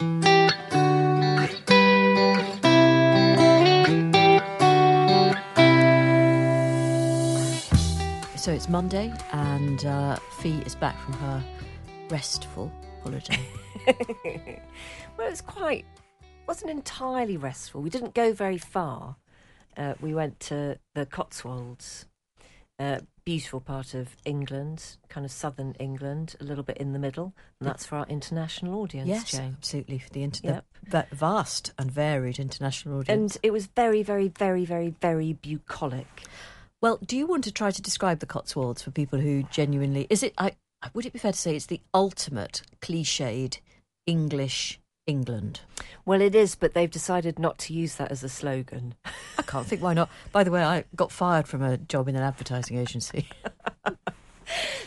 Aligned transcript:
So 0.00 0.06
it's 8.52 8.68
Monday, 8.68 9.12
and 9.32 9.84
uh, 9.84 10.14
Fi 10.38 10.50
is 10.60 10.76
back 10.76 10.96
from 11.00 11.14
her 11.14 11.44
restful 12.10 12.70
holiday. 13.02 13.40
well, 15.16 15.26
it 15.26 15.30
was 15.30 15.40
quite, 15.40 15.84
wasn't 16.46 16.70
entirely 16.70 17.36
restful. 17.36 17.82
We 17.82 17.90
didn't 17.90 18.14
go 18.14 18.32
very 18.32 18.58
far. 18.58 19.16
Uh, 19.76 19.94
we 20.00 20.14
went 20.14 20.38
to 20.40 20.78
the 20.94 21.06
Cotswolds, 21.06 22.06
uh, 22.78 23.00
beautiful 23.28 23.60
part 23.60 23.92
of 23.92 24.16
England, 24.24 24.96
kind 25.10 25.26
of 25.26 25.30
southern 25.30 25.74
England, 25.74 26.34
a 26.40 26.44
little 26.44 26.64
bit 26.64 26.78
in 26.78 26.94
the 26.94 26.98
middle. 26.98 27.34
And 27.60 27.68
that's 27.68 27.84
for 27.84 27.96
our 27.96 28.06
international 28.06 28.80
audience, 28.80 29.06
yes, 29.06 29.30
Jane. 29.32 29.54
absolutely. 29.58 29.98
For 29.98 30.08
the, 30.08 30.22
inter- 30.22 30.48
Yep. 30.48 30.64
the 30.90 31.06
vast 31.12 31.74
and 31.78 31.90
varied 31.90 32.38
international 32.38 33.00
audience. 33.00 33.36
And 33.36 33.40
it 33.42 33.50
was 33.52 33.66
very, 33.66 34.02
very, 34.02 34.28
very, 34.28 34.64
very, 34.64 34.94
very 35.02 35.34
bucolic. 35.34 36.22
well, 36.80 36.98
do 37.04 37.18
you 37.18 37.26
want 37.26 37.44
to 37.44 37.52
try 37.52 37.70
to 37.70 37.82
describe 37.82 38.20
the 38.20 38.26
Cotswolds 38.26 38.80
for 38.80 38.92
people 38.92 39.18
who 39.20 39.42
genuinely 39.50 40.06
is 40.08 40.22
it? 40.22 40.32
I 40.38 40.52
would 40.94 41.04
it 41.04 41.12
be 41.12 41.18
fair 41.18 41.32
to 41.32 41.38
say 41.38 41.54
it's 41.54 41.66
the 41.66 41.82
ultimate 41.92 42.62
cliched 42.80 43.58
English 44.06 44.80
England? 45.08 45.62
Well, 46.04 46.20
it 46.20 46.36
is, 46.36 46.54
but 46.54 46.74
they've 46.74 46.90
decided 46.90 47.38
not 47.38 47.58
to 47.58 47.72
use 47.72 47.96
that 47.96 48.12
as 48.12 48.22
a 48.22 48.28
slogan. 48.28 48.94
I 49.36 49.42
can't 49.42 49.66
think 49.66 49.82
why 49.82 49.94
not. 49.94 50.08
By 50.30 50.44
the 50.44 50.52
way, 50.52 50.62
I 50.62 50.84
got 50.94 51.10
fired 51.10 51.48
from 51.48 51.62
a 51.62 51.76
job 51.78 52.06
in 52.08 52.14
an 52.14 52.22
advertising 52.22 52.78
agency. 52.78 53.28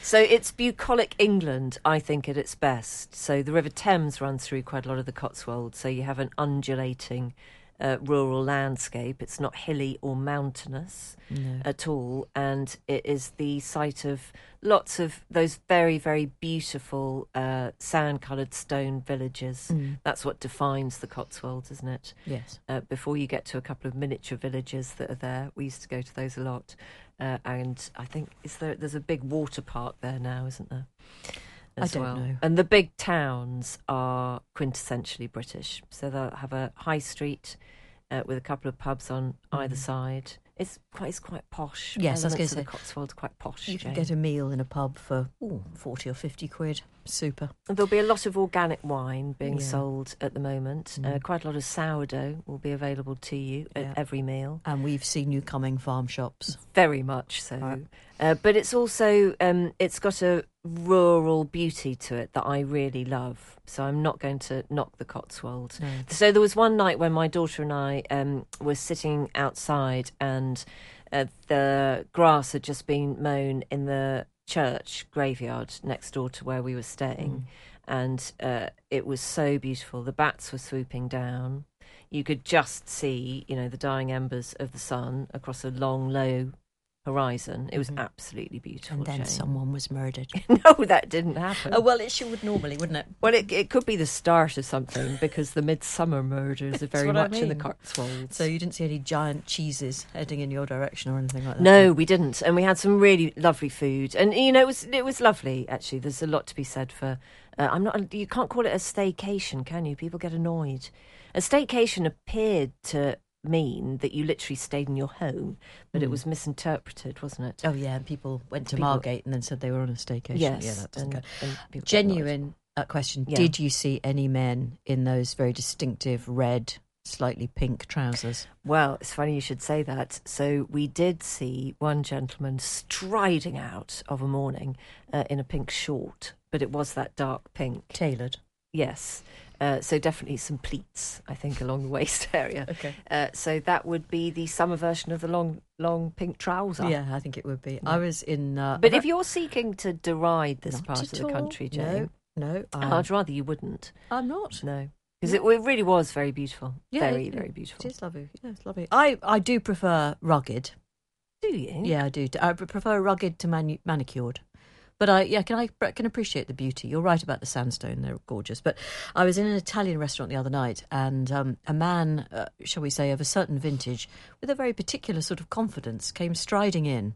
So 0.01 0.19
it's 0.19 0.51
bucolic 0.51 1.13
England, 1.19 1.77
I 1.85 1.99
think, 1.99 2.27
at 2.27 2.35
its 2.35 2.55
best. 2.55 3.15
So 3.15 3.43
the 3.43 3.51
River 3.51 3.69
Thames 3.69 4.19
runs 4.19 4.45
through 4.45 4.63
quite 4.63 4.85
a 4.85 4.89
lot 4.89 4.97
of 4.97 5.05
the 5.05 5.11
Cotswolds, 5.11 5.77
so 5.77 5.87
you 5.87 6.01
have 6.03 6.19
an 6.19 6.31
undulating 6.37 7.33
uh, 7.81 7.97
rural 8.01 8.43
landscape. 8.43 9.21
It's 9.21 9.39
not 9.39 9.55
hilly 9.55 9.97
or 10.01 10.15
mountainous 10.15 11.17
at 11.65 11.87
all, 11.87 12.27
and 12.35 12.75
it 12.87 13.05
is 13.05 13.31
the 13.37 13.59
site 13.61 14.05
of 14.05 14.31
lots 14.61 14.99
of 14.99 15.25
those 15.31 15.59
very, 15.67 15.97
very 15.97 16.27
beautiful 16.39 17.27
uh, 17.33 17.71
sand 17.79 18.21
coloured 18.21 18.53
stone 18.53 19.01
villages. 19.01 19.71
That's 20.03 20.23
what 20.23 20.39
defines 20.39 20.99
the 20.99 21.07
Cotswolds, 21.07 21.71
isn't 21.71 21.87
it? 21.87 22.13
yes. 22.25 22.59
uh, 22.69 22.81
before 22.81 23.17
you 23.17 23.27
get 23.27 23.45
to 23.45 23.57
a 23.57 23.61
couple 23.61 23.87
of 23.87 23.95
miniature 23.95 24.37
villages 24.37 24.93
that 24.95 25.09
are 25.09 25.15
there. 25.15 25.51
We 25.55 25.63
used 25.65 25.81
to 25.81 25.87
go 25.87 26.01
to 26.01 26.15
those 26.15 26.37
a 26.37 26.41
lot, 26.41 26.75
uh, 27.19 27.37
and 27.45 27.89
I 27.95 28.05
think 28.05 28.29
is 28.43 28.57
there 28.57 28.75
there's 28.75 28.95
a 28.95 28.99
big 28.99 29.23
water 29.23 29.61
park 29.61 29.95
there 30.01 30.19
now, 30.19 30.45
isn't 30.45 30.69
there? 30.69 30.85
I 31.81 31.85
As 31.85 31.91
don't 31.93 32.03
well. 32.03 32.15
know. 32.15 32.37
And 32.43 32.57
the 32.57 32.63
big 32.63 32.95
towns 32.95 33.79
are 33.89 34.41
quintessentially 34.55 35.31
British, 35.31 35.81
so 35.89 36.11
they'll 36.11 36.29
have 36.29 36.53
a 36.53 36.71
high 36.75 36.99
street 36.99 37.57
uh, 38.11 38.21
with 38.25 38.37
a 38.37 38.41
couple 38.41 38.69
of 38.69 38.77
pubs 38.77 39.09
on 39.09 39.33
either 39.51 39.75
side. 39.75 40.33
It's 40.57 40.77
quite 40.93 41.09
it's 41.09 41.19
quite 41.19 41.49
posh. 41.49 41.97
Mm. 41.97 42.03
Yes, 42.03 42.23
I 42.23 42.27
was 42.27 42.35
gonna 42.35 42.43
of 42.43 42.55
the 42.55 42.63
Cotswolds 42.63 43.13
are 43.13 43.15
quite 43.15 43.39
posh. 43.39 43.67
You 43.67 43.79
can 43.79 43.95
get 43.95 44.11
a 44.11 44.15
meal 44.15 44.51
in 44.51 44.59
a 44.59 44.65
pub 44.65 44.99
for 44.99 45.27
ooh, 45.41 45.63
40 45.73 46.11
or 46.11 46.13
50 46.13 46.47
quid. 46.47 46.81
Super. 47.05 47.49
And 47.67 47.77
There'll 47.77 47.89
be 47.89 47.99
a 47.99 48.03
lot 48.03 48.25
of 48.25 48.37
organic 48.37 48.79
wine 48.83 49.33
being 49.37 49.53
Yeah. 49.57 49.59
Mm. 49.65 49.71
sold 49.71 50.15
at 50.21 50.33
the 50.33 50.39
moment. 50.39 50.99
Uh, 51.03 51.19
quite 51.23 51.43
a 51.43 51.47
lot 51.47 51.55
of 51.55 51.63
sourdough 51.63 52.43
will 52.45 52.57
be 52.57 52.71
available 52.71 53.15
to 53.15 53.35
you 53.35 53.67
Yeah. 53.75 53.81
at 53.91 53.97
every 53.97 54.21
meal. 54.21 54.61
And 54.65 54.83
we've 54.83 55.03
seen 55.03 55.31
you 55.31 55.41
coming 55.41 55.77
farm 55.77 56.07
shops. 56.07 56.57
Very 56.73 57.03
much 57.03 57.41
so. 57.41 57.57
Right. 57.57 57.85
Uh, 58.19 58.35
but 58.35 58.55
it's 58.55 58.73
also 58.73 59.35
um, 59.41 59.73
it's 59.79 59.97
got 59.99 60.21
a 60.21 60.43
rural 60.63 61.43
beauty 61.43 61.95
to 61.95 62.15
it 62.15 62.33
that 62.33 62.45
I 62.45 62.59
really 62.59 63.03
love. 63.03 63.57
So 63.65 63.83
I'm 63.83 64.01
not 64.03 64.19
going 64.19 64.37
to 64.39 64.63
knock 64.69 64.97
the 64.97 65.05
Cotswolds. 65.05 65.79
So 66.09 66.31
there 66.31 66.41
was 66.41 66.55
one 66.55 66.77
night 66.77 66.99
when 66.99 67.11
my 67.13 67.27
daughter 67.27 67.63
and 67.63 67.73
I 67.73 68.03
um, 68.11 68.45
were 68.59 68.75
sitting 68.75 69.29
outside 69.33 70.11
and 70.19 70.63
uh, 71.11 71.25
the 71.47 72.05
grass 72.13 72.51
had 72.53 72.63
just 72.63 72.85
been 72.85 73.21
mown 73.21 73.63
in 73.71 73.85
the 73.85 74.27
church 74.47 75.05
graveyard 75.11 75.73
next 75.83 76.11
door 76.11 76.29
to 76.29 76.43
where 76.43 76.63
we 76.63 76.75
were 76.75 76.83
staying. 76.83 77.47
And 77.87 78.31
uh, 78.41 78.67
it 78.89 79.05
was 79.05 79.21
so 79.21 79.57
beautiful. 79.57 80.03
The 80.03 80.11
bats 80.11 80.51
were 80.51 80.57
swooping 80.57 81.07
down. 81.07 81.65
You 82.09 82.23
could 82.23 82.45
just 82.45 82.89
see, 82.89 83.45
you 83.47 83.55
know, 83.55 83.69
the 83.69 83.77
dying 83.77 84.11
embers 84.11 84.53
of 84.59 84.71
the 84.71 84.79
sun 84.79 85.27
across 85.33 85.63
a 85.63 85.71
long, 85.71 86.09
low 86.09 86.51
horizon. 87.05 87.69
It 87.73 87.77
was 87.77 87.91
absolutely 87.97 88.59
beautiful. 88.59 88.97
And 88.97 89.05
then 89.05 89.17
Jane. 89.17 89.25
someone 89.25 89.71
was 89.71 89.89
murdered. 89.89 90.27
no, 90.49 90.85
that 90.85 91.09
didn't 91.09 91.35
happen. 91.35 91.73
oh, 91.73 91.81
well, 91.81 91.99
it 91.99 92.11
should 92.11 92.29
would 92.29 92.43
normally, 92.43 92.77
wouldn't 92.77 92.97
it? 92.97 93.05
Well, 93.21 93.33
it, 93.33 93.51
it 93.51 93.69
could 93.69 93.85
be 93.85 93.95
the 93.95 94.05
start 94.05 94.57
of 94.57 94.65
something 94.65 95.17
because 95.19 95.51
the 95.51 95.61
Midsomer 95.61 96.23
Murders 96.23 96.83
are 96.83 96.87
very 96.87 97.07
what 97.07 97.17
I 97.17 97.27
much 97.27 97.37
in 97.37 97.49
the. 97.49 97.55
Cotswolds. 97.55 98.35
So 98.35 98.43
you 98.43 98.59
didn't 98.59 98.75
see 98.75 98.85
any 98.85 98.99
giant 98.99 99.45
cheeses 99.45 100.05
heading 100.13 100.39
in 100.39 100.51
your 100.51 100.65
direction 100.65 101.11
or 101.11 101.17
anything 101.17 101.45
like 101.45 101.57
that? 101.57 101.63
no, 101.63 101.91
we 101.91 102.05
didn't, 102.05 102.41
and 102.41 102.55
we 102.55 102.63
had 102.63 102.77
some 102.77 102.99
really 102.99 103.33
lovely 103.35 103.69
food, 103.69 104.15
and 104.15 104.33
you 104.33 104.51
know 104.51 104.61
it 104.61 104.67
was 104.67 104.85
it 104.85 105.05
was 105.05 105.21
lovely. 105.21 105.67
Actually, 105.69 105.99
there's 105.99 106.21
a 106.21 106.27
lot 106.27 106.47
to 106.47 106.55
be 106.55 106.63
said 106.63 106.91
for. 106.91 107.19
Uh, 107.57 107.67
I'm 107.71 107.83
not. 107.83 108.13
You 108.13 108.27
can't 108.27 108.49
call 108.49 108.65
it 108.65 108.71
a 108.71 108.77
staycation, 108.77 109.65
can 109.65 109.85
you? 109.85 109.95
People 109.95 110.19
get 110.19 110.33
annoyed. 110.33 110.89
A 111.35 111.39
staycation 111.39 112.05
appeared 112.05 112.71
to 112.83 113.17
mean 113.43 113.97
that 113.97 114.13
you 114.13 114.23
literally 114.23 114.55
stayed 114.55 114.87
in 114.87 114.95
your 114.95 115.07
home, 115.07 115.57
but 115.91 116.03
it 116.03 116.09
was 116.09 116.25
misinterpreted, 116.25 117.21
wasn't 117.21 117.47
it? 117.49 117.61
Oh, 117.67 117.73
yeah, 117.73 117.95
and 117.95 118.05
people 118.05 118.41
went 118.49 118.67
to 118.69 118.75
People- 118.75 118.89
Margate 118.89 119.25
and 119.25 119.33
then 119.33 119.41
said 119.41 119.59
they 119.59 119.71
were 119.71 119.79
on 119.81 119.89
a 119.89 119.93
staycation. 119.93 120.39
yes. 120.39 120.63
Yeah, 120.65 120.73
that 120.73 120.91
doesn't 120.91 121.13
and, 121.15 121.25
and 121.41 121.57
people 121.71 121.85
get 121.85 121.99
annoyed. 122.05 122.15
Genuine 122.17 122.55
uh, 122.77 122.85
question. 122.85 123.25
Yeah. 123.27 123.37
Did 123.37 123.59
you 123.59 123.69
see 123.69 123.99
any 124.03 124.27
men 124.27 124.77
in 124.85 125.03
those 125.03 125.33
very 125.33 125.53
distinctive 125.53 126.27
red, 126.27 126.75
slightly 127.05 127.47
pink 127.55 127.87
trousers? 127.87 128.47
Well, 128.63 128.97
it's 129.01 129.13
funny 129.13 129.35
you 129.35 129.41
should 129.41 129.61
say 129.61 129.83
that. 129.83 130.21
So 130.25 130.67
we 130.69 130.87
did 130.87 131.23
see 131.23 131.75
one 131.79 132.03
gentleman 132.03 132.59
striding 132.59 133.57
out 133.57 134.03
of 134.07 134.21
a 134.21 134.27
morning 134.27 134.77
uh, 135.11 135.23
in 135.29 135.39
a 135.39 135.43
pink 135.43 135.69
short, 135.71 136.33
but 136.51 136.61
it 136.61 136.71
was 136.71 136.93
that 136.93 137.15
dark 137.15 137.53
pink. 137.53 137.87
Tailored. 137.89 138.37
Yes. 138.73 139.23
Uh, 139.61 139.79
so 139.79 139.99
definitely 139.99 140.37
some 140.37 140.57
pleats, 140.57 141.21
I 141.27 141.35
think, 141.35 141.61
along 141.61 141.83
the 141.83 141.87
waist 141.89 142.27
area. 142.33 142.65
Okay. 142.67 142.95
Uh, 143.11 143.27
so 143.33 143.59
that 143.59 143.85
would 143.85 144.07
be 144.07 144.31
the 144.31 144.47
summer 144.47 144.75
version 144.75 145.11
of 145.11 145.21
the 145.21 145.27
long, 145.27 145.61
long 145.77 146.11
pink 146.15 146.39
trouser. 146.39 146.89
Yeah, 146.89 147.05
I 147.11 147.19
think 147.19 147.37
it 147.37 147.45
would 147.45 147.61
be. 147.61 147.79
I 147.85 147.97
was 147.97 148.23
in. 148.23 148.57
Uh, 148.57 148.79
But 148.81 148.95
if 148.95 149.05
you're 149.05 149.23
seeking 149.23 149.75
to 149.75 149.93
deride 149.93 150.61
this 150.61 150.81
part 150.81 151.03
of 151.03 151.11
the 151.11 151.25
all. 151.25 151.29
country, 151.31 151.69
No, 151.71 151.83
Jane, 151.83 152.09
no, 152.35 152.65
I'm, 152.73 152.91
I'd 152.91 153.09
rather 153.11 153.31
you 153.31 153.43
wouldn't. 153.43 153.91
I'm 154.09 154.27
not. 154.27 154.63
No, 154.63 154.89
because 155.21 155.33
it, 155.33 155.41
it 155.43 155.61
really 155.61 155.83
was 155.83 156.11
very 156.11 156.31
beautiful. 156.31 156.73
Yeah, 156.89 157.11
very, 157.11 157.27
it- 157.27 157.33
very 157.35 157.49
beautiful. 157.49 157.85
is 157.85 158.01
lovely. 158.01 158.29
Yeah, 158.43 158.49
it's 158.49 158.65
lovely. 158.65 158.87
I, 158.91 159.19
I 159.21 159.37
do 159.37 159.59
prefer 159.59 160.15
rugged. 160.21 160.71
Do 161.43 161.49
you? 161.55 161.81
Yeah, 161.83 162.05
I 162.05 162.09
do. 162.09 162.27
I 162.41 162.53
prefer 162.53 162.99
rugged 162.99 163.37
to 163.39 163.47
manu- 163.47 163.77
manicured. 163.85 164.39
But 165.01 165.09
I, 165.09 165.23
yeah, 165.23 165.41
can 165.41 165.57
I 165.57 165.91
can 165.93 166.05
appreciate 166.05 166.45
the 166.45 166.53
beauty. 166.53 166.87
You're 166.87 167.01
right 167.01 167.23
about 167.23 167.39
the 167.39 167.47
sandstone; 167.47 168.03
they're 168.03 168.19
gorgeous. 168.27 168.61
But 168.61 168.77
I 169.15 169.25
was 169.25 169.39
in 169.39 169.47
an 169.47 169.55
Italian 169.55 169.97
restaurant 169.97 170.29
the 170.29 170.35
other 170.35 170.51
night, 170.51 170.83
and 170.91 171.31
um, 171.31 171.57
a 171.65 171.73
man, 171.73 172.27
uh, 172.31 172.45
shall 172.65 172.83
we 172.83 172.91
say, 172.91 173.09
of 173.09 173.19
a 173.19 173.25
certain 173.25 173.57
vintage, 173.57 174.07
with 174.41 174.51
a 174.51 174.53
very 174.53 174.73
particular 174.73 175.21
sort 175.21 175.39
of 175.39 175.49
confidence, 175.49 176.11
came 176.11 176.35
striding 176.35 176.85
in, 176.85 177.15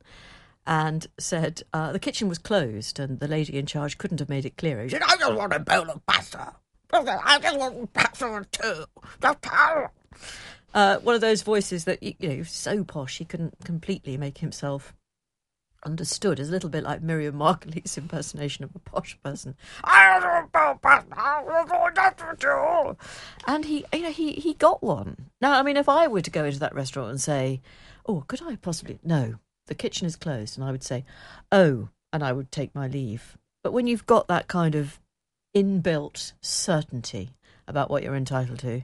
and 0.65 1.05
said 1.19 1.61
uh, 1.73 1.91
the 1.91 1.99
kitchen 1.99 2.27
was 2.27 2.39
closed 2.39 2.99
and 2.99 3.19
the 3.19 3.27
lady 3.27 3.55
in 3.55 3.67
charge 3.67 3.99
couldn't 3.99 4.19
have 4.19 4.29
made 4.29 4.47
it 4.47 4.57
clearer. 4.57 4.81
He 4.81 4.89
said, 4.89 5.03
I 5.03 5.15
just 5.17 5.35
want 5.35 5.53
a 5.53 5.59
bowl 5.59 5.87
of 5.91 6.03
pasta. 6.07 6.55
I 6.91 7.37
just 7.39 7.59
want 7.59 7.93
pasta 7.93 8.47
too. 8.51 8.85
Just 9.21 9.45
uh, 10.73 10.97
one 11.01 11.13
of 11.13 11.21
those 11.21 11.43
voices 11.43 11.85
that, 11.85 12.01
you 12.01 12.15
know, 12.19 12.41
so 12.41 12.83
posh 12.83 13.19
he 13.19 13.25
couldn't 13.25 13.63
completely 13.63 14.17
make 14.17 14.39
himself 14.39 14.91
understood. 15.85 16.39
It's 16.39 16.49
a 16.49 16.51
little 16.51 16.69
bit 16.69 16.83
like 16.83 17.01
Miriam 17.01 17.35
Margolyes' 17.35 17.97
impersonation 17.97 18.63
of 18.63 18.75
a 18.75 18.79
posh 18.79 19.17
person. 19.23 19.55
And 23.47 23.65
he, 23.65 23.85
you 23.93 24.01
know, 24.01 24.11
he, 24.11 24.33
he 24.33 24.53
got 24.53 24.83
one. 24.83 25.29
Now, 25.39 25.59
I 25.59 25.63
mean, 25.63 25.77
if 25.77 25.87
I 25.87 26.07
were 26.07 26.21
to 26.21 26.31
go 26.31 26.45
into 26.45 26.59
that 26.59 26.75
restaurant 26.75 27.11
and 27.11 27.21
say, 27.21 27.61
oh, 28.05 28.23
could 28.27 28.41
I 28.41 28.55
possibly... 28.55 28.99
No, 29.03 29.35
the 29.67 29.75
kitchen 29.75 30.07
is 30.07 30.15
closed. 30.15 30.57
And 30.57 30.67
I 30.67 30.71
would 30.71 30.83
say, 30.83 31.05
oh, 31.51 31.89
and 32.11 32.23
I 32.23 32.31
would 32.31 32.51
take 32.51 32.73
my 32.73 32.87
leave. 32.87 33.37
But 33.63 33.73
when 33.73 33.87
you've 33.87 34.05
got 34.05 34.27
that 34.27 34.47
kind 34.47 34.75
of 34.75 34.99
inbuilt 35.55 36.33
certainty 36.41 37.35
about 37.67 37.89
what 37.89 38.03
you're 38.03 38.15
entitled 38.15 38.59
to, 38.59 38.83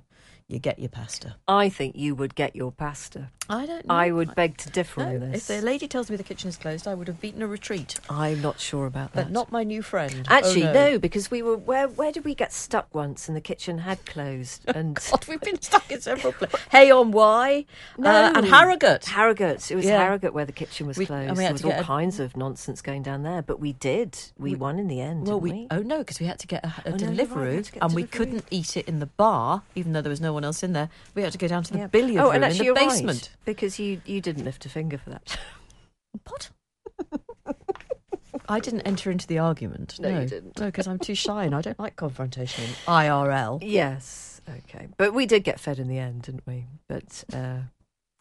you 0.51 0.59
get 0.59 0.79
your 0.79 0.89
pasta. 0.89 1.35
I 1.47 1.69
think 1.69 1.95
you 1.95 2.15
would 2.15 2.35
get 2.35 2.55
your 2.55 2.71
pasta. 2.71 3.29
I 3.49 3.65
don't 3.65 3.85
know. 3.85 3.93
I 3.93 4.11
would 4.11 4.33
beg 4.35 4.57
to 4.57 4.69
differ 4.69 5.01
No, 5.01 5.07
on 5.25 5.33
if 5.33 5.47
the 5.47 5.61
lady 5.61 5.85
tells 5.87 6.09
me 6.09 6.15
the 6.15 6.23
kitchen 6.23 6.47
is 6.47 6.55
closed, 6.55 6.87
I 6.87 6.93
would 6.93 7.07
have 7.07 7.19
beaten 7.19 7.41
a 7.41 7.47
retreat. 7.47 7.99
I'm 8.09 8.41
not 8.41 8.59
sure 8.61 8.85
about 8.85 9.11
that. 9.13 9.25
But 9.25 9.31
not 9.31 9.51
my 9.51 9.63
new 9.63 9.81
friend. 9.81 10.25
Actually, 10.29 10.67
oh, 10.67 10.73
no. 10.73 10.99
because 10.99 11.29
we 11.29 11.41
were 11.41 11.57
where 11.57 11.87
where 11.89 12.11
did 12.13 12.23
we 12.23 12.33
get 12.33 12.53
stuck 12.53 12.93
once 12.95 13.27
and 13.27 13.35
the 13.35 13.41
kitchen 13.41 13.79
had 13.79 14.05
closed 14.05 14.63
and 14.73 14.95
God, 15.09 15.25
we've 15.27 15.41
been 15.41 15.61
stuck 15.61 15.91
in 15.91 15.99
several 15.99 16.31
places. 16.33 16.59
Hay 16.71 16.91
on 16.91 17.11
Wye 17.11 17.65
uh, 18.01 18.33
and 18.35 18.45
Harrogate. 18.45 19.05
Harrogate. 19.05 19.69
It 19.69 19.75
was 19.75 19.85
Yeah. 19.85 19.97
Harrogate 19.97 20.33
where 20.33 20.45
the 20.45 20.51
kitchen 20.53 20.87
was 20.87 20.97
We- 20.97 21.05
closed. 21.05 21.27
and 21.27 21.37
we 21.37 21.41
there 21.43 21.47
had 21.47 21.53
was 21.53 21.65
all 21.65 21.71
a- 21.79 21.83
kinds 21.83 22.19
of 22.21 22.37
nonsense 22.37 22.81
going 22.81 23.03
down 23.03 23.23
there, 23.23 23.41
but 23.41 23.59
we 23.59 23.73
did. 23.73 24.17
We, 24.37 24.55
won 24.55 24.79
in 24.79 24.87
the 24.87 25.01
end, 25.01 25.27
well, 25.27 25.39
didn't 25.39 25.55
we, 25.57 25.61
we? 25.63 25.67
oh 25.71 25.79
no, 25.81 25.97
because 25.99 26.19
we 26.19 26.25
had 26.25 26.39
to 26.39 26.47
get 26.47 26.63
a, 26.63 26.67
a 26.67 26.71
Oh, 26.85 26.89
no, 26.91 26.91
right, 26.91 27.01
we 27.01 27.07
delivery, 27.07 27.63
and 27.81 27.93
we 27.95 28.03
couldn't 28.03 28.45
eat 28.51 28.77
it 28.77 28.87
in 28.87 28.99
the 28.99 29.05
bar, 29.07 29.63
even 29.75 29.91
though 29.93 30.01
there 30.01 30.09
was 30.09 30.21
no 30.21 30.33
one 30.33 30.40
else 30.43 30.63
in 30.63 30.73
there. 30.73 30.89
We 31.15 31.21
had 31.23 31.31
to 31.31 31.37
go 31.37 31.47
down 31.47 31.63
to 31.63 31.73
the 31.73 31.79
Yeah. 31.79 31.87
billiard 31.87 32.21
oh, 32.23 32.31
room 32.31 32.43
and 32.43 32.53
in 32.59 32.65
the 32.65 32.73
basement. 32.73 33.29
right 33.31 33.45
because 33.45 33.79
you 33.79 34.01
you 34.05 34.21
didn't 34.21 34.43
lift 34.45 34.65
a 34.65 34.69
finger 34.69 34.97
for 34.97 35.09
that. 35.11 35.37
What? 36.27 36.49
I 38.49 38.59
didn't 38.59 38.81
enter 38.81 39.09
into 39.11 39.25
the 39.27 39.39
argument. 39.39 39.97
No, 39.99 40.09
No, 40.11 40.19
you 40.21 40.27
didn't. 40.27 40.59
No, 40.59 40.65
because 40.65 40.87
I'm 40.87 40.99
too 40.99 41.15
shy 41.15 41.45
and 41.45 41.55
I 41.55 41.61
don't 41.61 41.79
like 41.79 41.95
confrontation 41.95 42.65
in 42.65 42.69
IRL. 42.85 43.59
yes, 43.63 44.41
okay, 44.49 44.87
but 44.97 45.13
we 45.13 45.25
did 45.25 45.43
get 45.45 45.57
fed 45.59 45.79
in 45.79 45.87
the 45.87 45.97
end, 45.99 46.23
didn't 46.23 46.45
we? 46.45 46.65
But 46.89 47.23
uh, 47.33 47.59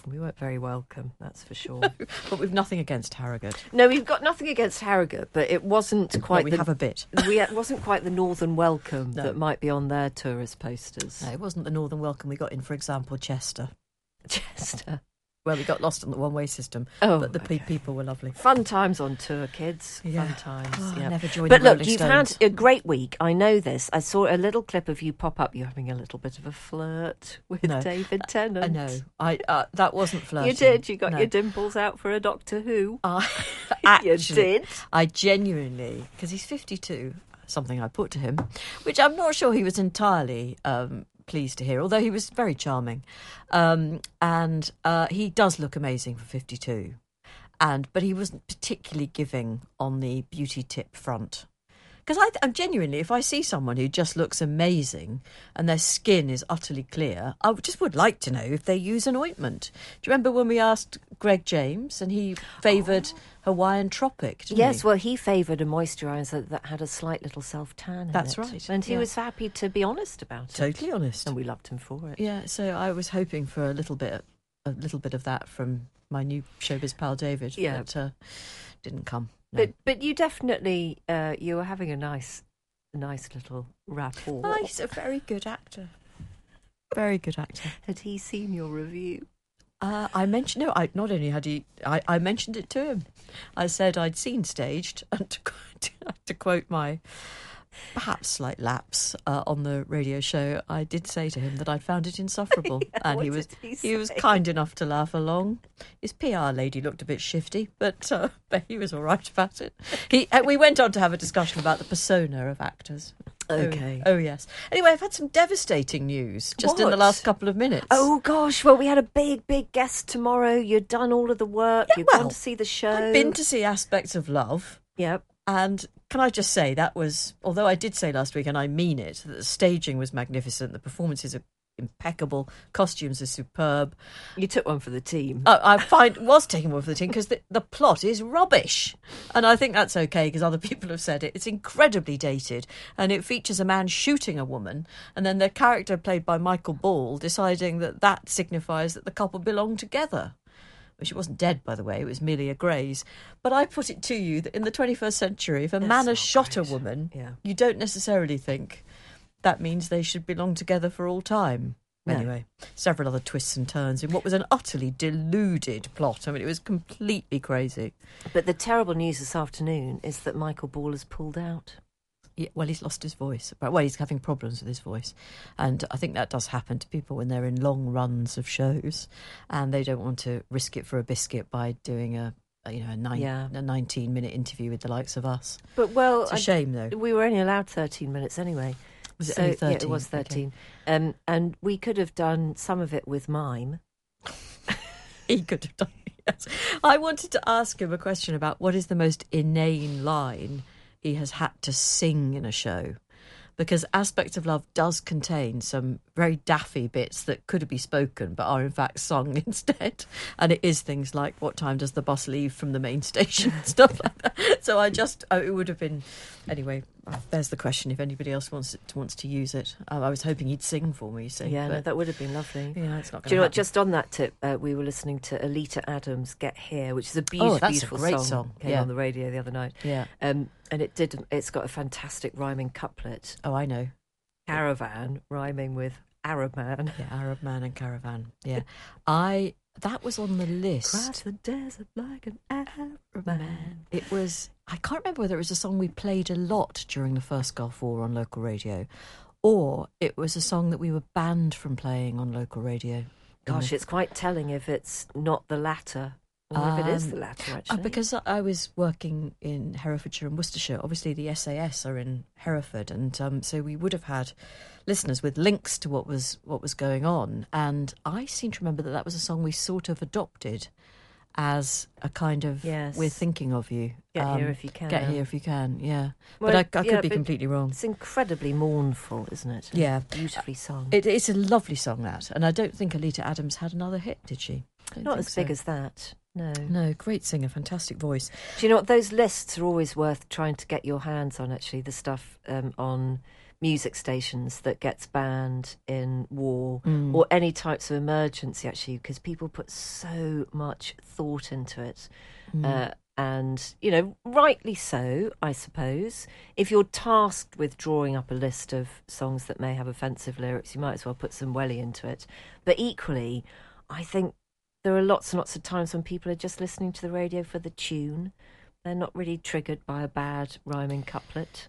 we 0.07 0.19
weren't 0.19 0.39
very 0.39 0.59
welcome, 0.59 1.13
that's 1.21 1.43
for 1.43 1.55
sure. 1.55 1.81
But 2.31 2.39
we've 2.39 2.53
nothing 2.53 2.79
against 2.79 3.15
Harrogate. 3.15 3.57
no, 3.73 3.89
we've 3.89 4.05
got 4.05 4.23
nothing 4.23 4.49
against 4.49 4.81
Harrogate, 4.81 5.31
but 5.33 5.51
it 5.51 5.63
wasn't 5.65 6.13
Well, 6.15 6.23
quite 6.23 6.45
we 6.45 6.51
the 6.51 6.57
have 6.59 6.69
a 6.69 6.75
bit. 6.75 7.07
we 7.27 7.41
it 7.41 7.53
wasn't 7.53 7.83
quite 7.83 8.05
the 8.05 8.11
northern 8.11 8.57
welcome 8.57 9.13
No. 9.13 9.23
that 9.25 9.37
might 9.37 9.61
be 9.61 9.71
on 9.71 9.89
their 9.89 10.11
tourist 10.11 10.59
posters. 10.59 11.23
No, 11.23 11.31
it 11.33 11.41
wasn't 11.41 11.65
the 11.65 11.71
northern 11.71 12.01
welcome 12.01 12.31
we 12.31 12.37
got 12.37 12.53
in, 12.53 12.61
for 12.63 12.75
example, 12.75 13.17
Chester, 13.17 13.71
Chester. 14.29 15.01
Where 15.45 15.57
we 15.57 15.65
got 15.65 15.81
lost 15.81 16.05
on 16.05 16.11
the 16.11 16.19
one-way 16.19 16.45
system. 16.47 16.87
Oh, 17.01 17.19
but 17.19 17.33
the 17.33 17.41
okay. 17.41 17.61
people 17.67 17.95
were 17.95 18.05
lovely. 18.05 18.31
Fun 18.33 18.63
times 18.63 19.01
on 19.01 19.17
tour, 19.17 19.47
kids. 19.47 20.03
Yeah. 20.05 20.27
Fun 20.27 20.37
times. 20.37 20.77
Oh, 20.79 20.95
yeah. 20.99 21.09
never 21.09 21.27
joined 21.29 21.49
But 21.49 21.63
look, 21.63 21.79
you've 21.87 21.97
Stones. 21.99 22.37
had 22.37 22.43
a 22.43 22.51
great 22.51 22.85
week. 22.85 23.17
I 23.21 23.33
know 23.33 23.59
this. 23.59 23.89
I 23.93 24.01
saw 24.01 24.27
a 24.27 24.37
little 24.37 24.63
clip 24.63 24.89
of 24.89 25.01
you 25.01 25.15
pop 25.15 25.41
up. 25.41 25.55
You're 25.55 25.67
having 25.67 25.91
a 25.91 25.95
little 25.95 26.19
bit 26.19 26.39
of 26.39 26.47
a 26.47 26.53
flirt 26.53 27.39
with 27.49 27.63
No. 27.63 27.81
David 27.81 28.23
Tennant. 28.29 28.65
I 28.65 28.69
know. 28.69 28.99
I 29.19 29.39
uh, 29.49 29.65
that 29.73 29.95
wasn't 29.95 30.25
flirting. 30.25 30.51
You 30.51 30.57
did. 30.57 30.89
You 30.91 30.97
got 30.97 31.13
No. 31.13 31.19
your 31.19 31.27
dimples 31.27 31.75
out 31.75 31.99
for 31.99 32.11
a 32.11 32.21
Doctor 32.21 32.61
Who. 32.61 33.01
I 33.03 33.27
you 34.05 34.13
actually, 34.13 34.43
did. 34.43 34.67
I 34.93 35.07
genuinely, 35.07 36.05
because 36.17 36.31
he's 36.31 36.45
52, 36.45 37.15
something 37.47 37.81
I 37.81 37.89
put 37.89 38.11
to 38.13 38.19
him, 38.19 38.37
which 38.83 39.01
I'm 39.01 39.17
not 39.17 39.35
sure 39.35 39.55
he 39.55 39.65
was 39.65 39.79
entirely 39.79 40.59
um, 40.67 41.07
pleased 41.31 41.59
to 41.59 41.65
hear, 41.65 41.81
although 41.81 42.01
he 42.01 42.11
was 42.11 42.29
very 42.29 42.57
charming. 42.57 43.05
Um, 43.53 44.01
and 44.21 44.69
uh, 44.85 45.07
he 45.11 45.31
does 45.31 45.61
look 45.61 45.77
amazing 45.77 46.17
for 46.17 46.25
52. 46.25 46.95
And 47.61 47.87
but 47.93 48.03
he 48.03 48.13
wasn't 48.13 48.47
particularly 48.49 49.07
giving 49.07 49.61
on 49.79 50.01
the 50.01 50.23
beauty 50.23 50.65
tip 50.65 50.97
front. 50.97 51.47
Because 52.11 52.29
I'm 52.43 52.53
genuinely, 52.53 52.99
if 52.99 53.13
I 53.13 53.21
see 53.21 53.41
someone 53.41 53.77
who 53.77 53.87
just 53.87 54.17
looks 54.17 54.41
amazing 54.41 55.21
and 55.55 55.69
their 55.69 55.79
skin 55.79 56.29
is 56.29 56.45
utterly 56.51 56.83
clear, 56.83 57.37
I 57.41 57.53
just 57.53 57.81
would 57.81 57.95
like 57.95 58.19
to 58.21 58.33
know 58.33 58.41
if 58.41 58.65
they 58.65 58.75
use 58.75 59.07
an 59.07 59.15
ointment. 59.15 59.71
Do 59.73 60.09
you 60.09 60.11
remember 60.11 60.33
when 60.33 60.49
we 60.49 60.59
asked 60.59 60.99
Greg 61.21 61.45
James 61.45 62.03
and 62.03 62.11
he 62.11 62.35
favoured 62.63 63.13
Hawaiian 63.43 63.91
Tropic? 63.91 64.43
Yes, 64.49 64.81
he? 64.81 64.89
well, 64.89 64.97
he 64.97 65.15
favoured 65.15 65.61
a 65.61 65.65
moisturiser 65.65 66.49
that 66.49 66.67
had 66.67 66.83
a 66.83 66.87
slight 66.89 67.23
little 67.23 67.43
self 67.43 67.77
tan. 67.77 68.09
in 68.09 68.13
That's 68.13 68.37
right, 68.37 68.69
and 68.69 68.85
he 68.85 68.95
yeah. 68.95 68.99
was 68.99 69.15
happy 69.15 69.49
to 69.49 69.69
be 69.69 69.85
honest 69.85 70.21
about 70.21 70.49
it. 70.49 70.55
totally 70.57 70.91
honest. 70.91 71.29
and 71.29 71.37
we 71.37 71.45
loved 71.45 71.69
him 71.69 71.79
for 71.79 72.11
it. 72.11 72.19
Yeah, 72.19 72.47
so 72.47 72.71
I 72.71 72.91
was 72.91 73.11
hoping 73.11 73.47
for 73.47 73.71
a 73.71 73.73
little 73.73 73.95
bit, 73.95 74.25
a 74.67 74.71
little 74.73 74.99
bit 74.99 75.15
of 75.15 75.23
that 75.23 75.49
from 75.49 75.87
my 76.11 76.25
new 76.25 76.43
showbiz 76.59 76.97
pal 76.97 77.15
David. 77.15 77.57
Yeah. 77.57 77.79
but 77.79 77.97
uh, 77.97 78.11
didn't 78.83 79.05
come. 79.05 79.31
No. 79.53 79.67
But 79.67 79.75
but 79.85 80.03
you 80.03 80.15
definitely 80.15 80.99
uh, 81.09 81.37
you 81.39 81.57
were 81.57 81.65
having 81.65 81.91
a 81.91 81.97
nice 81.97 82.43
nice 82.95 83.29
little 83.35 83.67
rapport. 83.87 84.43
Oh, 84.45 84.59
he's 84.61 84.81
a 84.81 84.87
very 84.87 85.21
good 85.21 85.47
actor. 85.47 85.89
Very 86.95 87.19
good 87.19 87.39
actor. 87.39 87.71
Had 87.83 88.01
he 88.01 88.19
seen 88.19 88.53
your 88.53 88.69
review? 88.69 89.27
Uh, 89.81 90.09
I 90.13 90.27
mentioned 90.27 90.65
no. 90.67 90.73
I 90.77 90.91
not 90.93 91.11
only 91.11 91.31
had 91.31 91.45
he, 91.47 91.65
I, 91.87 92.03
I 92.07 92.19
mentioned 92.19 92.57
it 92.57 92.69
to 92.71 92.85
him. 92.85 93.05
I 93.57 93.67
said 93.67 93.97
I'd 93.97 94.17
seen 94.17 94.45
staged, 94.45 95.05
and 95.13 95.31
to, 95.31 95.41
quote- 95.41 95.91
to 96.27 96.35
quote 96.35 96.65
my 96.69 97.01
perhaps 97.95 98.29
slight 98.29 98.61
lapse 98.61 99.15
uh, 99.27 99.43
on 99.47 99.63
the 99.63 99.85
radio 99.85 100.21
show, 100.21 100.63
I 100.69 100.85
did 100.85 101.07
say 101.07 101.31
to 101.31 101.41
him 101.41 101.57
that 101.57 101.69
I'd 101.69 101.83
found 101.83 102.07
it 102.07 102.19
insufferable, 102.19 102.83
Yeah, 102.95 103.01
and 103.05 103.23
he 103.23 103.31
was 103.31 103.47
did 103.47 103.79
he 103.79 103.97
was 103.97 104.11
kind 104.17 104.49
enough 104.49 104.75
to 104.77 104.85
laugh 104.85 105.15
along. 105.15 105.61
His 106.01 106.13
PR 106.13 106.51
lady 106.53 106.81
looked 106.81 107.03
a 107.03 107.05
bit 107.05 107.21
shifty, 107.21 107.69
but 107.79 108.11
uh, 108.11 108.29
but 108.49 108.65
he 108.69 108.79
was 108.79 108.93
all 108.93 109.03
right 109.03 109.29
about 109.29 109.61
it. 109.61 109.75
He 110.11 110.29
uh, 110.33 110.43
we 110.45 110.57
went 110.57 110.81
on 110.81 110.93
to 110.93 111.01
have 111.01 111.13
a 111.13 111.17
discussion 111.17 111.61
about 111.61 111.79
the 111.79 111.85
persona 111.85 112.49
of 112.49 112.61
actors. 112.61 113.15
Oh, 113.49 113.57
Okay. 113.57 114.01
Oh, 114.07 114.17
yes. 114.17 114.47
Anyway, 114.71 114.91
I've 114.91 115.01
had 115.01 115.13
some 115.13 115.27
devastating 115.27 116.07
news 116.07 116.55
just 116.57 116.79
in 116.79 116.89
the 116.89 116.97
last 116.97 117.25
couple 117.25 117.49
of 117.49 117.57
minutes. 117.57 117.87
Oh 117.91 118.21
gosh, 118.21 118.65
well 118.65 118.77
we 118.77 118.87
had 118.87 118.99
a 118.99 119.03
big 119.03 119.47
big 119.47 119.73
guest 119.73 120.09
tomorrow. 120.09 120.55
You'd 120.55 120.89
done 120.89 121.13
all 121.13 121.31
of 121.31 121.39
the 121.39 121.47
work. 121.47 121.89
You'd 121.97 122.07
well, 122.13 122.23
gone 122.23 122.29
to 122.29 122.35
see 122.35 122.55
the 122.55 122.65
show. 122.65 122.93
I've 122.93 123.13
been 123.13 123.33
to 123.33 123.45
see 123.45 123.65
aspects 123.65 124.15
of 124.15 124.29
love. 124.29 124.81
Yep. 124.97 125.25
And 125.47 125.85
can 126.09 126.21
I 126.21 126.31
just 126.31 126.53
say 126.53 126.75
that 126.75 126.95
was, 126.95 127.35
although 127.43 127.67
I 127.67 127.75
did 127.75 127.95
say 127.95 128.13
last 128.13 128.35
week, 128.35 128.47
and 128.47 128.59
I 128.59 128.67
mean 128.67 128.99
it, 128.99 129.23
that 129.27 129.37
the 129.39 129.45
staging 129.45 129.99
was 129.99 130.13
magnificent, 130.13 130.73
the 130.73 130.79
performances 130.79 131.35
are 131.35 131.43
impeccable, 131.81 132.49
costumes 132.73 133.21
are 133.21 133.27
superb. 133.27 133.97
You 134.37 134.47
took 134.47 134.67
one 134.67 134.79
for 134.79 134.91
the 134.91 135.01
team. 135.01 135.43
I 135.47 135.79
find 135.79 136.17
was 136.19 136.47
taking 136.47 136.71
one 136.71 136.83
for 136.83 136.91
the 136.91 136.95
team 136.95 137.09
because 137.09 137.27
the, 137.27 137.41
the 137.51 137.61
plot 137.61 138.05
is 138.05 138.23
rubbish, 138.23 138.95
and 139.35 139.45
I 139.45 139.57
think 139.57 139.73
that's 139.73 139.97
okay 139.97 140.29
because 140.29 140.43
other 140.43 140.59
people 140.69 140.91
have 140.91 141.01
said 141.01 141.25
it. 141.25 141.33
It's 141.35 141.47
incredibly 141.47 142.17
dated, 142.17 142.67
and 142.97 143.11
it 143.11 143.25
features 143.25 143.59
a 143.59 143.65
man 143.65 143.89
shooting 143.89 144.39
a 144.39 144.45
woman, 144.45 144.87
and 145.17 145.27
then 145.27 145.39
the 145.39 145.49
character 145.49 145.97
played 145.97 146.25
by 146.25 146.39
Michael 146.39 146.75
Ball 146.75 147.19
deciding 147.19 147.79
that 147.79 148.01
that 148.03 148.29
signifies 148.29 148.95
that 148.95 149.05
the 149.05 149.11
couple 149.11 149.41
belong 149.41 149.77
together. 149.77 150.35
She 151.03 151.15
wasn't 151.15 151.39
dead, 151.39 151.65
by 151.65 151.75
the 151.75 151.85
way; 151.85 152.01
it 152.01 152.05
was 152.05 152.21
merely 152.21 152.51
a 152.51 152.55
graze. 152.55 153.05
But 153.43 153.53
I 153.53 153.67
put 153.67 153.91
it 153.91 154.03
to 154.03 154.15
you 154.15 154.41
that 154.43 154.55
in 154.55 154.63
the 154.65 154.71
21st 154.73 155.13
century, 155.13 155.65
if 155.65 155.73
a 155.73 155.79
That's 155.79 155.89
man 155.89 156.07
has 156.07 156.19
shot 156.19 156.57
a 156.57 156.63
woman, 156.63 157.11
Yeah. 157.15 157.31
you 157.43 157.55
don't 157.55 157.79
necessarily 157.79 158.39
think 158.39 158.85
that 159.43 159.61
means 159.61 159.89
they 159.89 160.03
should 160.03 160.27
belong 160.27 160.55
together 160.55 160.91
for 160.91 161.07
all 161.09 161.23
time. 161.23 161.77
No. 162.07 162.15
Anyway, 162.15 162.47
several 162.75 163.09
other 163.09 163.21
twists 163.21 163.57
and 163.57 163.69
turns 163.69 164.03
in 164.03 164.11
what 164.11 164.25
was 164.25 164.33
an 164.33 164.45
utterly 164.51 164.91
deluded 164.97 165.89
plot. 165.95 166.27
I 166.27 166.33
mean, 166.33 166.43
it 166.43 166.47
was 166.47 166.59
completely 166.59 167.39
crazy. 167.39 167.93
But 168.33 168.47
the 168.47 168.55
terrible 168.55 168.95
news 168.95 169.19
this 169.19 169.37
afternoon 169.37 170.01
is 170.03 170.21
that 170.21 170.35
Michael 170.35 170.69
Ball 170.69 170.93
has 170.93 171.05
pulled 171.05 171.37
out. 171.37 171.77
Well, 172.55 172.67
he's 172.69 172.83
lost 172.83 173.03
his 173.03 173.15
voice. 173.15 173.53
But 173.59 173.73
well, 173.73 173.83
he's 173.83 173.97
having 173.97 174.19
problems 174.19 174.61
with 174.61 174.69
his 174.69 174.81
voice, 174.81 175.15
and 175.59 175.85
I 175.91 175.97
think 175.97 176.15
that 176.15 176.31
does 176.31 176.47
happen 176.49 176.79
to 176.79 176.89
people 176.89 177.17
when 177.17 177.29
they're 177.29 177.45
in 177.45 177.61
long 177.61 177.87
runs 177.87 178.39
of 178.39 178.49
shows, 178.49 179.09
and 179.49 179.73
they 179.75 179.83
don't 179.83 180.01
want 180.01 180.19
to 180.21 180.43
risk 180.51 180.77
it 180.77 180.87
for 180.87 180.99
a 180.99 181.03
biscuit 181.05 181.51
by 181.51 181.77
doing 181.85 182.17
a, 182.17 182.35
you 182.71 182.81
know 182.81 182.91
a, 182.91 182.97
nine, 182.97 183.21
Yeah. 183.21 183.49
a 183.53 183.63
nineteen 183.63 184.13
minute 184.15 184.33
interview 184.35 184.71
with 184.71 184.81
the 184.83 184.89
likes 184.89 185.17
of 185.17 185.25
us. 185.25 185.59
But 185.77 185.91
well, 185.91 186.23
It's 186.23 186.33
a 186.33 186.35
I- 186.35 186.39
shame, 186.39 186.73
though. 186.73 186.89
we 186.97 187.13
were 187.13 187.23
only 187.25 187.41
allowed 187.41 187.67
13 187.69 188.13
minutes 188.13 188.39
anyway. 188.39 188.75
Was 189.19 189.31
it 189.31 189.37
so 189.37 189.43
only 189.43 189.51
yeah, 189.61 189.69
it 189.69 189.73
13? 189.81 189.89
was 189.91 190.07
Okay. 190.07 190.17
13. 190.23 190.53
Um, 190.87 191.15
and 191.29 191.57
we 191.61 191.77
could 191.77 191.99
have 191.99 192.15
done 192.15 192.57
some 192.57 192.81
of 192.81 192.95
it 192.95 193.07
with 193.07 193.29
mime. 193.29 193.81
he 195.29 195.43
could 195.43 195.65
have 195.65 195.77
done. 195.77 195.89
Yes. 196.29 196.47
I 196.85 196.99
wanted 196.99 197.31
to 197.33 197.41
ask 197.49 197.81
him 197.81 197.93
a 197.95 197.99
question 197.99 198.35
about 198.35 198.61
what 198.61 198.75
is 198.75 198.87
the 198.89 198.95
most 198.95 199.25
inane 199.33 200.05
line 200.05 200.63
he 201.01 201.15
has 201.15 201.33
had 201.33 201.51
to 201.63 201.73
sing 201.73 202.35
in 202.35 202.45
a 202.45 202.53
show. 202.53 202.95
because 203.57 203.85
Aspects 203.93 204.39
of 204.39 204.47
Love 204.47 204.63
does 204.73 205.01
contain 205.01 205.61
some 205.61 206.01
very 206.17 206.37
daffy 206.47 206.89
bits 206.89 207.23
that 207.25 207.47
could 207.47 207.69
be 207.69 207.77
spoken 207.77 208.33
but 208.33 208.47
are 208.47 208.63
in 208.63 208.71
fact 208.71 208.99
sung 208.99 209.37
instead. 209.47 210.07
And 210.39 210.51
it 210.53 210.61
is 210.63 210.81
things 210.81 211.15
like 211.15 211.35
what 211.41 211.59
time 211.59 211.77
does 211.77 211.93
the 211.93 212.01
bus 212.01 212.27
leave 212.27 212.55
from 212.55 212.73
the 212.73 212.79
main 212.79 213.03
station, 213.03 213.53
and 213.55 213.67
stuff 213.77 214.01
like 214.03 214.17
that. 214.23 214.65
So 214.65 214.79
I 214.79 214.89
just, 214.89 215.25
oh, 215.31 215.43
it 215.43 215.55
would 215.55 215.69
have 215.69 215.79
been, 215.79 216.03
anyway, 216.49 216.85
there's 217.31 217.49
the 217.49 217.57
question 217.57 217.91
if 217.91 218.01
anybody 218.01 218.33
else 218.33 218.51
wants 218.53 218.77
to, 218.87 218.99
wants 218.99 219.15
to 219.17 219.29
use 219.29 219.55
it. 219.55 219.77
Um, 219.89 220.03
I 220.03 220.11
was 220.11 220.23
hoping 220.23 220.47
he'd 220.49 220.63
sing 220.63 220.93
for 220.93 221.11
me, 221.13 221.25
you 221.25 221.29
see. 221.29 221.47
Yeah, 221.49 221.69
no, 221.69 221.81
that 221.81 221.97
would 221.97 222.07
have 222.07 222.19
been 222.19 222.35
lovely. 222.35 222.73
yeah, 222.77 222.99
it's 222.99 223.13
not 223.13 223.23
Do 223.25 223.31
you 223.31 223.37
know 223.37 223.43
what? 223.43 223.53
Just 223.53 223.77
on 223.79 223.91
that 223.93 224.11
tip, 224.11 224.35
uh, 224.43 224.57
we 224.61 224.75
were 224.75 224.85
listening 224.85 225.19
to 225.21 225.45
Oleta 225.45 225.89
Adams' 225.89 226.35
"Get 226.35 226.57
Here," 226.57 226.95
which 226.95 227.07
is 227.09 227.17
a 227.17 227.21
Oh, 227.21 227.25
beautiful, 227.31 227.57
a 227.67 227.71
beautiful 227.71 227.99
great 227.99 228.11
song. 228.13 228.25
song, 228.25 228.53
Came 228.61 228.71
yeah. 228.73 228.81
on 228.81 228.89
the 228.89 228.95
radio 228.95 229.31
the 229.31 229.39
other 229.39 229.51
night, 229.51 229.73
Yeah. 229.83 230.07
um, 230.23 230.49
and 230.71 230.83
it 230.83 230.95
did. 230.95 231.25
It's 231.31 231.51
got 231.51 231.65
a 231.65 231.69
fantastic 231.69 232.33
rhyming 232.37 232.71
couplet: 232.71 233.37
Oh, 233.45 233.55
I 233.55 233.67
know. 233.67 233.89
caravan 234.47 235.21
rhyming 235.31 235.75
with 235.75 235.95
Arab 236.25 236.57
man. 236.57 236.93
Yeah, 236.99 237.07
Arab 237.11 237.43
Man 237.43 237.63
and 237.63 237.75
Caravan. 237.75 238.33
Yeah. 238.45 238.61
I, 239.07 239.55
that 239.81 240.05
was 240.05 240.19
on 240.19 240.39
the 240.39 240.45
Cross 240.45 241.07
list. 241.07 241.25
the 241.25 241.33
desert 241.33 241.87
like 241.97 242.27
an 242.27 242.39
Arab 242.51 242.99
man. 243.27 243.87
It 243.91 244.11
was, 244.11 244.51
I 244.71 244.77
can't 244.77 245.03
remember 245.05 245.23
whether 245.23 245.35
it 245.35 245.39
was 245.39 245.51
a 245.51 245.57
song 245.57 245.79
we 245.79 245.89
played 245.89 246.31
a 246.31 246.35
lot 246.37 246.85
during 246.89 247.15
the 247.15 247.21
first 247.21 247.55
Gulf 247.55 247.83
War 247.83 248.03
on 248.03 248.15
local 248.15 248.43
radio 248.43 248.87
or 249.43 249.89
it 250.01 250.17
was 250.17 250.37
a 250.37 250.41
song 250.41 250.71
that 250.71 250.79
we 250.79 250.91
were 250.93 251.03
banned 251.15 251.55
from 251.55 251.75
playing 251.77 252.21
on 252.21 252.33
local 252.33 252.61
radio. 252.63 253.05
Gosh, 253.47 253.73
it's 253.73 253.87
quite 253.87 254.15
telling 254.15 254.51
if 254.51 254.69
it's 254.69 255.09
not 255.15 255.49
the 255.49 255.57
latter, 255.57 256.15
or 256.51 256.79
if 256.79 256.87
it 256.87 256.91
is 256.91 257.05
Um, 257.05 257.11
the 257.11 257.17
latter. 257.17 257.53
Uh, 257.53 257.57
Actually, 257.57 257.83
because 257.83 258.13
I- 258.13 258.21
I 258.27 258.41
was 258.43 258.69
working 258.77 259.35
in 259.41 259.73
Herefordshire 259.75 260.29
and 260.29 260.37
Worcestershire. 260.37 260.79
Obviously, 260.83 261.15
the 261.15 261.29
SAS 261.35 261.87
are 261.87 261.97
in 261.97 262.25
Hereford, 262.35 262.91
and 262.91 263.19
um, 263.19 263.43
so 263.43 263.63
we 263.63 263.77
would 263.77 263.95
have 263.95 264.05
had 264.05 264.33
listeners 264.87 265.23
with 265.23 265.39
links 265.39 265.79
to 265.79 265.89
what 265.89 266.07
was 266.07 266.39
what 266.45 266.61
was 266.61 266.75
going 266.75 267.07
on. 267.07 267.47
And 267.51 267.95
I 268.05 268.27
seem 268.27 268.51
to 268.51 268.61
remember 268.61 268.83
that 268.83 268.91
that 268.91 269.07
was 269.07 269.15
a 269.15 269.19
song 269.21 269.43
we 269.43 269.53
sort 269.53 269.89
of 269.89 270.03
adopted 270.03 270.69
as 271.37 271.87
a 272.03 272.09
kind 272.09 272.45
of 272.45 272.65
Yes. 272.65 272.97
"We're 272.97 273.09
thinking 273.09 273.53
of 273.53 273.71
you." 273.71 273.93
Get 274.15 274.25
Um, 274.27 274.39
here 274.39 274.49
if 274.49 274.65
you 274.65 274.71
can. 274.71 274.89
Get 274.89 275.09
here 275.09 275.23
if 275.23 275.33
you 275.33 275.41
can. 275.41 275.79
Yeah, 275.79 276.11
Well, 276.41 276.53
but 276.53 276.55
I, 276.57 276.59
I 276.61 276.83
could 276.83 276.87
yeah, 276.87 277.01
be 277.01 277.09
completely 277.11 277.47
wrong. 277.47 277.71
It's 277.71 277.85
incredibly 277.85 278.53
mournful, 278.53 279.29
isn't 279.31 279.51
it? 279.51 279.71
Yeah. 279.73 280.01
beautifully 280.11 280.55
sung. 280.55 280.89
It, 280.91 281.07
it's 281.07 281.29
a 281.29 281.35
lovely 281.35 281.77
song 281.77 282.03
that, 282.03 282.31
and 282.33 282.45
I 282.45 282.51
don't 282.51 282.75
think 282.75 282.95
Oleta 282.97 283.25
Adams 283.25 283.57
had 283.57 283.73
another 283.73 283.99
hit, 283.99 284.19
did 284.27 284.41
she? 284.41 284.65
Not 284.97 285.19
as 285.19 285.33
big 285.33 285.51
as 285.51 285.63
that. 285.63 286.15
No. 286.35 286.53
No, 286.69 286.93
great 286.95 287.25
singer, 287.25 287.49
fantastic 287.49 287.97
voice. 287.99 288.31
Do 288.59 288.67
you 288.67 288.71
know 288.71 288.77
what? 288.77 288.89
Those 288.89 289.13
lists 289.13 289.57
are 289.59 289.65
always 289.65 289.95
worth 289.95 290.29
trying 290.29 290.57
to 290.57 290.67
get 290.67 290.85
your 290.85 291.01
hands 291.01 291.39
on. 291.39 291.53
Actually, 291.53 291.83
the 291.83 291.93
stuff 291.93 292.39
um, 292.49 292.73
on 292.79 293.21
music 293.61 293.95
stations 293.95 294.61
that 294.61 294.81
gets 294.81 295.07
banned 295.07 295.77
in 295.87 296.27
war 296.31 296.81
Mm. 296.85 297.15
or 297.15 297.27
any 297.31 297.53
types 297.53 297.91
of 297.91 297.97
emergency. 297.97 298.67
Actually, 298.69 298.97
because 298.99 299.19
people 299.19 299.49
put 299.49 299.71
so 299.71 300.47
much 300.53 300.95
thought 301.03 301.53
into 301.53 301.83
it, 301.83 302.09
Mm. 302.55 302.65
uh, 302.65 302.95
and 303.19 303.75
you 303.83 303.91
know, 303.91 304.17
rightly 304.25 304.75
so, 304.75 305.31
I 305.43 305.53
suppose. 305.53 306.27
If 306.57 306.71
you're 306.71 306.85
tasked 306.85 307.59
with 307.59 307.77
drawing 307.77 308.17
up 308.17 308.31
a 308.31 308.35
list 308.35 308.73
of 308.73 309.03
songs 309.09 309.45
that 309.47 309.61
may 309.61 309.75
have 309.75 309.87
offensive 309.89 310.39
lyrics, 310.39 310.75
you 310.75 310.81
might 310.81 310.95
as 310.95 311.05
well 311.05 311.15
put 311.15 311.33
some 311.35 311.53
welly 311.53 311.79
into 311.79 312.09
it. 312.09 312.27
But 312.65 312.79
equally, 312.79 313.45
I 313.91 314.05
think 314.05 314.35
there 314.85 314.97
are 314.97 315.03
lots 315.03 315.33
and 315.33 315.39
lots 315.39 315.55
of 315.55 315.63
times 315.63 315.93
when 315.93 316.03
people 316.03 316.33
are 316.33 316.37
just 316.37 316.61
listening 316.61 316.93
to 316.93 317.03
the 317.03 317.11
radio 317.11 317.43
for 317.43 317.59
the 317.59 317.69
tune. 317.71 318.33
They're 318.85 318.95
not 318.95 319.15
really 319.15 319.37
triggered 319.37 319.85
by 319.85 320.03
a 320.03 320.09
bad 320.09 320.57
rhyming 320.65 321.03
couplet. 321.03 321.69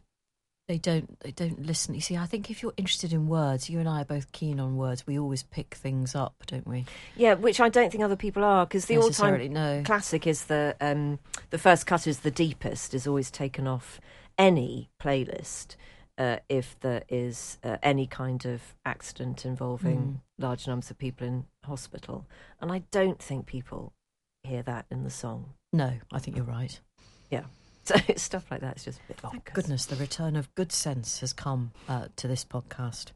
They 0.71 0.77
don't. 0.77 1.19
They 1.19 1.31
don't 1.31 1.65
listen. 1.65 1.95
You 1.95 1.99
see, 1.99 2.15
I 2.15 2.25
think 2.25 2.49
if 2.49 2.63
you're 2.63 2.71
interested 2.77 3.11
in 3.11 3.27
words, 3.27 3.69
you 3.69 3.79
and 3.79 3.89
I 3.89 4.03
are 4.03 4.05
both 4.05 4.31
keen 4.31 4.57
on 4.57 4.77
words. 4.77 5.05
We 5.05 5.19
always 5.19 5.43
pick 5.43 5.75
things 5.75 6.15
up, 6.15 6.33
don't 6.47 6.65
we? 6.65 6.85
Yeah, 7.17 7.33
which 7.33 7.59
I 7.59 7.67
don't 7.67 7.91
think 7.91 8.05
other 8.05 8.15
people 8.15 8.45
are 8.45 8.65
because 8.65 8.85
the 8.85 8.97
all-time 8.97 9.51
no. 9.51 9.83
classic 9.83 10.25
is 10.25 10.45
the 10.45 10.77
um, 10.79 11.19
the 11.49 11.57
first 11.57 11.85
cut 11.85 12.07
is 12.07 12.19
the 12.19 12.31
deepest 12.31 12.93
is 12.93 13.05
always 13.05 13.29
taken 13.29 13.67
off 13.67 13.99
any 14.37 14.89
playlist 14.97 15.75
uh, 16.17 16.37
if 16.47 16.79
there 16.79 17.03
is 17.09 17.57
uh, 17.65 17.75
any 17.83 18.07
kind 18.07 18.45
of 18.45 18.61
accident 18.85 19.45
involving 19.45 20.21
large 20.37 20.67
numbers 20.67 20.89
of 20.89 20.97
people 20.97 21.27
in 21.27 21.47
hospital, 21.65 22.25
and 22.61 22.71
I 22.71 22.83
don't 22.91 23.21
think 23.21 23.45
people 23.45 23.91
hear 24.43 24.63
that 24.63 24.85
in 24.89 25.03
the 25.03 25.09
song. 25.09 25.49
No, 25.73 25.91
I 26.13 26.19
think 26.19 26.37
you're 26.37 26.45
right. 26.45 26.79
So 27.91 27.95
stuff 28.15 28.45
like 28.51 28.61
that 28.61 28.77
is 28.77 28.85
just 28.85 28.99
a 28.99 29.07
bit 29.07 29.19
Thank 29.19 29.53
goodness 29.53 29.87
the 29.87 29.95
return 29.95 30.35
of 30.35 30.53
good 30.53 30.71
sense 30.71 31.19
has 31.21 31.33
come 31.33 31.71
uh, 31.89 32.07
to 32.15 32.27
this 32.27 32.45
podcast. 32.45 33.07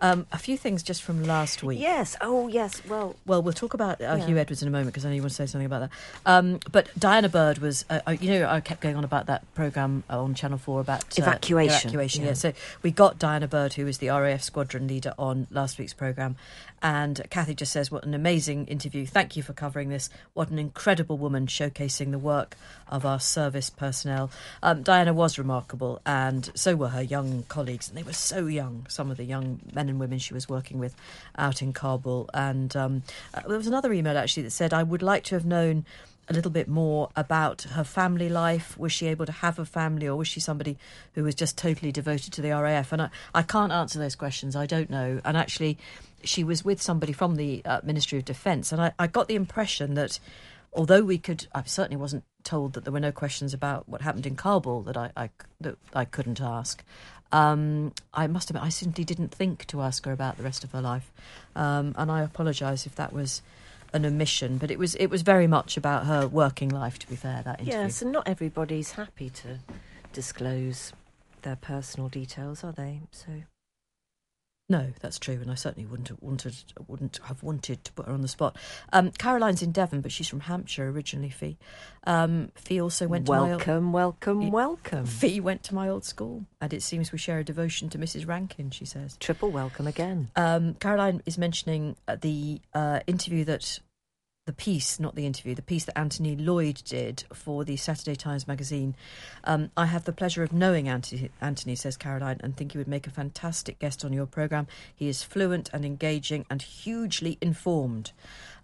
Um, 0.00 0.26
a 0.32 0.38
few 0.38 0.56
things 0.56 0.82
just 0.82 1.02
from 1.02 1.22
last 1.24 1.62
week. 1.62 1.78
Yes. 1.80 2.16
Oh, 2.22 2.48
yes. 2.48 2.82
Well, 2.88 3.14
Well, 3.26 3.42
we'll 3.42 3.52
talk 3.52 3.74
about 3.74 4.00
uh, 4.00 4.16
Yeah. 4.18 4.26
Huw 4.26 4.36
Edwards 4.38 4.62
in 4.62 4.68
a 4.68 4.70
moment 4.70 4.88
because 4.88 5.04
I 5.04 5.10
know 5.10 5.16
you 5.16 5.20
want 5.20 5.32
to 5.32 5.36
say 5.36 5.44
something 5.44 5.66
about 5.66 5.80
that. 5.80 5.90
Um, 6.24 6.60
but 6.72 6.88
Diana 6.98 7.28
Bird 7.28 7.58
was, 7.58 7.84
uh, 7.90 8.00
uh, 8.06 8.12
you 8.12 8.30
know, 8.30 8.48
I 8.48 8.60
kept 8.60 8.80
going 8.80 8.96
on 8.96 9.04
about 9.04 9.26
that 9.26 9.42
program 9.54 10.02
on 10.08 10.34
Channel 10.34 10.58
Four 10.58 10.80
about 10.80 11.04
uh, 11.04 11.22
Evacuation. 11.22 11.90
Evacuation, 11.90 12.22
yeah. 12.22 12.28
Yeah. 12.28 12.34
So 12.34 12.52
we 12.82 12.90
got 12.92 13.18
Diana 13.18 13.46
Bird, 13.48 13.74
who 13.74 13.84
was 13.84 13.98
the 13.98 14.08
RAF 14.08 14.42
squadron 14.42 14.88
leader, 14.88 15.12
on 15.18 15.46
last 15.50 15.78
week's 15.78 15.92
program, 15.94 16.36
and 16.82 17.20
Kathy 17.28 17.54
just 17.54 17.72
says, 17.72 17.90
"What 17.90 18.04
an 18.04 18.14
amazing 18.14 18.66
interview! 18.66 19.04
Thank 19.04 19.36
you 19.36 19.42
for 19.42 19.52
covering 19.52 19.90
this. 19.90 20.08
What 20.32 20.48
an 20.50 20.58
incredible 20.58 21.18
woman, 21.18 21.46
showcasing 21.46 22.12
the 22.12 22.18
work 22.18 22.56
of 22.88 23.04
our 23.04 23.20
service 23.20 23.68
personnel." 23.70 24.05
Um, 24.08 24.82
Diana 24.82 25.12
was 25.12 25.38
remarkable, 25.38 26.00
and 26.06 26.50
so 26.54 26.76
were 26.76 26.88
her 26.88 27.02
young 27.02 27.44
colleagues, 27.48 27.88
and 27.88 27.96
they 27.96 28.02
were 28.02 28.12
so 28.12 28.46
young. 28.46 28.86
Some 28.88 29.10
of 29.10 29.16
the 29.16 29.24
young 29.24 29.60
men 29.74 29.88
and 29.88 29.98
women 29.98 30.18
she 30.18 30.34
was 30.34 30.48
working 30.48 30.78
with 30.78 30.94
out 31.36 31.62
in 31.62 31.72
Kabul, 31.72 32.28
and 32.34 32.74
um, 32.76 33.02
uh, 33.34 33.40
there 33.46 33.56
was 33.56 33.66
another 33.66 33.92
email 33.92 34.16
actually 34.16 34.44
that 34.44 34.50
said, 34.50 34.72
"I 34.72 34.82
would 34.82 35.02
like 35.02 35.24
to 35.24 35.34
have 35.34 35.46
known." 35.46 35.84
A 36.28 36.32
little 36.32 36.50
bit 36.50 36.66
more 36.66 37.08
about 37.14 37.62
her 37.62 37.84
family 37.84 38.28
life. 38.28 38.76
Was 38.76 38.90
she 38.90 39.06
able 39.06 39.26
to 39.26 39.32
have 39.32 39.60
a 39.60 39.64
family, 39.64 40.08
or 40.08 40.16
was 40.16 40.26
she 40.26 40.40
somebody 40.40 40.76
who 41.14 41.22
was 41.22 41.36
just 41.36 41.56
totally 41.56 41.92
devoted 41.92 42.32
to 42.32 42.42
the 42.42 42.50
RAF? 42.50 42.90
And 42.90 43.02
I, 43.02 43.10
I 43.32 43.42
can't 43.42 43.70
answer 43.70 44.00
those 44.00 44.16
questions. 44.16 44.56
I 44.56 44.66
don't 44.66 44.90
know. 44.90 45.20
And 45.24 45.36
actually, 45.36 45.78
she 46.24 46.42
was 46.42 46.64
with 46.64 46.82
somebody 46.82 47.12
from 47.12 47.36
the 47.36 47.62
uh, 47.64 47.80
Ministry 47.84 48.18
of 48.18 48.24
Defence, 48.24 48.72
and 48.72 48.82
I, 48.82 48.92
I 48.98 49.06
got 49.06 49.28
the 49.28 49.36
impression 49.36 49.94
that 49.94 50.18
although 50.76 51.02
we 51.02 51.18
could, 51.18 51.46
I 51.54 51.62
certainly 51.64 51.96
wasn't 51.96 52.24
told 52.46 52.72
that 52.72 52.84
there 52.84 52.92
were 52.92 53.00
no 53.00 53.12
questions 53.12 53.52
about 53.52 53.88
what 53.88 54.00
happened 54.00 54.26
in 54.26 54.36
Kabul 54.36 54.82
that 54.82 54.96
I, 54.96 55.10
I 55.16 55.30
that 55.60 55.76
I 55.92 56.04
couldn't 56.04 56.40
ask. 56.40 56.82
Um, 57.32 57.92
I 58.14 58.28
must 58.28 58.50
admit, 58.50 58.62
I 58.62 58.68
simply 58.68 59.04
didn't 59.04 59.34
think 59.34 59.66
to 59.66 59.82
ask 59.82 60.06
her 60.06 60.12
about 60.12 60.36
the 60.36 60.44
rest 60.44 60.62
of 60.62 60.70
her 60.70 60.80
life, 60.80 61.12
um, 61.56 61.94
and 61.98 62.10
I 62.10 62.22
apologise 62.22 62.86
if 62.86 62.94
that 62.94 63.12
was 63.12 63.42
an 63.92 64.06
omission. 64.06 64.58
But 64.58 64.70
it 64.70 64.78
was 64.78 64.94
it 64.94 65.08
was 65.08 65.22
very 65.22 65.46
much 65.46 65.76
about 65.76 66.06
her 66.06 66.26
working 66.26 66.68
life. 66.68 66.98
To 67.00 67.08
be 67.08 67.16
fair, 67.16 67.42
that 67.44 67.60
interview. 67.60 67.80
yes, 67.80 68.00
and 68.00 68.12
not 68.12 68.28
everybody's 68.28 68.92
happy 68.92 69.28
to 69.30 69.58
disclose 70.12 70.92
their 71.42 71.56
personal 71.56 72.08
details, 72.08 72.64
are 72.64 72.72
they? 72.72 73.00
So 73.10 73.42
No, 74.68 74.92
that's 75.00 75.20
true, 75.20 75.38
and 75.40 75.48
I 75.48 75.54
certainly 75.54 75.86
wouldn't 75.86 76.08
have 76.08 76.20
wanted 76.20 76.54
wouldn't 76.88 77.20
have 77.24 77.44
wanted 77.44 77.84
to 77.84 77.92
put 77.92 78.06
her 78.06 78.12
on 78.12 78.22
the 78.22 78.28
spot. 78.28 78.56
Um, 78.92 79.12
Caroline's 79.12 79.62
in 79.62 79.70
Devon, 79.70 80.00
but 80.00 80.10
she's 80.10 80.26
from 80.26 80.40
Hampshire 80.40 80.88
originally. 80.88 81.30
Fi, 81.30 81.56
um, 82.04 82.50
Fi 82.56 82.80
also 82.80 83.06
went 83.06 83.26
to 83.26 83.32
my 83.32 83.38
old, 83.38 83.48
welcome, 83.50 83.92
welcome, 83.92 84.50
welcome. 84.50 85.06
Fi 85.06 85.38
went 85.38 85.62
to 85.64 85.74
my 85.74 85.88
old 85.88 86.04
school, 86.04 86.46
and 86.60 86.74
it 86.74 86.82
seems 86.82 87.12
we 87.12 87.18
share 87.18 87.38
a 87.38 87.44
devotion 87.44 87.88
to 87.90 87.98
Mrs. 87.98 88.26
Rankin. 88.26 88.70
She 88.70 88.84
says. 88.84 89.16
Triple 89.18 89.52
welcome 89.52 89.86
again. 89.86 90.30
Um, 90.34 90.74
Caroline 90.74 91.22
is 91.26 91.38
mentioning 91.38 91.94
uh, 92.08 92.16
the 92.20 92.60
uh, 92.74 93.00
interview 93.06 93.44
that 93.44 93.78
the 94.46 94.52
piece, 94.52 95.00
not 95.00 95.16
the 95.16 95.26
interview, 95.26 95.56
the 95.56 95.60
piece 95.62 95.84
that 95.84 95.98
Anthony 95.98 96.36
Loyd 96.36 96.82
did 96.84 97.24
for 97.32 97.64
the 97.64 97.76
Saturday 97.76 98.14
Times 98.14 98.46
magazine. 98.46 98.94
Um, 99.42 99.70
I 99.76 99.86
have 99.86 100.04
the 100.04 100.12
pleasure 100.12 100.44
of 100.44 100.52
knowing 100.52 100.88
Anthony, 100.88 101.30
Anthony, 101.40 101.74
says 101.74 101.96
Caroline, 101.96 102.40
and 102.44 102.56
think 102.56 102.72
he 102.72 102.78
would 102.78 102.86
make 102.86 103.08
a 103.08 103.10
fantastic 103.10 103.80
guest 103.80 104.04
on 104.04 104.12
your 104.12 104.26
programme. 104.26 104.68
He 104.94 105.08
is 105.08 105.24
fluent 105.24 105.68
and 105.72 105.84
engaging 105.84 106.46
and 106.48 106.62
hugely 106.62 107.38
informed. 107.40 108.12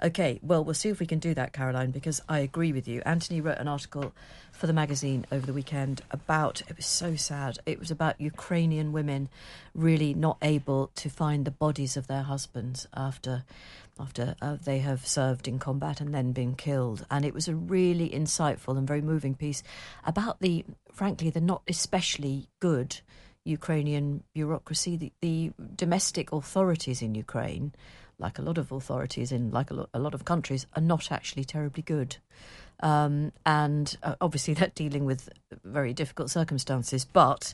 Okay, 0.02 0.40
well, 0.42 0.64
we'll 0.64 0.75
see 0.75 0.88
if 0.88 0.99
we 0.99 1.06
can 1.06 1.21
do 1.21 1.32
that, 1.35 1.52
Caroline, 1.52 1.92
because 1.92 2.21
I 2.28 2.40
agree 2.40 2.73
with 2.73 2.88
you. 2.88 3.02
Anthony 3.06 3.40
wrote 3.40 3.59
an 3.59 3.68
article 3.68 4.12
for 4.50 4.66
the 4.66 4.73
magazine 4.73 5.25
over 5.30 5.47
the 5.47 5.52
weekend 5.52 6.02
about 6.11 6.61
it 6.68 6.76
was 6.76 6.87
so 6.87 7.14
sad. 7.14 7.59
It 7.66 7.78
was 7.78 7.92
about 7.92 8.21
Ukrainian 8.21 8.90
women 8.90 9.28
really 9.76 10.12
not 10.12 10.38
able 10.42 10.90
to 10.97 11.09
find 11.09 11.44
the 11.44 11.52
bodies 11.52 11.97
of 11.97 12.09
their 12.09 12.23
husbands 12.23 12.88
after 12.94 13.44
after 14.00 14.35
uh, 14.42 14.56
they 14.64 14.78
have 14.80 15.06
served 15.06 15.47
in 15.47 15.61
combat 15.61 16.00
and 16.00 16.12
then 16.12 16.32
been 16.32 16.56
killed. 16.56 17.06
And 17.09 17.25
it 17.25 17.35
was 17.35 17.47
a 17.47 17.54
really 17.54 18.09
insightful 18.11 18.76
and 18.76 18.88
very 18.88 19.02
moving 19.02 19.37
piece 19.37 19.62
about 20.04 20.40
the, 20.40 20.64
frankly, 20.90 21.30
the 21.30 21.40
not 21.40 21.62
especially 21.68 22.49
good 22.59 23.00
Ukrainian 23.44 24.25
bureaucracy, 24.32 24.97
the, 24.97 25.12
the 25.21 25.52
domestic 25.76 26.32
authorities 26.32 27.02
in 27.02 27.14
Ukraine, 27.14 27.73
like 28.23 28.38
a 28.38 28.43
lot 28.43 28.57
of 28.57 28.73
authorities 28.73 29.33
in 29.33 29.50
like 29.50 29.71
a 29.71 29.75
lot, 29.75 29.91
a 29.93 29.99
lot 29.99 30.14
of 30.14 30.25
countries, 30.25 30.67
are 30.75 30.83
not 30.83 31.12
actually 31.12 31.45
terribly 31.45 31.83
good. 31.83 32.17
Um, 32.81 33.33
and 33.45 33.97
uh, 34.02 34.14
obviously, 34.21 34.55
they're 34.59 34.73
dealing 34.75 35.05
with 35.05 35.29
very 35.64 35.93
difficult 35.93 36.31
circumstances, 36.31 37.05
but 37.05 37.52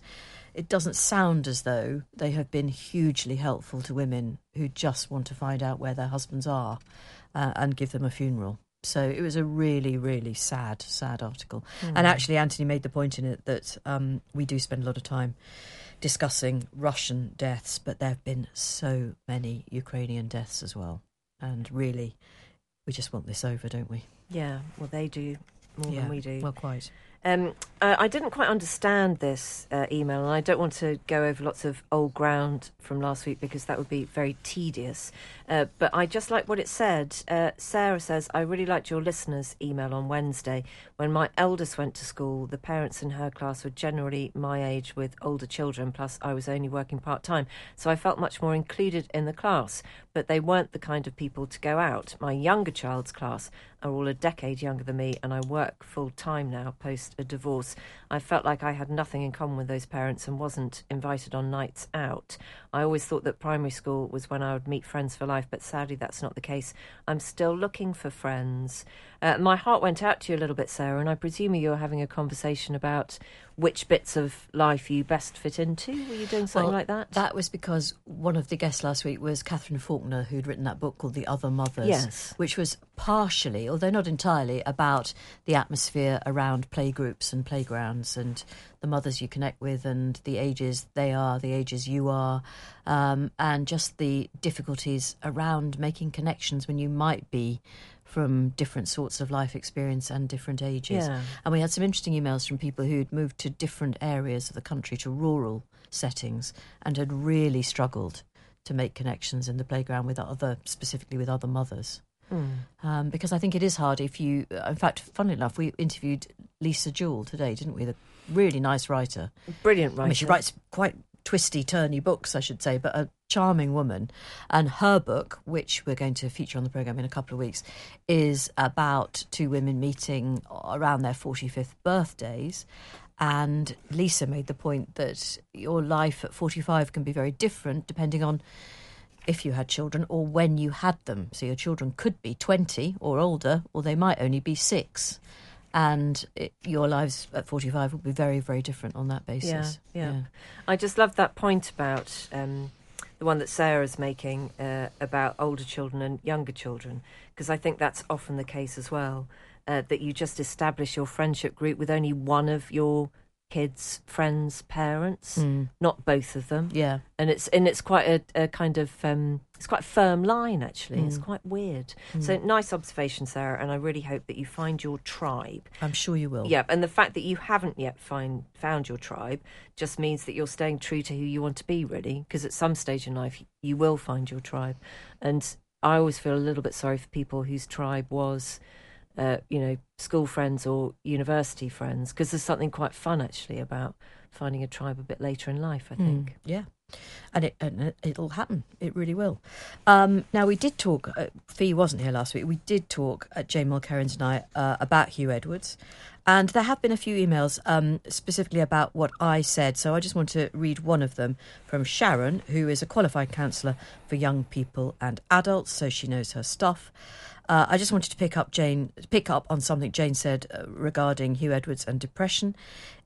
it 0.54 0.68
doesn't 0.68 0.96
sound 0.96 1.46
as 1.46 1.62
though 1.62 2.02
they 2.16 2.32
have 2.32 2.50
been 2.50 2.68
hugely 2.68 3.36
helpful 3.36 3.80
to 3.82 3.94
women 3.94 4.38
who 4.54 4.68
just 4.68 5.10
want 5.10 5.26
to 5.28 5.34
find 5.34 5.62
out 5.62 5.78
where 5.78 5.94
their 5.94 6.08
husbands 6.08 6.46
are 6.46 6.78
uh, 7.34 7.52
and 7.56 7.76
give 7.76 7.92
them 7.92 8.04
a 8.04 8.10
funeral. 8.10 8.58
So 8.84 9.08
it 9.08 9.20
was 9.20 9.36
a 9.36 9.44
really, 9.44 9.96
really 9.98 10.34
sad, 10.34 10.82
sad 10.82 11.22
article. 11.22 11.64
Mm. 11.82 11.92
And 11.96 12.06
actually, 12.06 12.36
Anthony 12.36 12.64
made 12.64 12.82
the 12.82 12.88
point 12.88 13.18
in 13.18 13.24
it 13.24 13.44
that 13.44 13.76
um, 13.84 14.20
we 14.34 14.44
do 14.44 14.58
spend 14.58 14.82
a 14.82 14.86
lot 14.86 14.96
of 14.96 15.02
time 15.02 15.34
discussing 16.00 16.68
Russian 16.74 17.34
deaths, 17.36 17.78
but 17.78 17.98
there 17.98 18.10
have 18.10 18.24
been 18.24 18.46
so 18.52 19.14
many 19.26 19.64
Ukrainian 19.70 20.28
deaths 20.28 20.62
as 20.62 20.76
well. 20.76 21.02
And 21.40 21.70
really, 21.72 22.16
we 22.86 22.92
just 22.92 23.12
want 23.12 23.26
this 23.26 23.44
over, 23.44 23.68
don't 23.68 23.90
we? 23.90 24.04
Yeah, 24.30 24.60
well, 24.76 24.88
they 24.90 25.08
do 25.08 25.36
more 25.76 25.92
yeah, 25.92 26.00
than 26.00 26.10
we 26.10 26.20
do. 26.20 26.40
Well, 26.42 26.52
quite. 26.52 26.90
Um, 27.24 27.54
uh, 27.80 27.96
I 27.98 28.08
didn't 28.08 28.30
quite 28.30 28.48
understand 28.48 29.18
this 29.18 29.66
uh, 29.72 29.86
email, 29.90 30.22
and 30.22 30.32
I 30.32 30.40
don't 30.40 30.58
want 30.58 30.72
to 30.74 30.98
go 31.06 31.24
over 31.24 31.42
lots 31.42 31.64
of 31.64 31.82
old 31.90 32.14
ground 32.14 32.70
from 32.80 33.00
last 33.00 33.26
week 33.26 33.40
because 33.40 33.64
that 33.64 33.78
would 33.78 33.88
be 33.88 34.04
very 34.04 34.36
tedious. 34.42 35.10
Uh, 35.48 35.64
but 35.78 35.94
I 35.94 36.04
just 36.04 36.30
like 36.30 36.46
what 36.46 36.58
it 36.58 36.68
said. 36.68 37.16
Uh, 37.26 37.52
Sarah 37.56 38.00
says, 38.00 38.28
I 38.34 38.40
really 38.40 38.66
liked 38.66 38.90
your 38.90 39.00
listeners' 39.00 39.56
email 39.62 39.94
on 39.94 40.06
Wednesday. 40.06 40.62
When 40.96 41.10
my 41.10 41.30
eldest 41.38 41.78
went 41.78 41.94
to 41.94 42.04
school, 42.04 42.46
the 42.46 42.58
parents 42.58 43.02
in 43.02 43.10
her 43.10 43.30
class 43.30 43.64
were 43.64 43.70
generally 43.70 44.30
my 44.34 44.62
age 44.62 44.94
with 44.94 45.16
older 45.22 45.46
children, 45.46 45.90
plus 45.90 46.18
I 46.20 46.34
was 46.34 46.48
only 46.48 46.68
working 46.68 46.98
part 46.98 47.22
time. 47.22 47.46
So 47.76 47.90
I 47.90 47.96
felt 47.96 48.18
much 48.18 48.42
more 48.42 48.54
included 48.54 49.08
in 49.14 49.24
the 49.24 49.32
class, 49.32 49.82
but 50.12 50.28
they 50.28 50.40
weren't 50.40 50.72
the 50.72 50.78
kind 50.78 51.06
of 51.06 51.16
people 51.16 51.46
to 51.46 51.60
go 51.60 51.78
out. 51.78 52.16
My 52.20 52.32
younger 52.32 52.72
child's 52.72 53.12
class 53.12 53.50
are 53.82 53.92
all 53.92 54.08
a 54.08 54.14
decade 54.14 54.60
younger 54.60 54.82
than 54.82 54.96
me, 54.96 55.14
and 55.22 55.32
I 55.32 55.40
work 55.40 55.84
full 55.84 56.10
time 56.10 56.50
now 56.50 56.74
post 56.80 57.14
a 57.18 57.24
divorce. 57.24 57.76
I 58.10 58.18
felt 58.18 58.44
like 58.44 58.62
I 58.62 58.72
had 58.72 58.90
nothing 58.90 59.22
in 59.22 59.32
common 59.32 59.56
with 59.56 59.68
those 59.68 59.86
parents 59.86 60.26
and 60.26 60.38
wasn't 60.38 60.82
invited 60.90 61.34
on 61.34 61.50
nights 61.50 61.86
out. 61.94 62.36
I 62.72 62.82
always 62.82 63.04
thought 63.04 63.24
that 63.24 63.38
primary 63.38 63.70
school 63.70 64.08
was 64.08 64.28
when 64.28 64.42
I 64.42 64.54
would 64.54 64.66
meet 64.66 64.84
friends 64.84 65.14
for 65.14 65.26
life, 65.26 65.37
but 65.50 65.62
sadly 65.62 65.96
that's 65.96 66.22
not 66.22 66.34
the 66.34 66.40
case. 66.40 66.74
I'm 67.06 67.20
still 67.20 67.56
looking 67.56 67.94
for 67.94 68.10
friends. 68.10 68.84
Uh, 69.20 69.38
my 69.38 69.56
heart 69.56 69.82
went 69.82 70.02
out 70.02 70.20
to 70.20 70.32
you 70.32 70.38
a 70.38 70.40
little 70.40 70.56
bit, 70.56 70.70
Sarah, 70.70 71.00
and 71.00 71.08
I 71.08 71.14
presume 71.14 71.54
you're 71.54 71.76
having 71.76 72.00
a 72.02 72.06
conversation 72.06 72.74
about 72.74 73.18
which 73.58 73.88
bits 73.88 74.16
of 74.16 74.46
life 74.52 74.88
you 74.88 75.02
best 75.02 75.36
fit 75.36 75.58
into. 75.58 75.90
Were 75.90 76.14
you 76.14 76.26
doing 76.26 76.46
something 76.46 76.70
well, 76.70 76.78
like 76.78 76.86
that? 76.86 77.10
That 77.10 77.34
was 77.34 77.48
because 77.48 77.92
one 78.04 78.36
of 78.36 78.46
the 78.50 78.56
guests 78.56 78.84
last 78.84 79.04
week 79.04 79.20
was 79.20 79.42
Katherine 79.42 79.80
Faulkner, 79.80 80.22
who'd 80.22 80.46
written 80.46 80.62
that 80.62 80.78
book 80.78 80.96
called 80.98 81.14
The 81.14 81.26
Other 81.26 81.50
Mothers, 81.50 81.88
yes. 81.88 82.34
which 82.36 82.56
was 82.56 82.76
partially, 82.94 83.68
although 83.68 83.90
not 83.90 84.06
entirely, 84.06 84.62
about 84.64 85.12
the 85.44 85.56
atmosphere 85.56 86.20
around 86.24 86.70
playgroups 86.70 87.32
and 87.32 87.44
playgrounds 87.44 88.16
and 88.16 88.44
the 88.80 88.86
mothers 88.86 89.20
you 89.20 89.26
connect 89.26 89.60
with 89.60 89.84
and 89.84 90.20
the 90.22 90.38
ages 90.38 90.86
they 90.94 91.12
are, 91.12 91.40
the 91.40 91.52
ages 91.52 91.88
you 91.88 92.08
are, 92.08 92.44
um, 92.86 93.32
and 93.40 93.66
just 93.66 93.98
the 93.98 94.30
difficulties 94.40 95.16
around 95.24 95.80
making 95.80 96.12
connections 96.12 96.68
when 96.68 96.78
you 96.78 96.88
might 96.88 97.28
be 97.32 97.60
from 98.08 98.48
different 98.50 98.88
sorts 98.88 99.20
of 99.20 99.30
life 99.30 99.54
experience 99.54 100.10
and 100.10 100.28
different 100.28 100.62
ages. 100.62 101.06
Yeah. 101.06 101.20
And 101.44 101.52
we 101.52 101.60
had 101.60 101.70
some 101.70 101.84
interesting 101.84 102.14
emails 102.14 102.48
from 102.48 102.56
people 102.56 102.86
who'd 102.86 103.12
moved 103.12 103.38
to 103.38 103.50
different 103.50 103.98
areas 104.00 104.48
of 104.48 104.54
the 104.54 104.62
country, 104.62 104.96
to 104.98 105.10
rural 105.10 105.62
settings, 105.90 106.54
and 106.82 106.96
had 106.96 107.12
really 107.12 107.62
struggled 107.62 108.22
to 108.64 108.72
make 108.72 108.94
connections 108.94 109.48
in 109.48 109.58
the 109.58 109.64
playground 109.64 110.06
with 110.06 110.18
other, 110.18 110.56
specifically 110.64 111.18
with 111.18 111.28
other 111.28 111.46
mothers. 111.46 112.00
Mm. 112.32 112.48
Um, 112.82 113.08
because 113.10 113.32
I 113.32 113.38
think 113.38 113.54
it 113.54 113.62
is 113.62 113.76
hard 113.76 114.00
if 114.00 114.20
you, 114.20 114.46
in 114.50 114.76
fact, 114.76 115.00
funnily 115.00 115.34
enough, 115.34 115.58
we 115.58 115.72
interviewed 115.78 116.26
Lisa 116.60 116.90
Jewell 116.90 117.24
today, 117.24 117.54
didn't 117.54 117.74
we? 117.74 117.84
The 117.84 117.94
really 118.32 118.60
nice 118.60 118.88
writer. 118.88 119.30
Brilliant 119.62 119.92
writer. 119.92 120.02
I 120.02 120.06
mean, 120.06 120.14
she 120.14 120.26
writes 120.26 120.52
quite 120.70 120.96
twisty, 121.28 121.62
turny 121.62 122.02
books, 122.02 122.34
I 122.34 122.40
should 122.40 122.62
say, 122.62 122.78
but 122.78 122.96
a 122.96 123.10
charming 123.28 123.74
woman. 123.74 124.10
And 124.48 124.66
her 124.66 124.98
book, 124.98 125.40
which 125.44 125.84
we're 125.84 125.94
going 125.94 126.14
to 126.14 126.30
feature 126.30 126.56
on 126.56 126.64
the 126.64 126.70
programme 126.70 126.98
in 126.98 127.04
a 127.04 127.10
couple 127.10 127.34
of 127.34 127.38
weeks, 127.38 127.62
is 128.08 128.50
about 128.56 129.26
two 129.30 129.50
women 129.50 129.78
meeting 129.78 130.40
around 130.50 131.02
their 131.02 131.12
45th 131.12 131.74
birthdays. 131.84 132.64
And 133.20 133.76
Lisa 133.90 134.26
made 134.26 134.46
the 134.46 134.54
point 134.54 134.94
that 134.94 135.36
your 135.52 135.82
life 135.82 136.24
at 136.24 136.32
45 136.32 136.94
can 136.94 137.02
be 137.02 137.12
very 137.12 137.32
different 137.32 137.86
depending 137.86 138.24
on 138.24 138.40
if 139.26 139.44
you 139.44 139.52
had 139.52 139.68
children 139.68 140.06
or 140.08 140.24
when 140.24 140.56
you 140.56 140.70
had 140.70 140.96
them. 141.04 141.28
So 141.34 141.44
your 141.44 141.56
children 141.56 141.92
could 141.94 142.22
be 142.22 142.36
20 142.36 142.96
or 143.00 143.18
older, 143.18 143.64
or 143.74 143.82
they 143.82 143.96
might 143.96 144.18
only 144.18 144.40
be 144.40 144.54
six 144.54 145.20
and 145.74 146.24
it, 146.34 146.52
your 146.64 146.88
lives 146.88 147.28
at 147.32 147.46
45 147.46 147.92
will 147.92 148.00
be 148.00 148.10
very, 148.10 148.40
very 148.40 148.62
different 148.62 148.96
on 148.96 149.08
that 149.08 149.26
basis. 149.26 149.78
Yeah, 149.92 150.02
yeah. 150.02 150.12
yeah. 150.12 150.22
I 150.66 150.76
just 150.76 150.98
love 150.98 151.16
that 151.16 151.34
point 151.34 151.70
about 151.70 152.28
um, 152.32 152.70
the 153.18 153.24
one 153.24 153.38
that 153.38 153.48
Sarah's 153.48 153.98
making 153.98 154.50
uh, 154.58 154.88
about 155.00 155.34
older 155.38 155.64
children 155.64 156.02
and 156.02 156.18
younger 156.22 156.52
children, 156.52 157.02
because 157.34 157.50
I 157.50 157.56
think 157.56 157.78
that's 157.78 158.04
often 158.08 158.36
the 158.36 158.44
case 158.44 158.78
as 158.78 158.90
well. 158.90 159.28
Uh, 159.66 159.82
that 159.88 160.00
you 160.00 160.14
just 160.14 160.40
establish 160.40 160.96
your 160.96 161.04
friendship 161.04 161.54
group 161.54 161.76
with 161.76 161.90
only 161.90 162.10
one 162.10 162.48
of 162.48 162.72
your 162.72 163.10
kids, 163.50 164.02
friends, 164.04 164.62
parents, 164.62 165.38
mm. 165.38 165.68
not 165.80 166.04
both 166.04 166.36
of 166.36 166.48
them. 166.48 166.68
Yeah, 166.72 166.98
and 167.18 167.30
it's 167.30 167.48
and 167.48 167.66
it's 167.66 167.80
quite 167.80 168.06
a, 168.06 168.42
a 168.42 168.48
kind 168.48 168.76
of 168.76 168.92
um, 169.02 169.40
it's 169.56 169.66
quite 169.66 169.80
a 169.80 169.84
firm 169.84 170.22
line 170.22 170.62
actually. 170.62 170.98
Mm. 170.98 171.06
It's 171.06 171.18
quite 171.18 171.44
weird. 171.44 171.94
Mm. 172.12 172.22
So 172.22 172.36
nice 172.38 172.72
observation, 172.72 173.26
Sarah, 173.26 173.60
and 173.60 173.70
I 173.70 173.76
really 173.76 174.02
hope 174.02 174.26
that 174.26 174.36
you 174.36 174.44
find 174.44 174.82
your 174.82 174.98
tribe. 174.98 175.68
I'm 175.80 175.92
sure 175.92 176.16
you 176.16 176.28
will. 176.28 176.46
Yeah, 176.46 176.64
and 176.68 176.82
the 176.82 176.88
fact 176.88 177.14
that 177.14 177.22
you 177.22 177.36
haven't 177.36 177.78
yet 177.78 177.98
find 177.98 178.44
found 178.54 178.88
your 178.88 178.98
tribe 178.98 179.40
just 179.76 179.98
means 179.98 180.24
that 180.24 180.34
you're 180.34 180.46
staying 180.46 180.80
true 180.80 181.02
to 181.02 181.14
who 181.16 181.24
you 181.24 181.40
want 181.40 181.56
to 181.56 181.66
be, 181.66 181.84
really. 181.84 182.24
Because 182.28 182.44
at 182.44 182.52
some 182.52 182.74
stage 182.74 183.06
in 183.06 183.14
life, 183.14 183.42
you 183.62 183.76
will 183.76 183.96
find 183.96 184.30
your 184.30 184.40
tribe, 184.40 184.76
and 185.22 185.56
I 185.82 185.96
always 185.96 186.18
feel 186.18 186.34
a 186.34 186.36
little 186.36 186.62
bit 186.62 186.74
sorry 186.74 186.98
for 186.98 187.08
people 187.08 187.44
whose 187.44 187.66
tribe 187.66 188.06
was 188.10 188.60
uh, 189.18 189.38
you 189.50 189.58
know, 189.58 189.76
school 189.98 190.26
friends 190.26 190.66
or 190.66 190.94
university 191.02 191.68
friends, 191.68 192.12
because 192.12 192.30
there's 192.30 192.42
something 192.42 192.70
quite 192.70 192.94
fun 192.94 193.20
actually 193.20 193.58
about 193.58 193.96
finding 194.30 194.62
a 194.62 194.66
tribe 194.66 194.98
a 194.98 195.02
bit 195.02 195.20
later 195.20 195.50
in 195.50 195.60
life. 195.60 195.88
I 195.90 195.94
hmm. 195.94 196.06
think. 196.06 196.30
Mm, 196.30 196.34
yeah. 196.44 196.62
And, 197.34 197.44
it, 197.44 197.56
and 197.60 197.92
it'll 198.02 198.30
happen. 198.30 198.64
It 198.80 198.96
really 198.96 199.12
will. 199.12 199.42
Um, 199.86 200.24
now 200.32 200.46
we 200.46 200.56
did 200.56 200.78
talk. 200.78 201.10
Uh, 201.18 201.26
Fi 201.46 201.74
wasn't 201.74 202.00
here 202.00 202.12
last 202.12 202.32
week. 202.32 202.46
We 202.46 202.60
did 202.64 202.88
talk 202.88 203.28
at 203.32 203.44
uh, 203.44 203.46
Jane 203.46 203.68
Mulkerrins 203.68 204.14
and 204.14 204.22
I 204.22 204.44
uh, 204.54 204.78
about 204.80 205.10
Huw 205.10 205.30
Edwards, 205.30 205.76
and 206.26 206.48
there 206.50 206.62
have 206.62 206.80
been 206.80 206.92
a 206.92 206.96
few 206.96 207.16
emails 207.16 207.58
um, 207.66 208.00
specifically 208.08 208.60
about 208.60 208.94
what 208.94 209.10
I 209.20 209.42
said. 209.42 209.76
So 209.76 209.94
I 209.94 210.00
just 210.00 210.14
want 210.14 210.30
to 210.30 210.48
read 210.54 210.78
one 210.80 211.02
of 211.02 211.16
them 211.16 211.36
from 211.66 211.84
Sharon, 211.84 212.42
who 212.46 212.68
is 212.68 212.80
a 212.80 212.86
qualified 212.86 213.32
counsellor 213.32 213.76
for 214.06 214.14
young 214.14 214.44
people 214.44 214.94
and 215.00 215.20
adults, 215.30 215.72
so 215.72 215.90
she 215.90 216.06
knows 216.06 216.32
her 216.32 216.42
stuff. 216.42 216.90
Uh, 217.48 217.64
I 217.66 217.78
just 217.78 217.92
wanted 217.92 218.10
to 218.10 218.16
pick 218.16 218.36
up 218.36 218.50
Jane, 218.50 218.92
pick 219.08 219.30
up 219.30 219.46
on 219.48 219.62
something 219.62 219.90
Jane 219.90 220.12
said 220.12 220.46
uh, 220.52 220.64
regarding 220.66 221.36
Huw 221.36 221.50
Edwards 221.50 221.86
and 221.86 221.98
depression. 221.98 222.54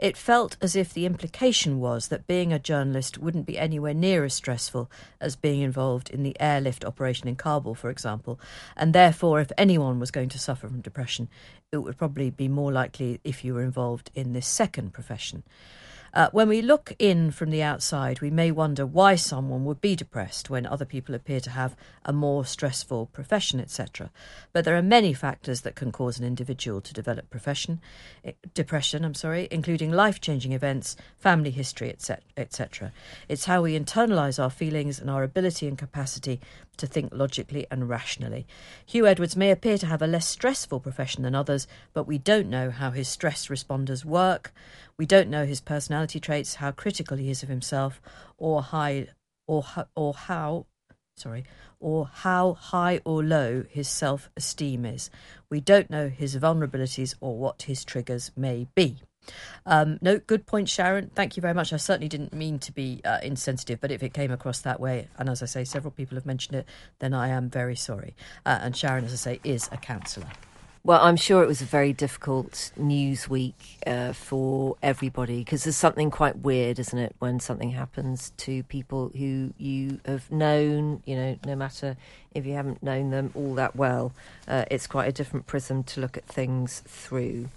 It 0.01 0.17
felt 0.17 0.57
as 0.61 0.75
if 0.75 0.93
the 0.93 1.07
implication 1.07 1.79
was 1.79 2.09
that 2.09 2.27
being 2.27 2.53
a 2.53 2.59
journalist 2.59 3.19
wouldn't 3.19 3.47
be 3.47 3.57
anywhere 3.57 3.95
near 3.95 4.25
as 4.25 4.35
stressful 4.35 4.91
as 5.21 5.37
being 5.37 5.61
involved 5.61 6.11
in 6.11 6.25
the 6.25 6.37
airlift 6.41 6.85
operation 6.85 7.29
in 7.29 7.37
Kabul, 7.37 7.77
for 7.77 7.89
example, 7.89 8.41
and 8.77 8.93
therefore, 8.93 9.41
if 9.41 9.53
anyone 9.57 10.01
was 10.01 10.11
going 10.11 10.29
to 10.31 10.41
suffer 10.41 10.67
from 10.67 10.81
depression, 10.81 11.29
it 11.71 11.77
would 11.77 11.97
probably 11.97 12.31
be 12.31 12.49
more 12.49 12.73
likely 12.73 13.21
if 13.23 13.45
you 13.45 13.55
were 13.55 13.63
involved 13.63 14.11
in 14.13 14.33
this 14.33 14.49
second 14.49 14.93
profession. 14.93 15.45
Uh, 16.15 16.29
when 16.33 16.47
we 16.47 16.61
look 16.61 16.93
in 16.99 17.31
from 17.31 17.51
the 17.51 17.63
outside, 17.63 18.21
we 18.21 18.31
may 18.31 18.51
wonder 18.51 18.85
why 18.85 19.15
someone 19.15 19.65
would 19.65 19.81
be 19.81 19.97
depressed 19.97 20.51
when 20.51 20.67
other 20.67 20.85
people 20.85 21.15
appear 21.15 21.41
to 21.41 21.49
have 21.51 21.75
a 22.05 22.13
more 22.13 22.45
stressful 22.45 23.07
profession, 23.07 23.59
etc. 23.59 24.11
But 24.53 24.67
there 24.67 24.77
are 24.77 24.83
many 24.83 25.15
factors 25.15 25.63
that 25.63 25.75
can 25.75 25.91
cause 25.91 26.19
an 26.19 26.27
individual 26.27 26.83
to 26.83 26.93
develop 26.93 27.31
profession, 27.31 27.81
eh, 28.25 28.33
depression, 28.53 29.07
I'm 29.07 29.15
sorry, 29.15 29.49
including 29.51 29.91
life-changing 29.91 30.53
events, 30.53 30.97
family 31.19 31.51
history, 31.51 31.89
etc. 31.89 32.23
etc. 32.37 32.93
It's 33.29 33.47
how 33.47 33.63
we 33.63 33.79
internalize 33.79 34.43
our 34.43 34.51
feelings 34.51 34.99
and 34.99 35.09
our 35.09 35.23
ability 35.23 35.67
and 35.67 35.79
capacity 35.79 36.41
to 36.77 36.87
think 36.87 37.13
logically 37.13 37.67
and 37.71 37.89
rationally. 37.89 38.47
Huw 38.89 39.09
Edwards 39.09 39.37
may 39.37 39.51
appear 39.51 39.79
to 39.79 39.87
have 39.87 40.03
a 40.03 40.07
less 40.07 40.27
stressful 40.27 40.81
profession 40.81 41.23
than 41.23 41.35
others, 41.35 41.67
but 41.93 42.07
we 42.07 42.19
don't 42.19 42.49
know 42.49 42.71
how 42.71 42.91
his 42.91 43.09
stress 43.09 43.49
responders 43.49 44.05
work. 44.05 44.53
We 44.97 45.07
don't 45.07 45.31
know 45.31 45.45
his 45.45 45.61
personality 45.61 46.21
traits, 46.21 46.57
how 46.57 46.73
critical 46.73 47.17
he 47.17 47.31
is 47.31 47.43
of 47.43 47.49
himself, 47.49 48.01
or 48.39 48.63
high, 48.63 49.09
or 49.47 49.65
or 49.95 50.15
how, 50.15 50.67
sorry, 51.17 51.45
or 51.81 52.07
how 52.07 52.55
high 52.55 53.01
or 53.05 53.23
low 53.23 53.65
his 53.69 53.89
self-esteem 53.89 54.85
is. 54.85 55.11
We 55.51 55.61
don't 55.61 55.91
know 55.91 56.09
his 56.09 56.37
vulnerabilities 56.37 57.15
or 57.21 57.37
what 57.37 57.63
his 57.63 57.85
triggers 57.85 58.31
may 58.37 58.67
be. 58.75 58.99
Um, 59.67 59.99
no, 60.01 60.19
good 60.19 60.47
point, 60.47 60.69
Sharon. 60.69 61.11
Thank 61.15 61.37
you 61.37 61.41
very 61.41 61.55
much. 61.55 61.73
I 61.73 61.77
certainly 61.77 62.09
didn't 62.09 62.33
mean 62.33 62.59
to 62.61 62.73
be 62.73 63.01
uh, 63.05 63.19
insensitive, 63.23 63.81
but 63.81 63.91
if 63.91 64.03
it 64.03 64.13
came 64.13 64.31
across 64.31 64.61
that 64.61 64.81
way, 64.81 65.09
and 65.19 65.29
as 65.29 65.43
I 65.43 65.47
say, 65.47 65.65
several 65.65 65.93
people 65.93 66.17
have 66.17 66.27
mentioned 66.27 66.57
it, 66.57 66.67
then 66.99 67.15
I 67.15 67.29
am 67.29 67.49
very 67.49 67.77
sorry. 67.77 68.15
Uh, 68.45 68.59
and 68.63 68.77
Sharon, 68.77 69.05
as 69.05 69.13
I 69.13 69.17
say, 69.17 69.41
is 69.45 69.69
a 69.73 69.77
counsellor. 69.77 70.29
Well, 70.85 71.01
I'm 71.01 71.15
sure 71.15 71.45
it 71.45 71.47
was 71.47 71.63
a 71.63 71.65
very 71.65 71.93
difficult 71.93 72.73
news 72.77 73.29
week 73.29 73.79
uh, 73.87 74.13
for 74.13 74.77
everybody 74.83 75.39
because 75.39 75.63
there's 75.63 75.77
something 75.77 76.11
quite 76.11 76.39
weird, 76.39 76.81
isn't 76.81 76.99
it, 76.99 77.15
when 77.21 77.39
something 77.39 77.71
happens 77.71 78.33
to 78.39 78.65
people 78.65 79.13
who 79.17 79.55
you 79.59 80.01
have 80.05 80.29
known, 80.33 81.01
you 81.07 81.15
know, 81.15 81.39
no 81.47 81.55
matter 81.55 81.97
if 82.35 82.45
you 82.45 82.55
haven't 82.55 82.83
known 82.83 83.11
them 83.11 83.31
all 83.37 83.55
that 83.55 83.77
well. 83.77 84.13
Uh, 84.49 84.65
it's 84.73 84.89
quite 84.89 85.07
a 85.07 85.13
different 85.13 85.47
prism 85.47 85.85
to 85.85 86.01
look 86.01 86.17
at 86.17 86.25
things 86.25 86.83
through. 86.85 87.49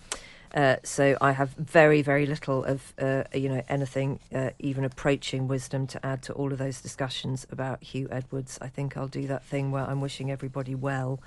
Uh, 0.53 0.77
so 0.83 1.17
I 1.19 1.31
have 1.31 1.49
very, 1.51 2.01
very 2.01 2.25
little 2.25 2.63
of, 2.63 2.93
uh, 2.99 3.23
you 3.33 3.49
know, 3.49 3.63
anything 3.67 4.19
uh, 4.33 4.51
even 4.59 4.85
approaching 4.85 5.47
wisdom 5.47 5.87
to 5.87 6.05
add 6.05 6.21
to 6.23 6.33
all 6.33 6.51
of 6.51 6.57
those 6.57 6.81
discussions 6.81 7.45
about 7.51 7.81
Huw 7.81 8.07
Edwards. 8.11 8.57
I 8.61 8.67
think 8.67 8.95
I'll 8.95 9.07
do 9.07 9.27
that 9.27 9.43
thing 9.43 9.71
where 9.71 9.83
I'm 9.83 10.01
wishing 10.01 10.31
everybody 10.31 10.75
well 10.75 11.19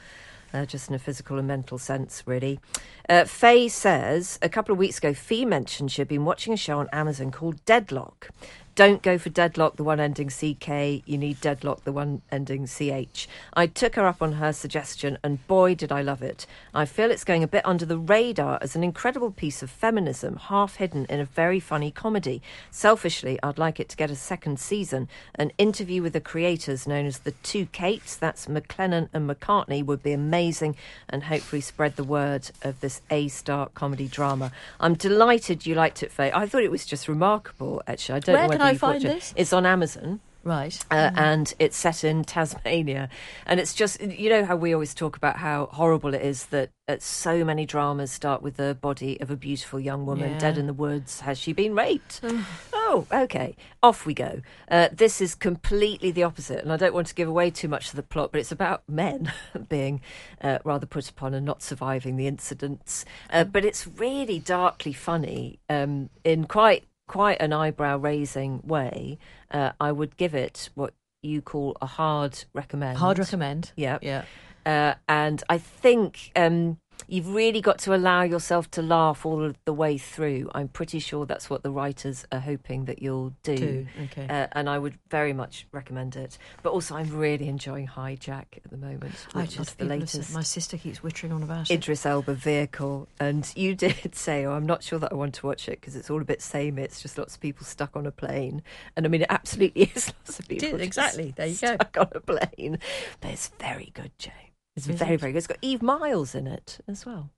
uh, 0.53 0.65
just 0.65 0.89
in 0.89 0.95
a 0.95 0.99
physical 0.99 1.39
and 1.39 1.47
mental 1.47 1.79
sense, 1.79 2.23
really. 2.27 2.61
Uh, 3.09 3.25
Faye 3.25 3.69
says 3.69 4.39
a 4.43 4.49
couple 4.49 4.73
of 4.73 4.79
weeks 4.79 4.99
ago, 4.99 5.15
Fi 5.15 5.45
mentioned 5.45 5.93
she 5.93 6.01
had 6.01 6.09
been 6.09 6.25
watching 6.25 6.53
a 6.53 6.57
show 6.57 6.79
on 6.79 6.89
Amazon 6.93 7.31
called 7.31 7.65
Deadloch. 7.65 8.31
Don't 8.79 9.03
go 9.03 9.19
for 9.19 9.29
Deadlock, 9.29 9.75
the 9.75 9.83
one 9.83 9.99
ending 9.99 10.29
CK. 10.29 11.03
You 11.05 11.19
need 11.19 11.41
Deadloch, 11.41 11.83
the 11.83 11.91
one 11.91 12.23
ending 12.31 12.69
CH. 12.69 13.27
I 13.53 13.67
took 13.67 13.97
her 13.97 14.07
up 14.07 14.23
on 14.23 14.35
her 14.35 14.53
suggestion, 14.53 15.19
and 15.25 15.45
boy, 15.49 15.75
did 15.75 15.91
I 15.91 16.01
love 16.01 16.23
it. 16.23 16.47
I 16.73 16.85
feel 16.85 17.11
it's 17.11 17.25
going 17.25 17.43
a 17.43 17.49
bit 17.49 17.67
under 17.67 17.85
the 17.85 17.99
radar 17.99 18.57
as 18.63 18.77
an 18.77 18.85
incredible 18.85 19.33
piece 19.33 19.65
of 19.65 19.71
feminism, 19.71 20.37
half 20.37 20.77
hidden 20.77 21.07
in 21.07 21.19
a 21.19 21.25
very 21.25 21.59
funny 21.59 21.91
comedy. 21.91 22.41
Selfishly, 22.71 23.37
I'd 23.43 23.59
like 23.59 23.81
it 23.81 23.89
to 23.89 23.97
get 23.97 24.13
a 24.13 24.15
second 24.15 24.61
season. 24.61 25.09
An 25.35 25.51
interview 25.59 26.01
with 26.01 26.13
the 26.13 26.21
creators, 26.21 26.87
known 26.87 27.07
as 27.07 27.19
the 27.19 27.33
Two 27.33 27.67
Kates, 27.67 28.15
that's 28.15 28.47
McLennan 28.47 29.09
and 29.13 29.29
McCartney, 29.29 29.85
would 29.85 30.05
be 30.05 30.13
amazing 30.13 30.77
and 31.09 31.25
hopefully 31.25 31.63
spread 31.63 31.97
the 31.97 32.05
word 32.05 32.53
of 32.63 32.79
this 32.79 33.03
A 33.11 33.27
star 33.27 33.71
comedy 33.75 34.07
drama. 34.07 34.53
I'm 34.79 34.95
delighted 34.95 35.67
you 35.67 35.75
liked 35.75 36.05
it, 36.05 36.13
Faye. 36.13 36.31
I 36.33 36.47
thought 36.47 36.63
it 36.63 36.71
was 36.71 36.87
just 36.87 37.09
remarkable, 37.09 37.83
actually. 37.89 38.19
I 38.19 38.21
don't 38.21 38.35
Where 38.35 38.43
know 38.45 38.49
whether 38.51 38.68
I 38.69 38.75
find 38.79 39.05
it. 39.05 39.09
this? 39.09 39.35
It's 39.37 39.53
on 39.53 39.67
Amazon. 39.67 40.21
Right. 40.45 40.79
Uh, 40.91 41.11
and 41.15 41.53
it's 41.59 41.77
set 41.77 42.05
in 42.05 42.25
Tasmania. 42.25 43.11
And 43.45 43.61
it's 43.61 43.75
just, 43.75 44.01
you 44.01 44.31
know, 44.31 44.47
how 44.47 44.57
we 44.57 44.73
always 44.73 44.95
talk 44.95 45.17
about 45.17 45.37
how 45.37 45.67
horrible 45.73 46.15
it 46.15 46.23
is 46.23 46.47
that 46.47 46.71
uh, 46.89 46.97
so 47.01 47.45
many 47.45 47.67
dramas 47.67 48.11
start 48.13 48.41
with 48.41 48.57
the 48.57 48.75
body 48.81 49.21
of 49.21 49.31
a 49.31 49.37
beautiful 49.37 49.79
young 49.79 50.07
woman 50.07 50.31
Yeah. 50.31 50.39
dead 50.39 50.57
in 50.57 50.67
the 50.67 50.73
woods. 50.73 51.21
Has 51.21 51.39
she 51.39 51.53
been 51.53 51.75
raped? 51.75 52.23
oh, 52.73 53.07
okay. 53.13 53.57
Off 53.83 54.07
we 54.07 54.15
go. 54.15 54.41
Uh, 54.71 54.89
this 54.91 55.21
is 55.21 55.35
completely 55.35 56.13
the 56.13 56.23
opposite. 56.23 56.63
And 56.63 56.73
I 56.73 56.79
don't 56.79 56.95
want 56.95 57.09
to 57.09 57.15
give 57.15 57.29
away 57.29 57.51
too 57.51 57.69
much 57.69 57.91
of 57.91 57.97
the 57.97 58.03
plot, 58.03 58.31
but 58.33 58.41
it's 58.41 58.53
about 58.53 58.85
men 58.89 59.31
being 59.69 60.01
uh, 60.41 60.61
rather 60.65 60.87
put 60.87 61.11
upon 61.11 61.35
and 61.35 61.45
not 61.45 61.63
surviving 61.63 62.17
the 62.17 62.27
incidents. 62.27 63.05
Uh, 63.29 63.45
but 63.45 63.67
it's 63.67 63.87
really 63.87 64.39
darkly 64.39 64.95
funny 64.95 65.59
um, 65.69 66.09
in 66.25 66.47
quite 66.47 66.85
quite 67.09 67.41
an 67.41 67.53
eyebrow 67.53 67.97
raising 67.99 68.61
way, 68.65 69.19
uh, 69.51 69.73
I 69.81 69.91
would 69.91 70.17
give 70.17 70.35
it 70.35 70.71
what 70.75 70.95
you 71.23 71.43
call 71.43 71.77
a 71.83 71.87
hard 71.87 72.45
recommend. 72.55 72.99
Hard 72.99 73.19
recommend. 73.19 73.73
Yeah. 73.75 73.99
Yeah. 74.01 74.25
Uh, 74.65 74.95
and 75.09 75.43
I 75.49 75.59
think 75.59 76.31
um, 76.37 76.79
you've 77.07 77.35
really 77.35 77.61
got 77.61 77.79
to 77.81 77.95
allow 77.95 78.23
yourself 78.23 78.71
to 78.73 78.83
laugh 78.83 79.25
all 79.25 79.53
the 79.65 79.73
way 79.73 79.99
through. 79.99 80.51
I'm 80.55 80.69
pretty 80.69 80.99
sure 80.99 81.27
that's 81.27 81.49
what 81.49 81.63
the 81.63 81.71
writers 81.71 82.27
are 82.33 82.41
hoping 82.41 82.87
that 82.87 83.03
you'll 83.03 83.35
do. 83.43 83.57
Do, 83.57 83.87
okay. 84.05 84.27
Uh, 84.29 84.49
and 84.53 84.69
I 84.69 84.79
would 84.79 84.99
very 85.11 85.33
much 85.33 85.67
recommend 85.73 86.17
it. 86.17 86.39
But 86.63 86.71
also, 86.71 86.97
I'm 86.97 87.15
really 87.17 87.49
enjoying 87.49 87.87
Hijack 87.87 88.47
at 88.65 88.71
the 88.71 88.77
moment, 88.77 89.15
I 89.35 89.47
just 89.47 89.79
the 89.79 89.85
latest. 89.85 90.33
My 90.33 90.43
sister 90.43 90.77
keeps 90.77 91.01
wittering 91.01 91.33
on 91.33 91.43
about 91.43 91.71
it. 91.71 91.75
Idris 91.75 92.05
Elba 92.05 92.35
vehicle, 92.35 93.09
and 93.21 93.51
you 93.55 93.75
did 93.77 94.15
say, 94.15 94.45
"Oh, 94.45 94.53
I'm 94.53 94.67
not 94.67 94.83
sure 94.83 94.99
that 94.99 95.13
I 95.13 95.15
want 95.15 95.35
to 95.35 95.47
watch 95.47 95.69
it 95.69 95.81
because 95.81 95.97
it's 95.97 96.11
all 96.11 96.21
a 96.21 96.25
bit 96.25 96.43
samey. 96.43 96.83
It's 96.83 97.01
just 97.03 97.19
lots 97.19 97.35
of 97.35 97.41
people 97.41 97.65
stuck 97.65 97.97
on 97.97 98.07
a 98.07 98.11
plane." 98.13 98.63
And 98.97 99.07
I 99.07 99.09
mean, 99.09 99.23
it 99.23 99.29
absolutely 99.31 99.83
is 99.95 100.13
lots 100.27 100.39
of 100.39 100.49
people 100.49 100.71
just 100.71 100.85
exactly. 100.85 101.35
There 101.37 101.47
you 101.47 101.57
go. 101.57 101.75
stuck 101.75 101.97
on 101.99 102.09
a 102.15 102.21
plane. 102.21 102.79
But 103.21 103.31
it's 103.31 103.49
very 103.59 103.93
good, 103.95 104.11
Jane. 104.19 104.48
It's 104.87 104.95
Is 104.95 104.99
very, 104.99 105.15
it? 105.15 105.21
very 105.21 105.33
good. 105.33 105.39
It's 105.39 105.47
got 105.47 105.59
Eve 105.63 105.83
Myles 105.83 106.35
in 106.35 106.47
it 106.47 106.79
as 106.89 107.05
well. 107.07 107.31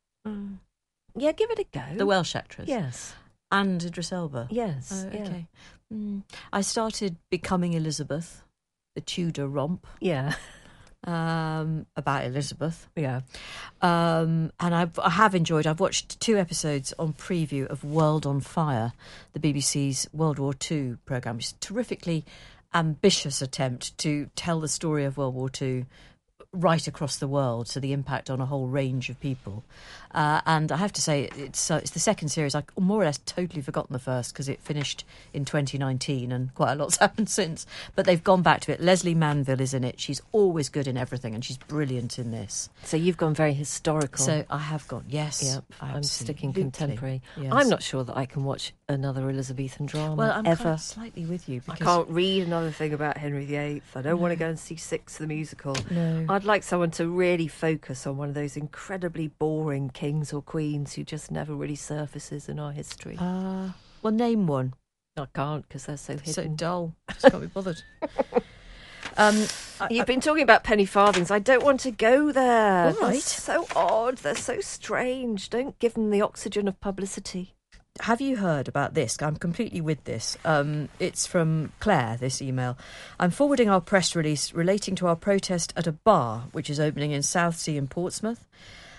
Yeah, 1.16 1.32
give 1.32 1.50
it 1.50 1.58
a 1.58 1.64
go. 1.72 1.82
The 1.96 2.06
Welsh 2.06 2.34
actress. 2.36 2.68
yes, 2.68 3.14
And 3.50 3.82
Idris 3.82 4.12
Elba. 4.12 4.48
yes, 4.50 5.04
Oh, 5.06 5.10
yeah. 5.16 5.22
okay. 5.22 5.46
Mm. 5.92 6.22
I 6.52 6.60
started 6.60 7.16
Becoming 7.30 7.72
Elizabeth, 7.72 8.44
the 8.94 9.00
Tudor 9.00 9.48
romp 9.48 9.86
yeah, 10.00 10.34
um, 11.04 11.86
about 11.96 12.24
Elizabeth. 12.26 12.88
yeah. 12.94 13.22
Um, 13.80 14.52
and 14.60 14.74
I've, 14.74 14.98
I 15.00 15.10
have 15.10 15.34
enjoyed. 15.34 15.66
I've 15.66 15.80
watched 15.80 16.20
two 16.20 16.36
episodes 16.38 16.92
on 16.98 17.12
preview 17.14 17.66
of 17.66 17.82
World 17.82 18.24
on 18.26 18.40
Fire, 18.40 18.92
the 19.32 19.40
BBC's 19.40 20.06
World 20.12 20.38
War 20.38 20.54
II 20.70 20.96
program, 21.06 21.36
which 21.36 21.46
is 21.46 21.52
a 21.52 21.56
terrifically 21.56 22.24
ambitious 22.72 23.42
attempt 23.42 23.96
to 23.98 24.30
tell 24.36 24.60
the 24.60 24.68
story 24.68 25.04
of 25.04 25.16
World 25.16 25.34
War 25.34 25.50
II 25.60 25.86
right 26.52 26.86
across 26.88 27.16
the 27.16 27.28
world, 27.28 27.68
so 27.68 27.78
the 27.78 27.92
impact 27.92 28.28
on 28.28 28.40
a 28.40 28.46
whole 28.46 28.66
range 28.66 29.08
of 29.08 29.20
people. 29.20 29.64
Uh, 30.12 30.40
and 30.46 30.72
I 30.72 30.76
have 30.76 30.92
to 30.94 31.00
say, 31.00 31.30
it's 31.36 31.70
uh, 31.70 31.76
it's 31.76 31.92
the 31.92 32.00
second 32.00 32.30
series. 32.30 32.54
I 32.54 32.64
more 32.78 33.00
or 33.00 33.04
less 33.04 33.18
totally 33.18 33.62
forgotten 33.62 33.92
the 33.92 34.00
first 34.00 34.32
because 34.32 34.48
it 34.48 34.60
finished 34.60 35.04
in 35.32 35.44
2019, 35.44 36.32
and 36.32 36.52
quite 36.54 36.72
a 36.72 36.74
lot's 36.74 36.96
happened 37.00 37.28
since. 37.28 37.66
But 37.94 38.06
they've 38.06 38.22
gone 38.22 38.42
back 38.42 38.60
to 38.62 38.72
it. 38.72 38.80
Lesley 38.80 39.14
Manville 39.14 39.60
is 39.60 39.74
in 39.74 39.84
it. 39.84 40.00
She's 40.00 40.20
always 40.32 40.68
good 40.68 40.88
in 40.88 40.96
everything, 40.96 41.34
and 41.34 41.44
she's 41.44 41.56
brilliant 41.58 42.18
in 42.18 42.32
this. 42.32 42.68
So 42.84 42.96
you've 42.96 43.16
gone 43.16 43.34
very 43.34 43.54
historical. 43.54 44.24
So 44.24 44.44
I 44.50 44.58
have 44.58 44.86
gone. 44.88 45.04
Yes, 45.08 45.42
Yep, 45.42 45.64
I'm 45.80 46.02
sticking 46.02 46.52
contemporary. 46.52 47.22
Yes. 47.36 47.52
I'm 47.52 47.68
not 47.68 47.82
sure 47.82 48.02
that 48.02 48.16
I 48.16 48.26
can 48.26 48.42
watch 48.44 48.72
another 48.94 49.28
Elizabethan 49.30 49.86
drama 49.86 50.14
Well, 50.16 50.32
I'm 50.32 50.46
ever. 50.46 50.62
kind 50.62 50.74
of 50.74 50.80
slightly 50.80 51.24
with 51.26 51.48
you. 51.48 51.62
I 51.68 51.76
can't 51.76 52.08
read 52.08 52.42
another 52.46 52.70
thing 52.70 52.92
about 52.92 53.16
Henry 53.16 53.44
VIII. 53.46 53.82
I 53.94 54.02
don't 54.02 54.20
want 54.20 54.32
to 54.32 54.36
go 54.36 54.48
and 54.48 54.58
see 54.58 54.76
Six 54.76 55.18
the 55.18 55.26
musical. 55.26 55.76
No. 55.90 56.26
I'd 56.28 56.44
like 56.44 56.62
someone 56.62 56.90
to 56.92 57.08
really 57.08 57.48
focus 57.48 58.06
on 58.06 58.16
one 58.16 58.28
of 58.28 58.34
those 58.34 58.56
incredibly 58.56 59.28
boring 59.28 59.90
kings 59.90 60.32
or 60.32 60.42
queens 60.42 60.94
who 60.94 61.04
just 61.04 61.30
never 61.30 61.54
really 61.54 61.76
surfaces 61.76 62.48
in 62.48 62.58
our 62.58 62.72
history. 62.72 63.16
Uh, 63.18 63.70
well, 64.02 64.12
name 64.12 64.46
one. 64.46 64.74
I 65.16 65.26
can't 65.34 65.66
because 65.68 65.86
they're 65.86 65.96
so 65.96 66.14
hidden. 66.14 66.32
So 66.32 66.46
dull. 66.48 66.94
Just 67.10 67.30
can't 67.30 67.40
be 67.42 67.46
bothered. 67.48 67.82
um, 69.16 69.44
I- 69.80 69.88
You've 69.90 70.06
been 70.06 70.20
talking 70.20 70.42
about 70.42 70.64
penny 70.64 70.86
farthings. 70.86 71.30
I 71.30 71.38
don't 71.40 71.62
want 71.64 71.80
to 71.80 71.90
go 71.90 72.32
there. 72.32 72.86
All 72.86 72.92
They're 72.92 73.02
right. 73.02 73.20
so 73.20 73.66
odd. 73.76 74.18
They're 74.18 74.34
so 74.34 74.60
strange. 74.60 75.50
Don't 75.50 75.78
give 75.78 75.94
them 75.94 76.10
the 76.10 76.22
oxygen 76.22 76.68
of 76.68 76.80
publicity. 76.80 77.54
Have 77.98 78.20
you 78.20 78.36
heard 78.36 78.68
about 78.68 78.94
this? 78.94 79.20
I'm 79.20 79.36
completely 79.36 79.80
with 79.80 80.04
this. 80.04 80.36
Um, 80.44 80.88
it's 80.98 81.26
from 81.26 81.72
Claire, 81.80 82.16
this 82.18 82.40
email. 82.40 82.78
I'm 83.18 83.30
forwarding 83.30 83.68
our 83.68 83.80
press 83.80 84.16
release 84.16 84.52
relating 84.54 84.94
to 84.96 85.06
our 85.06 85.16
protest 85.16 85.72
at 85.76 85.86
a 85.86 85.92
bar 85.92 86.44
which 86.52 86.70
is 86.70 86.80
opening 86.80 87.10
in 87.10 87.22
Southsea 87.22 87.76
in 87.76 87.88
Portsmouth. 87.88 88.46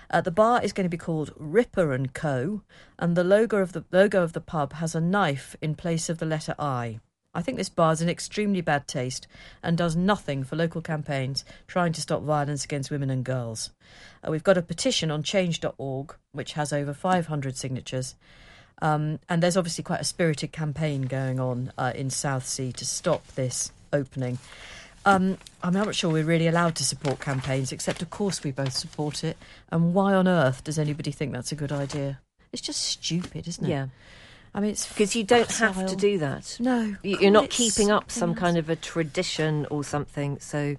Uh, 0.10 0.21
the 0.21 0.32
bar 0.32 0.62
is 0.62 0.73
going 0.73 0.86
to 0.86 0.89
be 0.89 0.97
called 0.97 1.34
Ripper 1.38 1.93
and 1.93 2.13
Co. 2.13 2.62
And 2.99 3.15
the 3.15 3.23
logo 3.23 3.58
of 3.58 3.71
the 3.71 3.86
logo 3.91 4.21
of 4.21 4.34
the 4.34 4.41
pub 4.41 4.73
has 4.73 4.93
a 4.93 5.01
knife 5.01 5.56
in 5.62 5.75
place 5.75 6.10
of 6.10 6.19
the 6.19 6.25
letter 6.25 6.54
I. 6.60 6.99
I 7.34 7.41
think 7.41 7.58
this 7.58 7.69
bar 7.69 7.93
is 7.93 8.01
in 8.01 8.10
extremely 8.10 8.60
bad 8.60 8.89
taste 8.89 9.25
and 9.63 9.77
does 9.77 9.95
nothing 9.95 10.43
for 10.43 10.58
local 10.58 10.82
campaigns 10.82 11.45
trying 11.65 11.93
to 11.93 12.01
stop 12.01 12.23
violence 12.23 12.65
against 12.65 12.91
women 12.91 13.10
and 13.10 13.23
girls. 13.23 13.71
Uh, 14.21 14.32
we've 14.32 14.43
got 14.43 14.58
a 14.58 14.62
petition 14.62 15.10
on 15.10 15.23
change.org 15.23 16.15
which 16.34 16.54
has 16.54 16.73
over 16.73 16.93
500 16.93 17.56
signatures. 17.56 18.15
Um, 18.81 19.19
and 19.29 19.43
there's 19.43 19.57
obviously 19.57 19.83
quite 19.83 20.01
a 20.01 20.05
spirited 20.05 20.51
campaign 20.51 21.03
going 21.03 21.39
on 21.39 21.71
uh, 21.77 21.93
in 21.95 22.09
Southsea 22.09 22.71
to 22.73 22.85
stop 22.85 23.25
this 23.35 23.71
opening. 23.93 24.39
Um, 25.05 25.37
I'm 25.63 25.73
not 25.73 25.95
sure 25.95 26.11
we're 26.11 26.23
really 26.23 26.47
allowed 26.47 26.75
to 26.75 26.83
support 26.83 27.19
campaigns, 27.19 27.71
except 27.71 28.01
of 28.01 28.09
course 28.09 28.43
we 28.43 28.51
both 28.51 28.73
support 28.73 29.23
it. 29.23 29.37
And 29.71 29.93
why 29.93 30.13
on 30.13 30.27
earth 30.27 30.63
does 30.63 30.77
anybody 30.77 31.11
think 31.11 31.31
that's 31.31 31.51
a 31.51 31.55
good 31.55 31.71
idea? 31.71 32.19
It's 32.51 32.61
just 32.61 32.81
stupid, 32.81 33.47
isn't 33.47 33.65
it? 33.65 33.69
Yeah, 33.69 33.87
I 34.53 34.59
mean, 34.59 34.71
it's 34.71 34.87
because 34.87 35.15
you 35.15 35.23
don't 35.23 35.51
have 35.53 35.85
to 35.87 35.95
do 35.95 36.17
that. 36.19 36.57
No, 36.59 36.95
You're 37.03 37.31
not 37.31 37.49
keeping 37.49 37.89
up 37.89 38.11
some 38.11 38.35
kind 38.35 38.57
of 38.57 38.69
a 38.69 38.75
tradition 38.75 39.65
or 39.71 39.83
something. 39.83 40.39
So, 40.39 40.75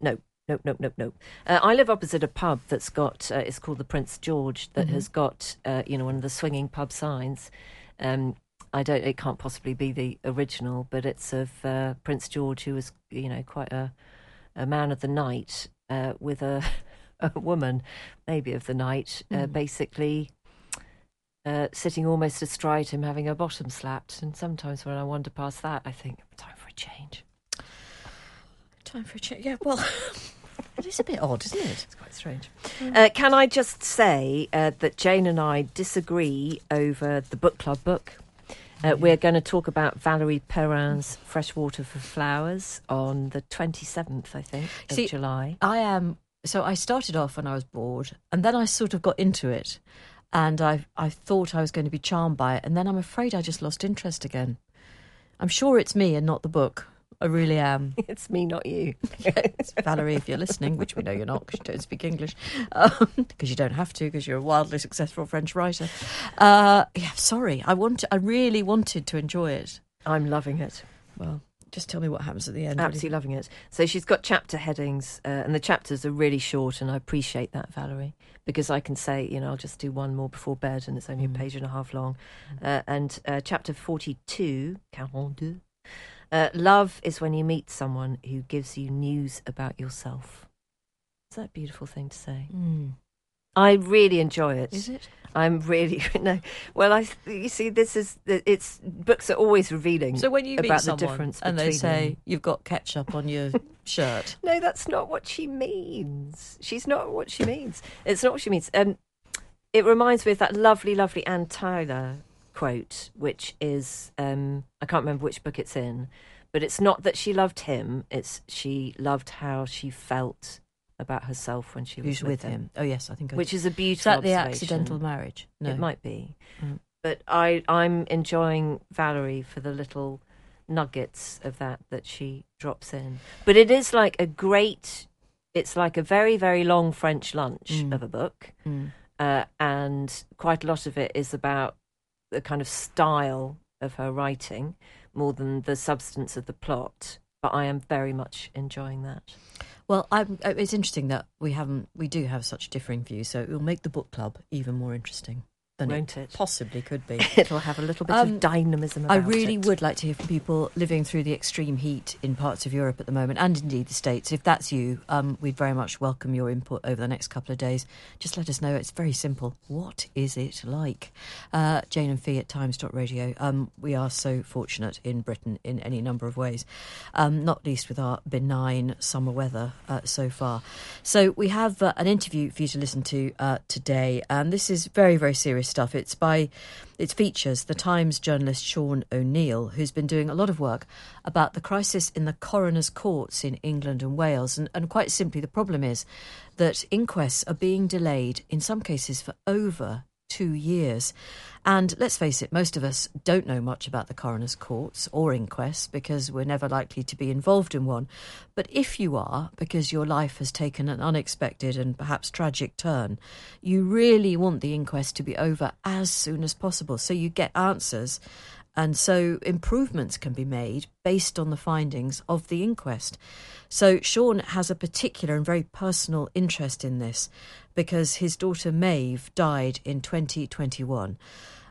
no, 0.00 0.18
no, 0.48 0.58
no, 0.64 0.76
no, 0.78 0.92
no. 0.96 1.12
Uh, 1.46 1.58
I 1.62 1.74
live 1.74 1.90
opposite 1.90 2.22
a 2.22 2.28
pub 2.28 2.60
that's 2.68 2.88
got. 2.90 3.30
Uh, 3.32 3.38
it's 3.38 3.58
called 3.58 3.78
the 3.78 3.84
Prince 3.84 4.18
George. 4.18 4.72
That 4.74 4.88
has 4.88 5.08
got, 5.08 5.56
uh, 5.64 5.82
you 5.86 5.98
know, 5.98 6.04
one 6.04 6.16
of 6.16 6.22
the 6.22 6.30
swinging 6.30 6.68
pub 6.68 6.92
signs. 6.92 7.50
Um, 7.98 8.36
I 8.72 8.82
don't. 8.82 9.02
It 9.04 9.16
can't 9.16 9.38
possibly 9.38 9.74
be 9.74 9.90
the 9.92 10.18
original, 10.24 10.86
but 10.90 11.04
it's 11.04 11.32
of 11.32 11.64
uh, 11.64 11.94
Prince 12.04 12.28
George, 12.28 12.64
who 12.64 12.74
was, 12.74 12.92
you 13.10 13.28
know, 13.28 13.42
quite 13.44 13.72
a 13.72 13.92
a 14.54 14.66
man 14.66 14.90
of 14.92 15.00
the 15.00 15.08
night 15.08 15.68
uh, 15.90 16.14
with 16.20 16.42
a 16.42 16.62
a 17.20 17.32
woman, 17.38 17.82
maybe 18.28 18.52
of 18.52 18.66
the 18.66 18.74
night, 18.74 19.22
uh, 19.32 19.46
Mm. 19.46 19.52
basically 19.52 20.30
uh, 21.44 21.68
sitting 21.72 22.06
almost 22.06 22.42
astride 22.42 22.88
him, 22.88 23.02
having 23.02 23.26
her 23.26 23.34
bottom 23.34 23.70
slapped. 23.70 24.20
And 24.22 24.36
sometimes 24.36 24.84
when 24.84 24.96
I 24.96 25.04
wander 25.04 25.30
past 25.30 25.62
that, 25.62 25.82
I 25.84 25.92
think, 25.92 26.18
time 26.36 26.56
for 26.56 26.68
a 26.68 26.72
change. 26.72 27.24
Time 28.84 29.04
for 29.04 29.16
a 29.16 29.20
change. 29.20 29.44
Yeah, 29.46 29.56
well, 29.62 29.82
it 30.76 30.86
is 30.86 31.00
a 31.00 31.04
bit 31.04 31.22
odd, 31.22 31.44
isn't 31.44 31.58
it? 31.58 31.84
It's 31.84 31.94
quite 31.94 32.14
strange. 32.14 32.50
Uh, 32.80 33.08
can 33.12 33.32
I 33.34 33.46
just 33.46 33.82
say 33.82 34.48
uh, 34.52 34.72
that 34.78 34.96
Jane 34.96 35.26
and 35.26 35.40
I 35.40 35.66
disagree 35.74 36.60
over 36.70 37.20
the 37.20 37.36
book 37.36 37.58
club 37.58 37.82
book? 37.84 38.12
Uh, 38.84 38.94
we're 38.98 39.16
going 39.16 39.34
to 39.34 39.40
talk 39.40 39.68
about 39.68 39.98
Valerie 39.98 40.42
Perrin's 40.48 41.16
Freshwater 41.24 41.82
for 41.82 41.98
Flowers 41.98 42.82
on 42.88 43.30
the 43.30 43.40
27th, 43.42 44.34
I 44.34 44.42
think, 44.42 44.68
of 44.90 44.96
See, 44.96 45.06
July. 45.08 45.56
I 45.62 45.78
am. 45.78 46.18
So 46.44 46.62
I 46.62 46.74
started 46.74 47.16
off 47.16 47.36
when 47.38 47.46
I 47.46 47.54
was 47.54 47.64
bored, 47.64 48.12
and 48.30 48.42
then 48.42 48.54
I 48.54 48.66
sort 48.66 48.92
of 48.94 49.02
got 49.02 49.18
into 49.18 49.48
it, 49.48 49.80
and 50.32 50.60
I 50.60 50.84
I 50.96 51.08
thought 51.08 51.54
I 51.54 51.60
was 51.60 51.70
going 51.70 51.86
to 51.86 51.90
be 51.90 51.98
charmed 51.98 52.36
by 52.36 52.56
it, 52.56 52.64
and 52.64 52.76
then 52.76 52.86
I'm 52.86 52.98
afraid 52.98 53.34
I 53.34 53.40
just 53.42 53.62
lost 53.62 53.82
interest 53.82 54.24
again. 54.24 54.58
I'm 55.40 55.48
sure 55.48 55.78
it's 55.78 55.96
me 55.96 56.14
and 56.14 56.26
not 56.26 56.42
the 56.42 56.48
book. 56.48 56.86
I 57.20 57.26
really 57.26 57.58
am. 57.58 57.94
It's 58.08 58.30
me, 58.30 58.46
not 58.46 58.66
you. 58.66 58.94
It's 59.24 59.72
Valerie, 59.82 60.14
if 60.14 60.28
you're 60.28 60.38
listening, 60.38 60.76
which 60.76 60.96
we 60.96 61.02
know 61.02 61.12
you're 61.12 61.26
not 61.26 61.46
because 61.46 61.60
you 61.60 61.72
don't 61.72 61.82
speak 61.82 62.04
English, 62.04 62.36
because 63.16 63.50
you 63.50 63.56
don't 63.56 63.72
have 63.72 63.92
to 63.94 64.04
because 64.04 64.26
you're 64.26 64.38
a 64.38 64.42
wildly 64.42 64.78
successful 64.78 65.26
French 65.26 65.54
writer. 65.54 65.88
Uh, 66.38 66.84
yeah, 66.94 67.12
sorry. 67.12 67.62
I 67.66 67.74
want. 67.74 68.04
I 68.10 68.16
really 68.16 68.62
wanted 68.62 69.06
to 69.08 69.16
enjoy 69.16 69.52
it. 69.52 69.80
I'm 70.04 70.26
loving 70.26 70.58
it. 70.60 70.84
Well, 71.18 71.40
just 71.72 71.88
tell 71.88 72.00
me 72.00 72.08
what 72.08 72.22
happens 72.22 72.48
at 72.48 72.54
the 72.54 72.66
end. 72.66 72.80
Absolutely 72.80 73.10
loving 73.10 73.32
it. 73.32 73.48
So 73.70 73.86
she's 73.86 74.04
got 74.04 74.22
chapter 74.22 74.56
headings, 74.56 75.20
uh, 75.24 75.28
and 75.28 75.54
the 75.54 75.60
chapters 75.60 76.04
are 76.04 76.12
really 76.12 76.38
short, 76.38 76.80
and 76.80 76.90
I 76.90 76.96
appreciate 76.96 77.52
that, 77.52 77.72
Valerie, 77.72 78.14
because 78.44 78.70
I 78.70 78.80
can 78.80 78.96
say, 78.96 79.28
you 79.30 79.40
know, 79.40 79.48
I'll 79.48 79.56
just 79.56 79.78
do 79.78 79.90
one 79.90 80.14
more 80.14 80.28
before 80.28 80.56
bed, 80.56 80.84
and 80.86 80.96
it's 80.96 81.10
only 81.10 81.24
a 81.24 81.28
page 81.28 81.56
and 81.56 81.66
a 81.66 81.68
half 81.68 81.92
long. 81.92 82.16
Uh, 82.62 82.82
and 82.86 83.18
uh, 83.26 83.40
chapter 83.40 83.74
42, 83.74 84.76
42, 84.94 85.60
uh, 86.32 86.50
love 86.54 87.00
is 87.02 87.20
when 87.20 87.34
you 87.34 87.44
meet 87.44 87.70
someone 87.70 88.18
who 88.28 88.42
gives 88.42 88.76
you 88.76 88.90
news 88.90 89.42
about 89.46 89.78
yourself. 89.78 90.46
Is 91.30 91.36
that 91.36 91.46
a 91.46 91.50
beautiful 91.50 91.86
thing 91.86 92.08
to 92.08 92.16
say? 92.16 92.48
Mm. 92.54 92.94
I 93.54 93.72
really 93.72 94.20
enjoy 94.20 94.56
it. 94.56 94.72
Is 94.72 94.88
it? 94.88 95.08
I'm 95.34 95.60
really 95.60 96.02
no. 96.20 96.40
Well, 96.74 96.92
I 96.92 97.06
you 97.26 97.48
see, 97.48 97.68
this 97.68 97.94
is 97.96 98.18
it's 98.26 98.80
books 98.82 99.28
are 99.30 99.34
always 99.34 99.70
revealing. 99.70 100.18
So 100.18 100.30
when 100.30 100.44
you 100.46 100.56
meet 100.56 100.66
about 100.66 100.80
someone 100.80 100.98
the 100.98 101.06
difference 101.06 101.40
and 101.42 101.58
they 101.58 101.72
say 101.72 102.08
them. 102.08 102.16
you've 102.24 102.42
got 102.42 102.64
ketchup 102.64 103.14
on 103.14 103.28
your 103.28 103.50
shirt, 103.84 104.36
No, 104.42 104.60
that's 104.60 104.88
not 104.88 105.08
what 105.08 105.26
she 105.26 105.46
means. 105.46 106.58
She's 106.60 106.86
not 106.86 107.12
what 107.12 107.30
she 107.30 107.44
means. 107.44 107.82
It's 108.04 108.22
not 108.22 108.32
what 108.32 108.40
she 108.40 108.50
means. 108.50 108.70
Um, 108.72 108.96
it 109.72 109.84
reminds 109.84 110.24
me 110.24 110.32
of 110.32 110.38
that 110.38 110.56
lovely, 110.56 110.94
lovely 110.94 111.26
Anne 111.26 111.46
Tyler 111.46 112.18
quote, 112.56 113.10
which 113.14 113.54
is 113.60 114.10
um, 114.18 114.64
I 114.80 114.86
can't 114.86 115.02
remember 115.04 115.24
which 115.24 115.42
book 115.44 115.58
it's 115.58 115.76
in, 115.76 116.08
but 116.52 116.62
it's 116.62 116.80
not 116.80 117.02
that 117.04 117.16
she 117.16 117.32
loved 117.32 117.60
him. 117.60 118.04
It's 118.10 118.42
she 118.48 118.94
loved 118.98 119.28
how 119.30 119.64
she 119.66 119.90
felt 119.90 120.60
about 120.98 121.24
herself 121.24 121.74
when 121.74 121.84
she 121.84 122.00
was 122.00 122.20
who's 122.20 122.26
with 122.26 122.42
him? 122.42 122.70
Oh 122.76 122.82
yes, 122.82 123.10
I 123.10 123.14
think. 123.14 123.32
I 123.32 123.36
which 123.36 123.52
is 123.52 123.66
a 123.66 123.70
beautiful. 123.70 124.12
is 124.12 124.16
that 124.16 124.22
the 124.22 124.32
accidental 124.32 124.98
marriage? 124.98 125.46
No, 125.60 125.70
It 125.70 125.78
might 125.78 126.00
be, 126.02 126.34
Mm. 126.64 126.78
but 127.02 127.20
I 127.28 127.62
I'm 127.68 128.06
enjoying 128.06 128.80
Valerie 128.90 129.42
for 129.42 129.60
the 129.60 129.72
little 129.72 130.20
nuggets 130.68 131.38
of 131.44 131.58
that 131.58 131.80
that 131.90 132.06
she 132.06 132.44
drops 132.58 132.92
in. 132.94 133.20
But 133.44 133.56
it 133.56 133.70
is 133.70 133.92
like 133.92 134.16
a 134.18 134.26
great. 134.26 135.06
It's 135.54 135.76
like 135.76 135.96
a 135.96 136.02
very 136.02 136.36
very 136.38 136.64
long 136.64 136.92
French 136.92 137.34
lunch 137.34 137.70
Mm. 137.84 137.92
of 137.94 138.02
a 138.02 138.08
book, 138.08 138.52
Mm. 138.66 138.92
uh, 139.18 139.44
and 139.60 140.24
quite 140.38 140.64
a 140.64 140.66
lot 140.66 140.86
of 140.86 140.96
it 140.98 141.12
is 141.14 141.34
about 141.34 141.76
the 142.30 142.40
kind 142.40 142.60
of 142.60 142.68
style 142.68 143.56
of 143.80 143.94
her 143.94 144.10
writing 144.10 144.74
more 145.14 145.32
than 145.32 145.62
the 145.62 145.76
substance 145.76 146.36
of 146.36 146.46
the 146.46 146.52
plot. 146.52 147.18
But 147.42 147.54
I 147.54 147.66
am 147.66 147.80
very 147.80 148.12
much 148.12 148.50
enjoying 148.54 149.02
that. 149.02 149.22
Well, 149.88 150.08
I'm, 150.10 150.38
uh, 150.44 150.54
it's 150.56 150.74
interesting 150.74 151.08
that 151.08 151.26
we 151.38 151.52
haven't. 151.52 151.88
We 151.94 152.08
do 152.08 152.24
have 152.24 152.44
such 152.44 152.70
differing 152.70 153.04
views, 153.04 153.28
so 153.28 153.40
it 153.40 153.48
will 153.48 153.62
make 153.62 153.82
the 153.82 153.88
book 153.88 154.10
club 154.10 154.38
even 154.50 154.74
more 154.74 154.94
interesting 154.94 155.44
than 155.78 155.90
Won't 155.90 156.16
it, 156.16 156.22
it? 156.22 156.32
possibly 156.32 156.80
could 156.80 157.06
be. 157.06 157.16
It'll 157.36 157.58
have 157.58 157.78
a 157.78 157.82
little 157.82 158.06
bit 158.06 158.16
Um, 158.16 158.34
of 158.34 158.40
dynamism. 158.40 159.04
About 159.04 159.14
I 159.14 159.18
really 159.18 159.54
it. 159.56 159.66
would 159.66 159.82
like 159.82 159.96
to 159.98 160.06
hear 160.06 160.14
from 160.14 160.26
people 160.26 160.70
living 160.74 161.04
through 161.04 161.22
the 161.24 161.34
extreme 161.34 161.76
heat 161.76 162.16
in 162.22 162.34
parts 162.34 162.64
of 162.64 162.72
Europe 162.72 162.98
at 162.98 163.04
the 163.06 163.12
moment, 163.12 163.38
and 163.38 163.58
indeed 163.60 163.88
the 163.88 163.94
States. 163.94 164.32
If 164.32 164.42
that's 164.42 164.72
you, 164.72 165.00
um, 165.10 165.36
we'd 165.40 165.56
very 165.56 165.74
much 165.74 166.00
welcome 166.00 166.34
your 166.34 166.48
input 166.48 166.80
over 166.84 166.96
the 166.96 167.08
next 167.08 167.28
couple 167.28 167.52
of 167.52 167.58
days. 167.58 167.84
Just 168.18 168.38
let 168.38 168.48
us 168.48 168.62
know. 168.62 168.74
It's 168.74 168.90
very 168.90 169.12
simple. 169.12 169.54
What 169.68 170.06
is 170.14 170.38
it 170.38 170.62
like? 170.64 171.12
Uh, 171.52 171.82
Jane 171.90 172.08
and 172.08 172.22
Fi 172.22 172.38
at 172.38 172.48
times.radio. 172.48 173.34
Um, 173.36 173.70
we 173.78 173.94
are 173.94 174.08
so 174.08 174.42
fortunate 174.42 174.98
in 175.04 175.20
Britain 175.20 175.58
in 175.62 175.80
any 175.80 176.00
number 176.00 176.26
of 176.26 176.38
ways, 176.38 176.64
um, 177.12 177.44
not 177.44 177.66
least 177.66 177.90
with 177.90 177.98
our 177.98 178.20
benign 178.26 178.94
summer 178.98 179.30
weather 179.32 179.74
uh, 179.90 180.00
so 180.04 180.30
far. 180.30 180.62
So 181.02 181.32
we 181.36 181.48
have 181.48 181.82
uh, 181.82 181.92
an 181.98 182.06
interview 182.06 182.50
for 182.50 182.62
you 182.62 182.68
to 182.68 182.78
listen 182.78 183.02
to 183.02 183.32
uh, 183.38 183.58
today, 183.68 184.22
and 184.30 184.50
this 184.50 184.70
is 184.70 184.86
very, 184.86 185.16
very 185.18 185.34
serious 185.34 185.65
stuff. 185.66 185.94
It's 185.94 186.14
by 186.14 186.48
it 186.98 187.12
features 187.12 187.64
the 187.64 187.74
Times 187.74 188.18
journalist 188.18 188.64
Sean 188.64 189.04
O'Neill, 189.12 189.68
who's 189.68 189.90
been 189.90 190.06
doing 190.06 190.30
a 190.30 190.34
lot 190.34 190.48
of 190.48 190.60
work 190.60 190.86
about 191.24 191.52
the 191.52 191.60
crisis 191.60 192.10
in 192.10 192.24
the 192.24 192.32
coroner's 192.32 192.88
courts 192.88 193.44
in 193.44 193.56
England 193.56 194.02
and 194.02 194.16
Wales. 194.16 194.56
And, 194.56 194.70
and 194.74 194.88
quite 194.88 195.10
simply, 195.10 195.40
the 195.40 195.48
problem 195.48 195.84
is 195.84 196.06
that 196.56 196.84
inquests 196.90 197.44
are 197.44 197.54
being 197.54 197.86
delayed, 197.86 198.42
in 198.48 198.60
some 198.60 198.80
cases, 198.80 199.20
for 199.20 199.34
over 199.46 200.04
two 200.28 200.52
years. 200.52 201.12
And 201.64 201.94
let's 201.98 202.16
face 202.16 202.42
it, 202.42 202.52
most 202.52 202.76
of 202.76 202.84
us 202.84 203.08
don't 203.24 203.46
know 203.46 203.60
much 203.60 203.88
about 203.88 204.06
the 204.06 204.14
coroner's 204.14 204.54
courts 204.54 205.08
or 205.10 205.34
inquests 205.34 205.88
because 205.88 206.30
we're 206.30 206.44
never 206.44 206.68
likely 206.68 207.02
to 207.02 207.16
be 207.16 207.28
involved 207.28 207.74
in 207.74 207.86
one. 207.86 208.06
But 208.54 208.68
if 208.70 209.00
you 209.00 209.16
are, 209.16 209.50
because 209.56 209.92
your 209.92 210.06
life 210.06 210.38
has 210.38 210.52
taken 210.52 210.88
an 210.88 211.00
unexpected 211.00 211.76
and 211.76 211.98
perhaps 211.98 212.30
tragic 212.30 212.76
turn, 212.76 213.18
you 213.60 213.82
really 213.82 214.36
want 214.36 214.60
the 214.60 214.74
inquest 214.74 215.16
to 215.16 215.24
be 215.24 215.36
over 215.36 215.72
as 215.84 216.08
soon 216.10 216.44
as 216.44 216.54
possible 216.54 216.98
so 216.98 217.12
you 217.12 217.28
get 217.28 217.50
answers 217.56 218.20
and 218.76 218.96
so 218.96 219.38
improvements 219.42 220.18
can 220.18 220.34
be 220.34 220.44
made 220.44 220.86
based 221.02 221.38
on 221.38 221.50
the 221.50 221.56
findings 221.56 222.22
of 222.28 222.48
the 222.48 222.62
inquest. 222.62 223.16
So 223.68 224.00
Sean 224.00 224.40
has 224.40 224.70
a 224.70 224.74
particular 224.74 225.34
and 225.36 225.44
very 225.44 225.62
personal 225.62 226.28
interest 226.34 226.84
in 226.84 226.98
this 226.98 227.30
because 227.74 228.16
his 228.16 228.36
daughter 228.36 228.70
Maeve 228.70 229.34
died 229.34 229.80
in 229.84 230.00
2021. 230.00 231.18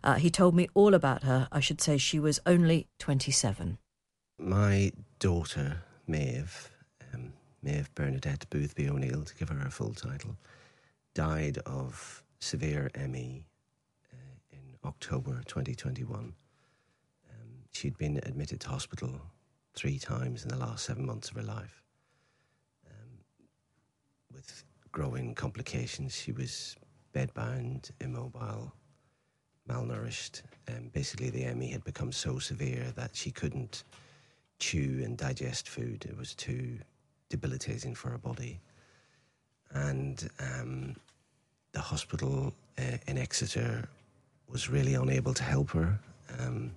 Uh, 0.04 0.16
he 0.16 0.30
told 0.30 0.56
me 0.56 0.68
all 0.74 0.94
about 0.94 1.24
her. 1.24 1.48
I 1.52 1.60
should 1.60 1.82
say 1.82 1.98
she 1.98 2.20
was 2.20 2.40
only 2.46 2.88
27. 3.00 3.78
My 4.38 4.92
daughter, 5.20 5.84
Maeve, 6.08 6.72
um, 7.14 7.34
Maeve 7.64 7.94
Bernadette 7.96 8.50
Boothby 8.50 8.90
O'Neill, 8.90 9.24
to 9.24 9.36
give 9.36 9.50
her 9.50 9.56
her 9.56 9.70
full 9.70 9.94
title, 9.94 10.38
died 11.14 11.58
of 11.66 12.24
severe 12.40 12.92
ME 13.08 13.46
uh, 14.14 14.18
in 14.52 14.76
October 14.84 15.42
2021. 15.48 16.34
She'd 17.76 17.98
been 17.98 18.22
admitted 18.24 18.62
to 18.62 18.70
hospital 18.70 19.20
three 19.74 20.00
times 20.00 20.44
in 20.44 20.50
the 20.50 20.56
last 20.56 20.86
seven 20.86 21.06
months 21.06 21.30
of 21.30 21.36
her 21.36 21.44
life. 21.44 21.84
Um, 22.88 23.10
with 24.34 24.64
growing 24.94 25.36
complications, 25.36 26.16
she 26.16 26.32
was 26.32 26.78
bedbound, 27.14 27.92
immobile, 28.00 28.72
malnourished. 29.70 30.44
Um, 30.70 30.90
basically, 30.94 31.30
the 31.30 31.54
ME 31.54 31.70
had 31.70 31.84
become 31.84 32.14
so 32.14 32.40
severe 32.40 32.94
that 32.96 33.14
she 33.14 33.30
couldn't 33.30 33.84
chew 34.60 35.02
and 35.04 35.18
digest 35.18 35.68
food. 35.68 36.06
It 36.06 36.18
was 36.18 36.34
too 36.34 36.80
debilitating 37.28 37.94
for 37.94 38.10
her 38.10 38.18
body. 38.18 38.62
And 39.72 40.30
um, 40.40 40.96
the 41.74 41.82
hospital 41.82 42.54
uh, 42.78 43.00
in 43.06 43.18
Exeter 43.18 43.90
was 44.48 44.70
really 44.70 44.94
unable 44.94 45.34
to 45.34 45.44
help 45.44 45.72
her. 45.72 46.00
Um, 46.40 46.72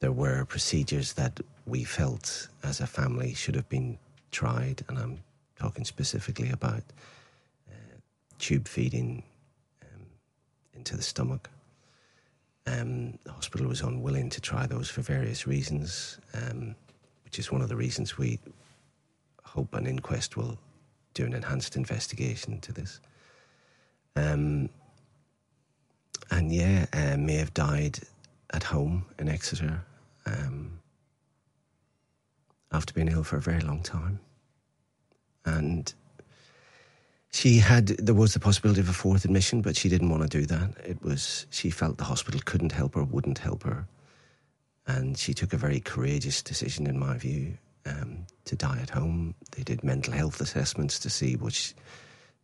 there 0.00 0.12
were 0.12 0.44
procedures 0.44 1.14
that 1.14 1.40
we 1.66 1.84
felt 1.84 2.48
as 2.62 2.80
a 2.80 2.86
family 2.86 3.34
should 3.34 3.54
have 3.54 3.68
been 3.68 3.98
tried, 4.30 4.82
and 4.88 4.98
I'm 4.98 5.18
talking 5.56 5.84
specifically 5.84 6.50
about 6.50 6.82
uh, 7.68 7.96
tube 8.38 8.68
feeding 8.68 9.22
um, 9.82 10.06
into 10.74 10.96
the 10.96 11.02
stomach. 11.02 11.50
Um, 12.66 13.18
the 13.24 13.32
hospital 13.32 13.66
was 13.66 13.80
unwilling 13.80 14.30
to 14.30 14.40
try 14.40 14.66
those 14.66 14.88
for 14.88 15.00
various 15.00 15.46
reasons, 15.46 16.18
um, 16.34 16.74
which 17.24 17.38
is 17.38 17.50
one 17.50 17.62
of 17.62 17.68
the 17.68 17.76
reasons 17.76 18.18
we 18.18 18.38
hope 19.42 19.74
an 19.74 19.86
inquest 19.86 20.36
will 20.36 20.58
do 21.14 21.24
an 21.24 21.32
enhanced 21.32 21.76
investigation 21.76 22.52
into 22.52 22.72
this. 22.72 23.00
Um, 24.14 24.68
and 26.30 26.52
yeah, 26.52 26.86
uh, 26.92 27.16
Maeve 27.16 27.54
died 27.54 28.00
at 28.52 28.62
home 28.62 29.06
in 29.18 29.28
Exeter 29.28 29.82
um, 30.28 30.80
after 32.72 32.92
being 32.92 33.08
ill 33.08 33.24
for 33.24 33.36
a 33.36 33.40
very 33.40 33.60
long 33.60 33.82
time. 33.82 34.20
And 35.44 35.92
she 37.30 37.58
had, 37.58 37.88
there 37.88 38.14
was 38.14 38.34
the 38.34 38.40
possibility 38.40 38.80
of 38.80 38.88
a 38.88 38.92
fourth 38.92 39.24
admission, 39.24 39.62
but 39.62 39.76
she 39.76 39.88
didn't 39.88 40.10
want 40.10 40.22
to 40.22 40.28
do 40.28 40.46
that. 40.46 40.70
It 40.84 41.02
was, 41.02 41.46
she 41.50 41.70
felt 41.70 41.98
the 41.98 42.04
hospital 42.04 42.40
couldn't 42.44 42.72
help 42.72 42.94
her, 42.94 43.04
wouldn't 43.04 43.38
help 43.38 43.62
her. 43.64 43.86
And 44.86 45.16
she 45.16 45.34
took 45.34 45.52
a 45.52 45.58
very 45.58 45.80
courageous 45.80 46.42
decision, 46.42 46.86
in 46.86 46.98
my 46.98 47.18
view, 47.18 47.58
um, 47.84 48.26
to 48.46 48.56
die 48.56 48.78
at 48.80 48.90
home. 48.90 49.34
They 49.52 49.62
did 49.62 49.84
mental 49.84 50.14
health 50.14 50.40
assessments 50.40 50.98
to 51.00 51.10
see 51.10 51.36
which 51.36 51.74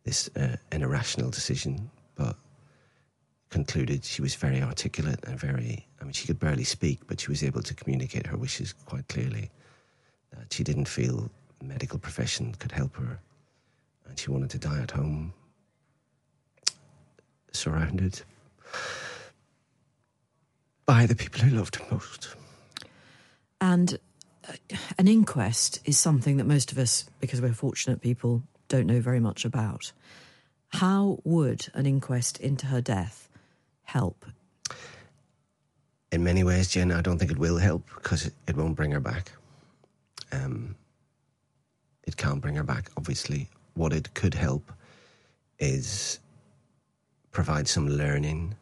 this 0.03 0.29
uh, 0.35 0.55
an 0.71 0.83
irrational 0.83 1.31
decision, 1.31 1.89
but 2.15 2.35
concluded 3.49 4.05
she 4.05 4.21
was 4.21 4.35
very 4.35 4.61
articulate 4.61 5.19
and 5.25 5.39
very. 5.39 5.87
I 6.05 6.07
mean, 6.07 6.13
she 6.13 6.27
could 6.27 6.39
barely 6.39 6.63
speak, 6.63 6.99
but 7.07 7.19
she 7.19 7.29
was 7.29 7.43
able 7.43 7.63
to 7.63 7.73
communicate 7.73 8.27
her 8.27 8.37
wishes 8.37 8.73
quite 8.73 9.07
clearly. 9.07 9.49
That 10.29 10.53
she 10.53 10.63
didn't 10.63 10.87
feel 10.87 11.31
the 11.57 11.65
medical 11.65 11.97
profession 11.97 12.53
could 12.59 12.71
help 12.71 12.95
her, 12.97 13.19
and 14.07 14.19
she 14.19 14.29
wanted 14.29 14.51
to 14.51 14.59
die 14.59 14.83
at 14.83 14.91
home, 14.91 15.33
surrounded 17.53 18.21
by 20.85 21.07
the 21.07 21.15
people 21.15 21.41
who 21.41 21.57
loved 21.57 21.77
her 21.77 21.85
most. 21.89 22.35
And 23.59 23.97
uh, 24.47 24.53
an 24.99 25.07
inquest 25.07 25.79
is 25.85 25.97
something 25.97 26.37
that 26.37 26.45
most 26.45 26.71
of 26.71 26.77
us, 26.77 27.09
because 27.19 27.41
we're 27.41 27.51
fortunate 27.53 27.99
people, 27.99 28.43
don't 28.67 28.85
know 28.85 29.01
very 29.01 29.19
much 29.19 29.43
about. 29.43 29.91
How 30.67 31.17
would 31.23 31.67
an 31.73 31.87
inquest 31.87 32.39
into 32.39 32.67
her 32.67 32.81
death 32.81 33.27
help? 33.85 34.23
In 36.15 36.23
many 36.23 36.45
ways, 36.45 36.69
Jane, 36.69 36.93
I 36.93 37.01
don't 37.01 37.19
think 37.19 37.29
it 37.29 37.37
will 37.37 37.57
help 37.57 37.83
because 37.93 38.27
it, 38.27 38.33
it 38.47 38.55
won't 38.55 38.77
bring 38.77 38.91
her 38.91 39.01
back. 39.01 39.33
Um, 40.31 40.73
it 42.07 42.15
can't 42.15 42.39
bring 42.39 42.55
her 42.55 42.63
back, 42.63 42.89
obviously. 42.95 43.49
What 43.73 43.91
it 43.91 44.13
could 44.13 44.33
help 44.33 44.71
is 45.59 46.19
provide 47.33 47.67
some 47.67 47.89
learning, 47.89 48.55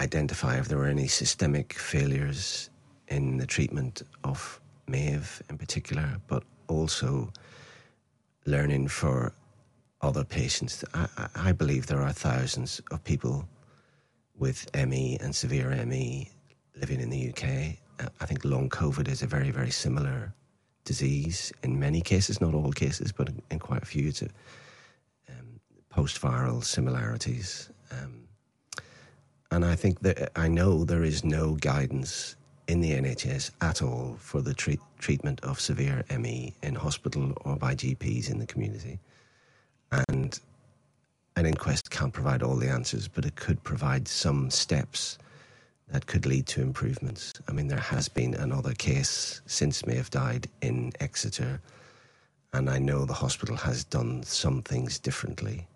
identify 0.00 0.58
if 0.58 0.66
there 0.66 0.78
were 0.78 0.88
any 0.88 1.06
systemic 1.06 1.72
failures 1.72 2.68
in 3.06 3.36
the 3.36 3.46
treatment 3.46 4.02
of 4.24 4.60
Maeve 4.88 5.40
in 5.48 5.58
particular, 5.58 6.20
but 6.26 6.42
also 6.66 7.32
learning 8.44 8.88
for 8.88 9.32
other 10.00 10.24
patients. 10.24 10.84
I, 10.94 11.28
I 11.36 11.52
believe 11.52 11.86
there 11.86 12.02
are 12.02 12.12
thousands 12.12 12.80
of 12.90 13.04
people 13.04 13.48
with 14.36 14.68
ME 14.74 15.16
and 15.20 15.32
severe 15.32 15.70
ME 15.86 16.28
living 16.76 17.00
in 17.00 17.10
the 17.10 17.28
UK. 17.30 17.76
I 18.20 18.26
think 18.26 18.44
long 18.44 18.68
COVID 18.68 19.08
is 19.08 19.22
a 19.22 19.26
very, 19.26 19.50
very 19.50 19.70
similar 19.70 20.34
disease 20.84 21.52
in 21.62 21.78
many 21.78 22.00
cases, 22.00 22.40
not 22.40 22.54
all 22.54 22.72
cases, 22.72 23.12
but 23.12 23.30
in, 23.50 23.58
quite 23.58 23.82
a 23.82 23.86
few. 23.86 24.08
It's 24.08 24.22
a, 24.22 24.28
um, 25.28 25.60
post 25.90 26.20
viral 26.20 26.62
similarities. 26.62 27.70
Um, 27.90 28.28
and 29.50 29.64
I 29.64 29.74
think 29.74 30.00
that 30.00 30.30
I 30.36 30.48
know 30.48 30.84
there 30.84 31.04
is 31.04 31.24
no 31.24 31.54
guidance 31.54 32.36
in 32.68 32.80
the 32.80 32.92
NHS 32.92 33.52
at 33.60 33.80
all 33.80 34.16
for 34.18 34.42
the 34.42 34.52
treat, 34.52 34.80
treatment 34.98 35.40
of 35.42 35.60
severe 35.60 36.04
ME 36.18 36.52
in 36.62 36.74
hospital 36.74 37.32
or 37.44 37.56
by 37.56 37.74
GPs 37.74 38.30
in 38.30 38.38
the 38.38 38.46
community. 38.46 38.98
And 40.08 40.38
an 41.36 41.46
inquest 41.46 41.90
can't 41.90 42.12
provide 42.12 42.42
all 42.42 42.56
the 42.56 42.68
answers, 42.68 43.08
but 43.08 43.24
it 43.24 43.36
could 43.36 43.62
provide 43.62 44.08
some 44.08 44.50
steps 44.50 45.18
that 45.88 46.06
could 46.06 46.26
lead 46.26 46.46
to 46.46 46.62
improvements. 46.62 47.34
I 47.48 47.52
mean, 47.52 47.68
there 47.68 47.78
has 47.78 48.08
been 48.08 48.34
another 48.34 48.74
case 48.74 49.40
since 49.46 49.86
Maeve 49.86 50.10
died 50.10 50.48
in 50.60 50.92
Exeter, 51.00 51.60
and 52.52 52.68
I 52.68 52.78
know 52.78 53.04
the 53.04 53.12
hospital 53.12 53.56
has 53.56 53.84
done 53.84 54.22
some 54.22 54.62
things 54.62 54.98
differently. 54.98 55.66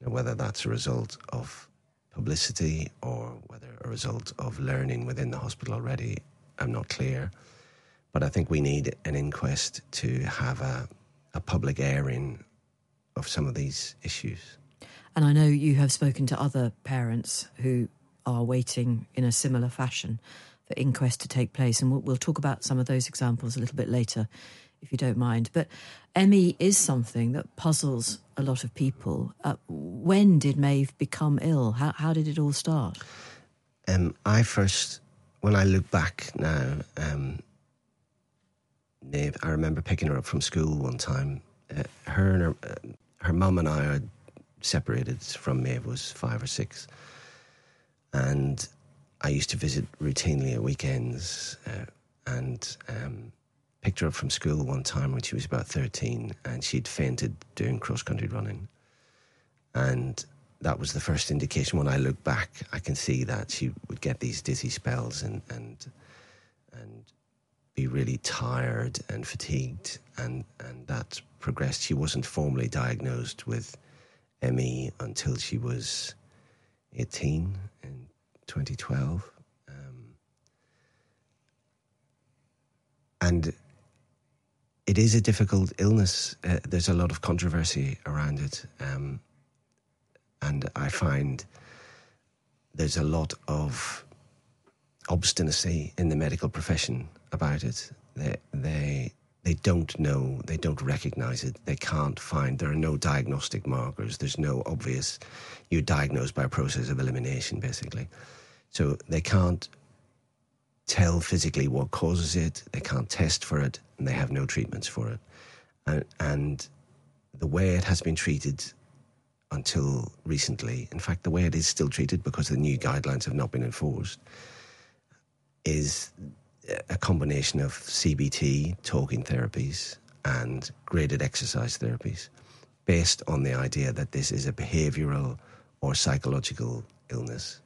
Now, 0.00 0.10
whether 0.10 0.34
that's 0.34 0.64
a 0.64 0.68
result 0.68 1.16
of 1.28 1.68
publicity 2.10 2.88
or 3.02 3.38
whether 3.46 3.68
a 3.84 3.88
result 3.88 4.32
of 4.38 4.58
learning 4.58 5.06
within 5.06 5.30
the 5.30 5.38
hospital 5.38 5.74
already, 5.74 6.18
I'm 6.58 6.72
not 6.72 6.88
clear. 6.88 7.30
But 8.12 8.22
I 8.22 8.28
think 8.28 8.50
we 8.50 8.60
need 8.60 8.94
an 9.04 9.14
inquest 9.14 9.80
to 9.92 10.20
have 10.24 10.60
a, 10.60 10.88
a 11.34 11.40
public 11.40 11.80
airing 11.80 12.44
of 13.16 13.28
some 13.28 13.46
of 13.46 13.54
these 13.54 13.94
issues. 14.02 14.58
And 15.14 15.24
I 15.24 15.32
know 15.32 15.46
you 15.46 15.74
have 15.76 15.92
spoken 15.92 16.26
to 16.26 16.40
other 16.40 16.72
parents 16.84 17.48
who 17.56 17.88
are 18.26 18.44
waiting 18.44 19.06
in 19.14 19.24
a 19.24 19.32
similar 19.32 19.68
fashion 19.68 20.20
for 20.66 20.74
inquest 20.76 21.20
to 21.22 21.28
take 21.28 21.52
place, 21.52 21.82
and 21.82 21.90
we'll, 21.90 22.00
we'll 22.00 22.16
talk 22.16 22.38
about 22.38 22.64
some 22.64 22.78
of 22.78 22.86
those 22.86 23.08
examples 23.08 23.56
a 23.56 23.60
little 23.60 23.76
bit 23.76 23.88
later, 23.88 24.28
if 24.80 24.92
you 24.92 24.98
don't 24.98 25.16
mind. 25.16 25.50
But 25.52 25.68
ME 26.16 26.56
is 26.58 26.76
something 26.76 27.32
that 27.32 27.54
puzzles 27.56 28.18
a 28.36 28.42
lot 28.42 28.64
of 28.64 28.74
people. 28.74 29.32
Uh, 29.44 29.54
when 29.68 30.38
did 30.38 30.56
Maeve 30.56 30.96
become 30.98 31.38
ill? 31.42 31.72
How, 31.72 31.92
how 31.96 32.12
did 32.12 32.28
it 32.28 32.38
all 32.38 32.52
start? 32.52 32.98
Um, 33.88 34.14
I 34.24 34.42
first, 34.42 35.00
when 35.40 35.56
I 35.56 35.64
look 35.64 35.90
back 35.90 36.30
now, 36.36 36.78
um, 36.96 37.40
Maeve, 39.02 39.36
I 39.42 39.50
remember 39.50 39.82
picking 39.82 40.08
her 40.08 40.16
up 40.16 40.24
from 40.24 40.40
school 40.40 40.76
one 40.78 40.98
time. 40.98 41.42
Uh, 41.76 41.82
her 42.06 42.30
and 42.30 42.42
her, 42.42 42.56
uh, 42.62 42.88
her 43.22 43.32
mum 43.32 43.58
and 43.58 43.68
I 43.68 43.84
are 43.86 44.02
separated 44.60 45.20
from 45.22 45.62
Maeve 45.62 45.86
was 45.86 46.12
five 46.12 46.42
or 46.42 46.46
six, 46.46 46.86
and 48.12 48.68
I 49.20 49.28
used 49.28 49.50
to 49.50 49.56
visit 49.56 49.86
routinely 50.00 50.54
at 50.54 50.62
weekends, 50.62 51.56
uh, 51.66 51.86
and 52.26 52.76
um, 52.88 53.32
picked 53.82 54.00
her 54.00 54.06
up 54.06 54.14
from 54.14 54.30
school 54.30 54.64
one 54.64 54.82
time 54.82 55.12
when 55.12 55.22
she 55.22 55.34
was 55.34 55.44
about 55.44 55.66
13 55.66 56.32
and 56.44 56.62
she'd 56.62 56.86
fainted 56.86 57.34
doing 57.54 57.78
cross 57.78 58.02
country 58.02 58.28
running. 58.28 58.68
And 59.74 60.24
that 60.60 60.78
was 60.78 60.92
the 60.92 61.00
first 61.00 61.30
indication. 61.30 61.78
When 61.78 61.88
I 61.88 61.96
look 61.96 62.22
back, 62.22 62.50
I 62.72 62.78
can 62.78 62.94
see 62.94 63.24
that 63.24 63.50
she 63.50 63.72
would 63.88 64.00
get 64.00 64.20
these 64.20 64.40
dizzy 64.40 64.68
spells 64.68 65.22
and, 65.22 65.42
and, 65.50 65.84
and 66.72 67.02
be 67.74 67.88
really 67.88 68.18
tired 68.18 69.00
and 69.08 69.26
fatigued. 69.26 69.98
And, 70.18 70.44
and 70.60 70.86
that 70.86 71.20
progressed. 71.40 71.82
She 71.82 71.94
wasn't 71.94 72.24
formally 72.24 72.68
diagnosed 72.68 73.48
with 73.48 73.76
ME 74.42 74.92
until 75.00 75.36
she 75.36 75.58
was 75.58 76.14
18 76.96 77.56
in 77.82 78.06
2012. 78.46 79.30
Um, 79.68 80.14
and 83.20 83.52
it 84.86 84.98
is 84.98 85.14
a 85.14 85.20
difficult 85.20 85.72
illness. 85.78 86.36
Uh, 86.44 86.58
there's 86.68 86.88
a 86.88 86.94
lot 86.94 87.10
of 87.10 87.20
controversy 87.20 87.98
around 88.06 88.40
it. 88.40 88.66
Um, 88.80 89.20
and 90.42 90.68
I 90.74 90.88
find 90.88 91.44
there's 92.74 92.96
a 92.96 93.02
lot 93.04 93.32
of 93.48 94.04
obstinacy 95.08 95.92
in 95.98 96.08
the 96.08 96.16
medical 96.16 96.48
profession 96.48 97.08
about 97.32 97.64
it. 97.64 97.90
They, 98.16 98.36
they, 98.52 99.12
they 99.44 99.54
don't 99.54 99.98
know, 99.98 100.40
they 100.46 100.56
don't 100.56 100.80
recognize 100.80 101.42
it, 101.42 101.56
they 101.64 101.74
can't 101.74 102.18
find, 102.18 102.58
there 102.58 102.70
are 102.70 102.74
no 102.74 102.96
diagnostic 102.96 103.66
markers, 103.66 104.18
there's 104.18 104.38
no 104.38 104.62
obvious, 104.66 105.18
you're 105.70 105.82
diagnosed 105.82 106.34
by 106.34 106.44
a 106.44 106.48
process 106.48 106.90
of 106.90 107.00
elimination, 107.00 107.58
basically. 107.58 108.08
So 108.70 108.96
they 109.08 109.20
can't 109.20 109.68
tell 110.86 111.20
physically 111.20 111.66
what 111.66 111.90
causes 111.90 112.36
it, 112.36 112.62
they 112.72 112.80
can't 112.80 113.08
test 113.08 113.44
for 113.44 113.60
it, 113.60 113.80
and 113.98 114.06
they 114.06 114.12
have 114.12 114.30
no 114.30 114.46
treatments 114.46 114.86
for 114.86 115.08
it. 115.08 115.18
And, 115.86 116.04
and 116.20 116.68
the 117.38 117.46
way 117.46 117.70
it 117.70 117.84
has 117.84 118.00
been 118.00 118.14
treated 118.14 118.64
until 119.50 120.12
recently, 120.24 120.88
in 120.92 121.00
fact, 121.00 121.24
the 121.24 121.30
way 121.30 121.44
it 121.44 121.54
is 121.54 121.66
still 121.66 121.88
treated 121.88 122.22
because 122.22 122.48
the 122.48 122.56
new 122.56 122.78
guidelines 122.78 123.24
have 123.24 123.34
not 123.34 123.50
been 123.50 123.64
enforced, 123.64 124.20
is 125.64 126.10
a 126.88 126.96
combination 126.96 127.60
of 127.60 127.72
CBT, 127.72 128.76
talking 128.82 129.22
therapies, 129.22 129.96
and 130.24 130.70
graded 130.86 131.22
exercise 131.22 131.76
therapies, 131.78 132.28
based 132.84 133.22
on 133.26 133.42
the 133.42 133.54
idea 133.54 133.92
that 133.92 134.12
this 134.12 134.30
is 134.30 134.46
a 134.46 134.52
behavioral 134.52 135.38
or 135.80 135.94
psychological 135.94 136.84
illness. 137.10 137.60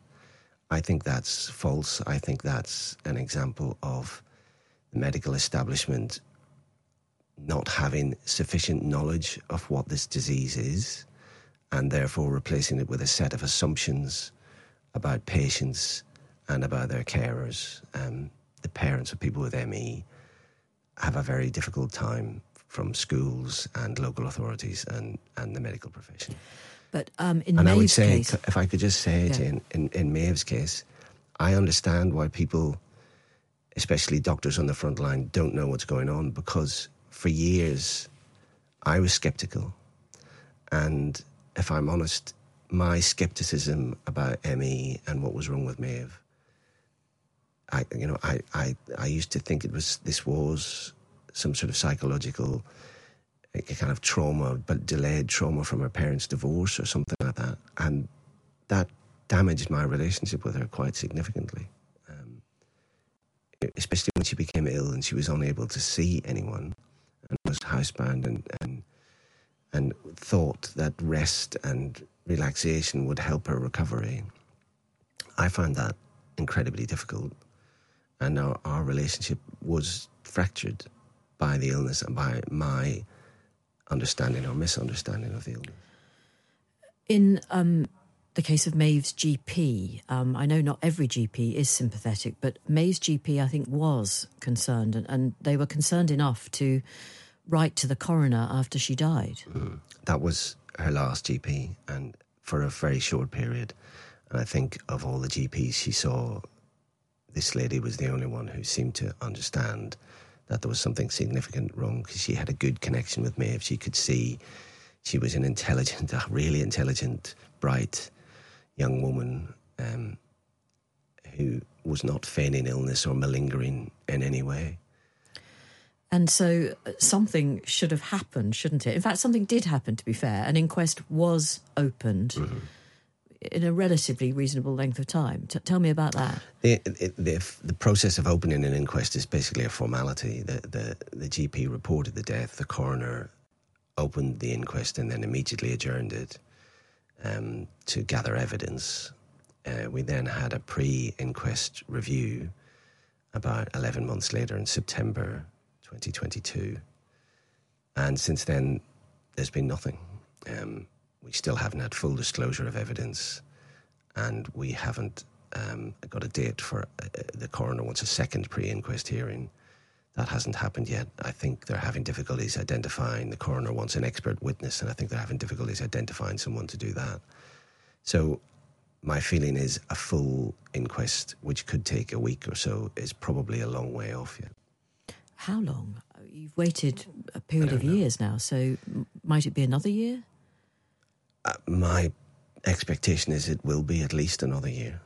I 0.70 0.80
think 0.80 1.04
that's 1.04 1.48
false. 1.48 2.02
I 2.06 2.18
think 2.18 2.42
that's 2.42 2.96
an 3.04 3.16
example 3.16 3.76
of 3.82 4.22
the 4.92 4.98
medical 4.98 5.34
establishment 5.34 6.20
not 7.38 7.68
having 7.68 8.16
sufficient 8.24 8.82
knowledge 8.82 9.38
of 9.50 9.68
what 9.70 9.88
this 9.88 10.06
disease 10.06 10.56
is 10.56 11.04
and 11.72 11.90
therefore 11.90 12.30
replacing 12.30 12.80
it 12.80 12.88
with 12.88 13.02
a 13.02 13.06
set 13.06 13.34
of 13.34 13.42
assumptions 13.42 14.32
about 14.94 15.26
patients 15.26 16.02
and 16.48 16.64
about 16.64 16.88
their 16.88 17.04
carers. 17.04 17.82
Um, 17.94 18.30
the 18.66 18.72
parents 18.72 19.12
of 19.12 19.20
people 19.20 19.42
with 19.42 19.54
ME 19.68 20.04
have 20.98 21.14
a 21.14 21.22
very 21.22 21.50
difficult 21.50 21.92
time 21.92 22.42
from 22.66 22.94
schools 22.94 23.68
and 23.76 23.96
local 24.00 24.26
authorities 24.26 24.84
and, 24.90 25.18
and 25.36 25.54
the 25.54 25.60
medical 25.60 25.88
profession. 25.88 26.34
But 26.90 27.12
um, 27.20 27.42
in 27.46 27.58
and 27.58 27.66
Maeve's 27.66 27.70
I 27.70 27.76
would 27.76 27.90
say, 27.90 28.16
case, 28.16 28.34
if 28.34 28.56
I 28.56 28.66
could 28.66 28.80
just 28.80 29.02
say, 29.02 29.28
Yeah. 29.28 29.34
Jane, 29.34 29.60
in, 29.70 29.88
in 29.90 30.12
Maeve's 30.12 30.42
case, 30.42 30.82
I 31.38 31.54
understand 31.54 32.12
why 32.12 32.26
people, 32.26 32.76
especially 33.76 34.18
doctors 34.18 34.58
on 34.58 34.66
the 34.66 34.74
front 34.74 34.98
line, 34.98 35.30
don't 35.32 35.54
know 35.54 35.68
what's 35.68 35.84
going 35.84 36.08
on 36.08 36.32
because 36.32 36.88
for 37.10 37.28
years 37.28 38.08
I 38.82 38.98
was 38.98 39.12
skeptical. 39.12 39.72
And 40.72 41.22
if 41.54 41.70
I'm 41.70 41.88
honest, 41.88 42.34
my 42.68 42.98
skepticism 42.98 43.96
about 44.08 44.44
ME 44.44 45.00
and 45.06 45.22
what 45.22 45.34
was 45.34 45.48
wrong 45.48 45.64
with 45.64 45.78
Maeve, 45.78 46.20
I, 47.72 47.84
you 47.96 48.06
know, 48.06 48.16
I, 48.22 48.40
I, 48.54 48.76
I 48.98 49.06
used 49.06 49.32
to 49.32 49.38
think 49.38 49.64
it 49.64 49.72
was 49.72 49.98
this 50.04 50.24
was 50.24 50.92
some 51.32 51.54
sort 51.54 51.68
of 51.70 51.76
psychological 51.76 52.62
kind 53.62 53.90
of 53.90 54.00
trauma, 54.00 54.54
but 54.66 54.86
delayed 54.86 55.28
trauma 55.28 55.64
from 55.64 55.80
her 55.80 55.88
parents' 55.88 56.26
divorce 56.26 56.78
or 56.78 56.86
something 56.86 57.16
like 57.20 57.34
that, 57.36 57.58
and 57.78 58.08
that 58.68 58.88
damaged 59.28 59.70
my 59.70 59.82
relationship 59.82 60.44
with 60.44 60.54
her 60.54 60.66
quite 60.66 60.94
significantly. 60.94 61.68
Um, 62.08 62.42
especially 63.76 64.10
when 64.14 64.24
she 64.24 64.36
became 64.36 64.66
ill 64.66 64.92
and 64.92 65.04
she 65.04 65.14
was 65.14 65.28
unable 65.28 65.66
to 65.66 65.80
see 65.80 66.22
anyone 66.24 66.74
and 67.28 67.38
was 67.44 67.58
housebound 67.58 68.26
and, 68.26 68.46
and 68.60 68.82
and 69.72 69.92
thought 70.16 70.70
that 70.76 70.94
rest 71.02 71.56
and 71.64 72.06
relaxation 72.26 73.04
would 73.06 73.18
help 73.18 73.46
her 73.46 73.58
recovery. 73.58 74.22
I 75.38 75.48
found 75.48 75.76
that 75.76 75.96
incredibly 76.38 76.86
difficult, 76.86 77.32
and 78.20 78.38
our, 78.38 78.58
our 78.64 78.82
relationship 78.82 79.38
was 79.62 80.08
fractured 80.22 80.84
by 81.38 81.58
the 81.58 81.70
illness 81.70 82.02
and 82.02 82.14
by 82.14 82.40
my 82.50 83.04
understanding 83.90 84.46
or 84.46 84.54
misunderstanding 84.54 85.34
of 85.34 85.44
the 85.44 85.52
illness. 85.52 85.74
In 87.08 87.40
um, 87.50 87.86
the 88.34 88.42
case 88.42 88.66
of 88.66 88.74
Maeve's 88.74 89.12
GP, 89.12 90.02
um, 90.08 90.36
I 90.36 90.46
know 90.46 90.60
not 90.60 90.78
every 90.82 91.06
GP 91.06 91.54
is 91.54 91.70
sympathetic, 91.70 92.34
but 92.40 92.58
Maeve's 92.68 92.98
GP, 92.98 93.42
I 93.42 93.48
think, 93.48 93.68
was 93.68 94.26
concerned, 94.40 94.96
and, 94.96 95.06
and 95.08 95.34
they 95.40 95.56
were 95.56 95.66
concerned 95.66 96.10
enough 96.10 96.50
to 96.52 96.82
write 97.48 97.76
to 97.76 97.86
the 97.86 97.96
coroner 97.96 98.48
after 98.50 98.78
she 98.78 98.94
died. 98.94 99.42
Mm. 99.52 99.78
That 100.06 100.20
was 100.20 100.56
her 100.78 100.90
last 100.90 101.26
GP, 101.26 101.76
and 101.88 102.16
for 102.42 102.62
a 102.62 102.68
very 102.68 102.98
short 102.98 103.30
period. 103.30 103.72
And 104.30 104.40
I 104.40 104.44
think 104.44 104.78
of 104.88 105.04
all 105.04 105.18
the 105.18 105.28
GPs 105.28 105.74
she 105.74 105.92
saw, 105.92 106.40
this 107.36 107.54
lady 107.54 107.78
was 107.78 107.98
the 107.98 108.08
only 108.08 108.24
one 108.24 108.46
who 108.46 108.64
seemed 108.64 108.94
to 108.94 109.14
understand 109.20 109.94
that 110.46 110.62
there 110.62 110.70
was 110.70 110.80
something 110.80 111.10
significant 111.10 111.70
wrong 111.76 112.02
because 112.02 112.18
she 112.18 112.32
had 112.32 112.48
a 112.48 112.54
good 112.54 112.80
connection 112.80 113.22
with 113.22 113.36
me. 113.36 113.48
If 113.48 113.62
She 113.62 113.76
could 113.76 113.94
see 113.94 114.38
she 115.02 115.18
was 115.18 115.34
an 115.34 115.44
intelligent, 115.44 116.14
a 116.14 116.24
really 116.30 116.62
intelligent, 116.62 117.34
bright 117.60 118.10
young 118.76 119.02
woman 119.02 119.52
um, 119.78 120.16
who 121.34 121.60
was 121.84 122.02
not 122.02 122.24
feigning 122.24 122.66
illness 122.66 123.04
or 123.04 123.14
malingering 123.14 123.90
in 124.08 124.22
any 124.22 124.42
way. 124.42 124.78
And 126.10 126.30
so 126.30 126.74
uh, 126.86 126.92
something 126.98 127.60
should 127.66 127.90
have 127.90 128.00
happened, 128.00 128.56
shouldn't 128.56 128.86
it? 128.86 128.94
In 128.94 129.02
fact, 129.02 129.18
something 129.18 129.44
did 129.44 129.66
happen, 129.66 129.94
to 129.96 130.04
be 130.06 130.14
fair. 130.14 130.42
An 130.46 130.56
inquest 130.56 131.02
was 131.10 131.60
opened. 131.76 132.30
Mm-hmm 132.30 132.58
in 133.40 133.64
a 133.64 133.72
relatively 133.72 134.32
reasonable 134.32 134.74
length 134.74 134.98
of 134.98 135.06
time. 135.06 135.46
T- 135.48 135.58
tell 135.60 135.78
me 135.78 135.90
about 135.90 136.12
that. 136.12 136.40
The, 136.62 136.80
the, 136.84 137.56
the, 137.62 137.74
process 137.74 138.18
of 138.18 138.26
opening 138.26 138.64
an 138.64 138.72
inquest 138.72 139.14
is 139.16 139.26
basically 139.26 139.64
a 139.64 139.68
formality. 139.68 140.42
The, 140.42 140.60
the, 140.62 140.96
the 141.16 141.28
GP 141.28 141.70
reported 141.70 142.14
the 142.14 142.22
death, 142.22 142.56
the 142.56 142.64
coroner 142.64 143.30
opened 143.98 144.40
the 144.40 144.52
inquest 144.52 144.98
and 144.98 145.10
then 145.10 145.22
immediately 145.22 145.72
adjourned 145.72 146.12
it 146.12 146.38
um, 147.24 147.66
to 147.86 148.02
gather 148.02 148.36
evidence. 148.36 149.12
Uh, 149.66 149.90
we 149.90 150.02
then 150.02 150.26
had 150.26 150.52
a 150.52 150.60
pre 150.60 151.14
inquest 151.18 151.82
review 151.88 152.50
about 153.34 153.68
11 153.74 154.06
months 154.06 154.32
later 154.32 154.56
in 154.56 154.66
September 154.66 155.44
2022. 155.84 156.78
And 157.96 158.18
since 158.18 158.44
then, 158.44 158.80
there's 159.34 159.50
been 159.50 159.66
nothing. 159.66 159.98
Um, 160.48 160.86
we 161.26 161.32
still 161.32 161.56
haven't 161.56 161.80
had 161.80 161.94
full 161.94 162.14
disclosure 162.14 162.68
of 162.68 162.76
evidence, 162.76 163.42
and 164.14 164.48
we 164.54 164.70
haven't 164.70 165.24
um, 165.54 165.92
got 166.08 166.22
a 166.22 166.28
date 166.28 166.60
for 166.60 166.86
uh, 167.02 167.08
the 167.34 167.48
coroner 167.48 167.82
wants 167.82 168.02
a 168.02 168.06
second 168.06 168.48
pre-inquest 168.48 169.08
hearing. 169.08 169.50
That 170.14 170.28
hasn't 170.28 170.54
happened 170.54 170.88
yet. 170.88 171.08
I 171.22 171.32
think 171.32 171.66
they're 171.66 171.76
having 171.76 172.02
difficulties 172.04 172.56
identifying. 172.56 173.28
The 173.28 173.36
coroner 173.36 173.72
wants 173.72 173.96
an 173.96 174.04
expert 174.04 174.40
witness, 174.42 174.80
and 174.80 174.88
I 174.88 174.94
think 174.94 175.10
they're 175.10 175.18
having 175.18 175.36
difficulties 175.36 175.82
identifying 175.82 176.38
someone 176.38 176.68
to 176.68 176.76
do 176.76 176.92
that. 176.92 177.20
So, 178.02 178.40
my 179.02 179.20
feeling 179.20 179.56
is 179.56 179.80
a 179.90 179.94
full 179.94 180.54
inquest, 180.74 181.34
which 181.42 181.66
could 181.66 181.84
take 181.84 182.12
a 182.12 182.18
week 182.18 182.48
or 182.48 182.54
so, 182.54 182.90
is 182.96 183.12
probably 183.12 183.60
a 183.60 183.68
long 183.68 183.92
way 183.92 184.14
off 184.14 184.38
yet. 184.40 184.52
How 185.34 185.60
long? 185.60 186.02
You've 186.32 186.56
waited 186.56 187.06
a 187.34 187.40
period 187.40 187.72
of 187.72 187.82
know. 187.82 187.92
years 187.92 188.20
now, 188.20 188.36
so 188.36 188.76
might 189.22 189.46
it 189.46 189.54
be 189.54 189.62
another 189.62 189.88
year? 189.88 190.22
Uh, 191.46 191.52
my 191.68 192.12
expectation 192.66 193.32
is 193.32 193.48
it 193.48 193.64
will 193.64 193.82
be 193.82 194.02
at 194.02 194.12
least 194.12 194.42
another 194.42 194.68
year. 194.68 195.00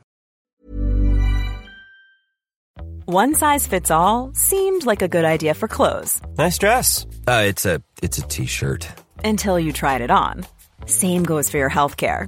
One 3.05 3.35
size 3.35 3.67
fits 3.67 3.91
all 3.91 4.31
seemed 4.33 4.85
like 4.85 5.01
a 5.01 5.07
good 5.07 5.25
idea 5.25 5.53
for 5.53 5.67
clothes. 5.67 6.21
Nice 6.37 6.57
dress. 6.57 7.05
Uh, 7.27 7.43
it's 7.45 7.65
a 7.65 7.81
it's 8.01 8.17
a 8.17 8.21
t-shirt. 8.21 8.87
Until 9.23 9.59
you 9.59 9.73
tried 9.73 10.01
it 10.01 10.11
on. 10.11 10.45
Same 10.85 11.23
goes 11.23 11.49
for 11.49 11.57
your 11.57 11.69
health 11.69 11.97
care. 11.97 12.27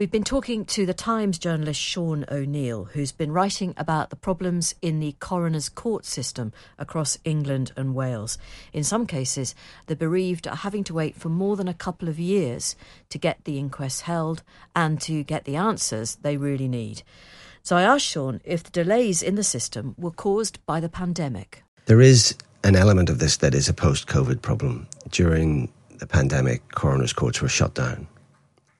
We've 0.00 0.10
been 0.10 0.24
talking 0.24 0.64
to 0.64 0.86
the 0.86 0.94
Times 0.94 1.38
journalist 1.38 1.78
Sean 1.78 2.24
O'Neill, 2.30 2.84
who's 2.84 3.12
been 3.12 3.32
writing 3.32 3.74
about 3.76 4.08
the 4.08 4.16
problems 4.16 4.74
in 4.80 4.98
the 4.98 5.14
coroner's 5.20 5.68
court 5.68 6.06
system 6.06 6.54
across 6.78 7.18
England 7.22 7.72
and 7.76 7.94
Wales. 7.94 8.38
In 8.72 8.82
some 8.82 9.06
cases, 9.06 9.54
the 9.88 9.96
bereaved 9.96 10.48
are 10.48 10.56
having 10.56 10.84
to 10.84 10.94
wait 10.94 11.16
for 11.16 11.28
more 11.28 11.54
than 11.54 11.68
a 11.68 11.74
couple 11.74 12.08
of 12.08 12.18
years 12.18 12.76
to 13.10 13.18
get 13.18 13.44
the 13.44 13.58
inquest 13.58 14.00
held 14.00 14.42
and 14.74 14.98
to 15.02 15.22
get 15.22 15.44
the 15.44 15.56
answers 15.56 16.14
they 16.22 16.38
really 16.38 16.66
need. 16.66 17.02
So 17.62 17.76
I 17.76 17.82
asked 17.82 18.06
Sean 18.06 18.40
if 18.42 18.62
the 18.62 18.70
delays 18.70 19.22
in 19.22 19.34
the 19.34 19.44
system 19.44 19.94
were 19.98 20.12
caused 20.12 20.64
by 20.64 20.80
the 20.80 20.88
pandemic. 20.88 21.62
There 21.84 22.00
is 22.00 22.34
an 22.64 22.74
element 22.74 23.10
of 23.10 23.18
this 23.18 23.36
that 23.36 23.54
is 23.54 23.68
a 23.68 23.74
post 23.74 24.06
COVID 24.06 24.40
problem. 24.40 24.88
During 25.10 25.70
the 25.98 26.06
pandemic, 26.06 26.66
coroner's 26.72 27.12
courts 27.12 27.42
were 27.42 27.50
shut 27.50 27.74
down 27.74 28.08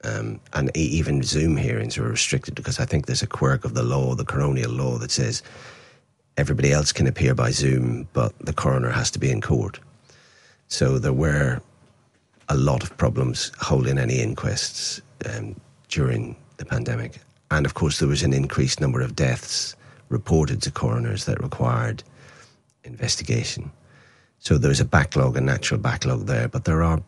um, 0.05 0.41
and 0.53 0.75
even 0.77 1.23
Zoom 1.23 1.57
hearings 1.57 1.99
are 1.99 2.03
restricted 2.03 2.55
because 2.55 2.81
I 2.81 2.85
think 2.85 3.07
there's 3.07 3.23
a 3.23 3.27
quirk 3.27 3.65
of 3.65 3.75
the 3.75 3.83
law, 3.83 4.15
the 4.15 4.25
coronial 4.25 4.77
law, 4.77 4.99
that 4.99 5.11
says 5.11 5.43
everybody 6.37 6.73
else 6.73 6.93
can 6.93 7.07
appear 7.07 7.35
by 7.35 7.51
Zoom, 7.51 8.09
but 8.13 8.33
the 8.39 8.53
coroner 8.53 8.91
has 8.91 9.11
to 9.13 9.19
be 9.19 9.31
in 9.31 9.41
court. 9.41 9.79
So 10.69 10.99
there 10.99 11.13
were 11.13 11.61
a 12.49 12.57
lot 12.57 12.83
of 12.83 12.97
problems 12.97 13.53
holding 13.59 13.99
any 13.99 14.21
inquests 14.21 15.01
um, 15.27 15.61
during 15.89 16.37
the 16.57 16.65
pandemic. 16.65 17.21
And 17.51 17.67
of 17.67 17.75
course, 17.75 17.99
there 17.99 18.09
was 18.09 18.23
an 18.23 18.33
increased 18.33 18.81
number 18.81 19.01
of 19.03 19.15
deaths 19.15 19.77
reported 20.09 20.63
to 20.63 20.71
coroners 20.71 21.27
that 21.27 21.43
required 21.43 22.03
investigation. 22.85 23.71
So 24.39 24.57
there's 24.57 24.81
a 24.81 24.85
backlog, 24.85 25.37
a 25.37 25.41
natural 25.41 25.79
backlog 25.79 26.27
there, 26.27 26.49
but 26.49 26.65
there 26.65 26.83
are 26.83 27.01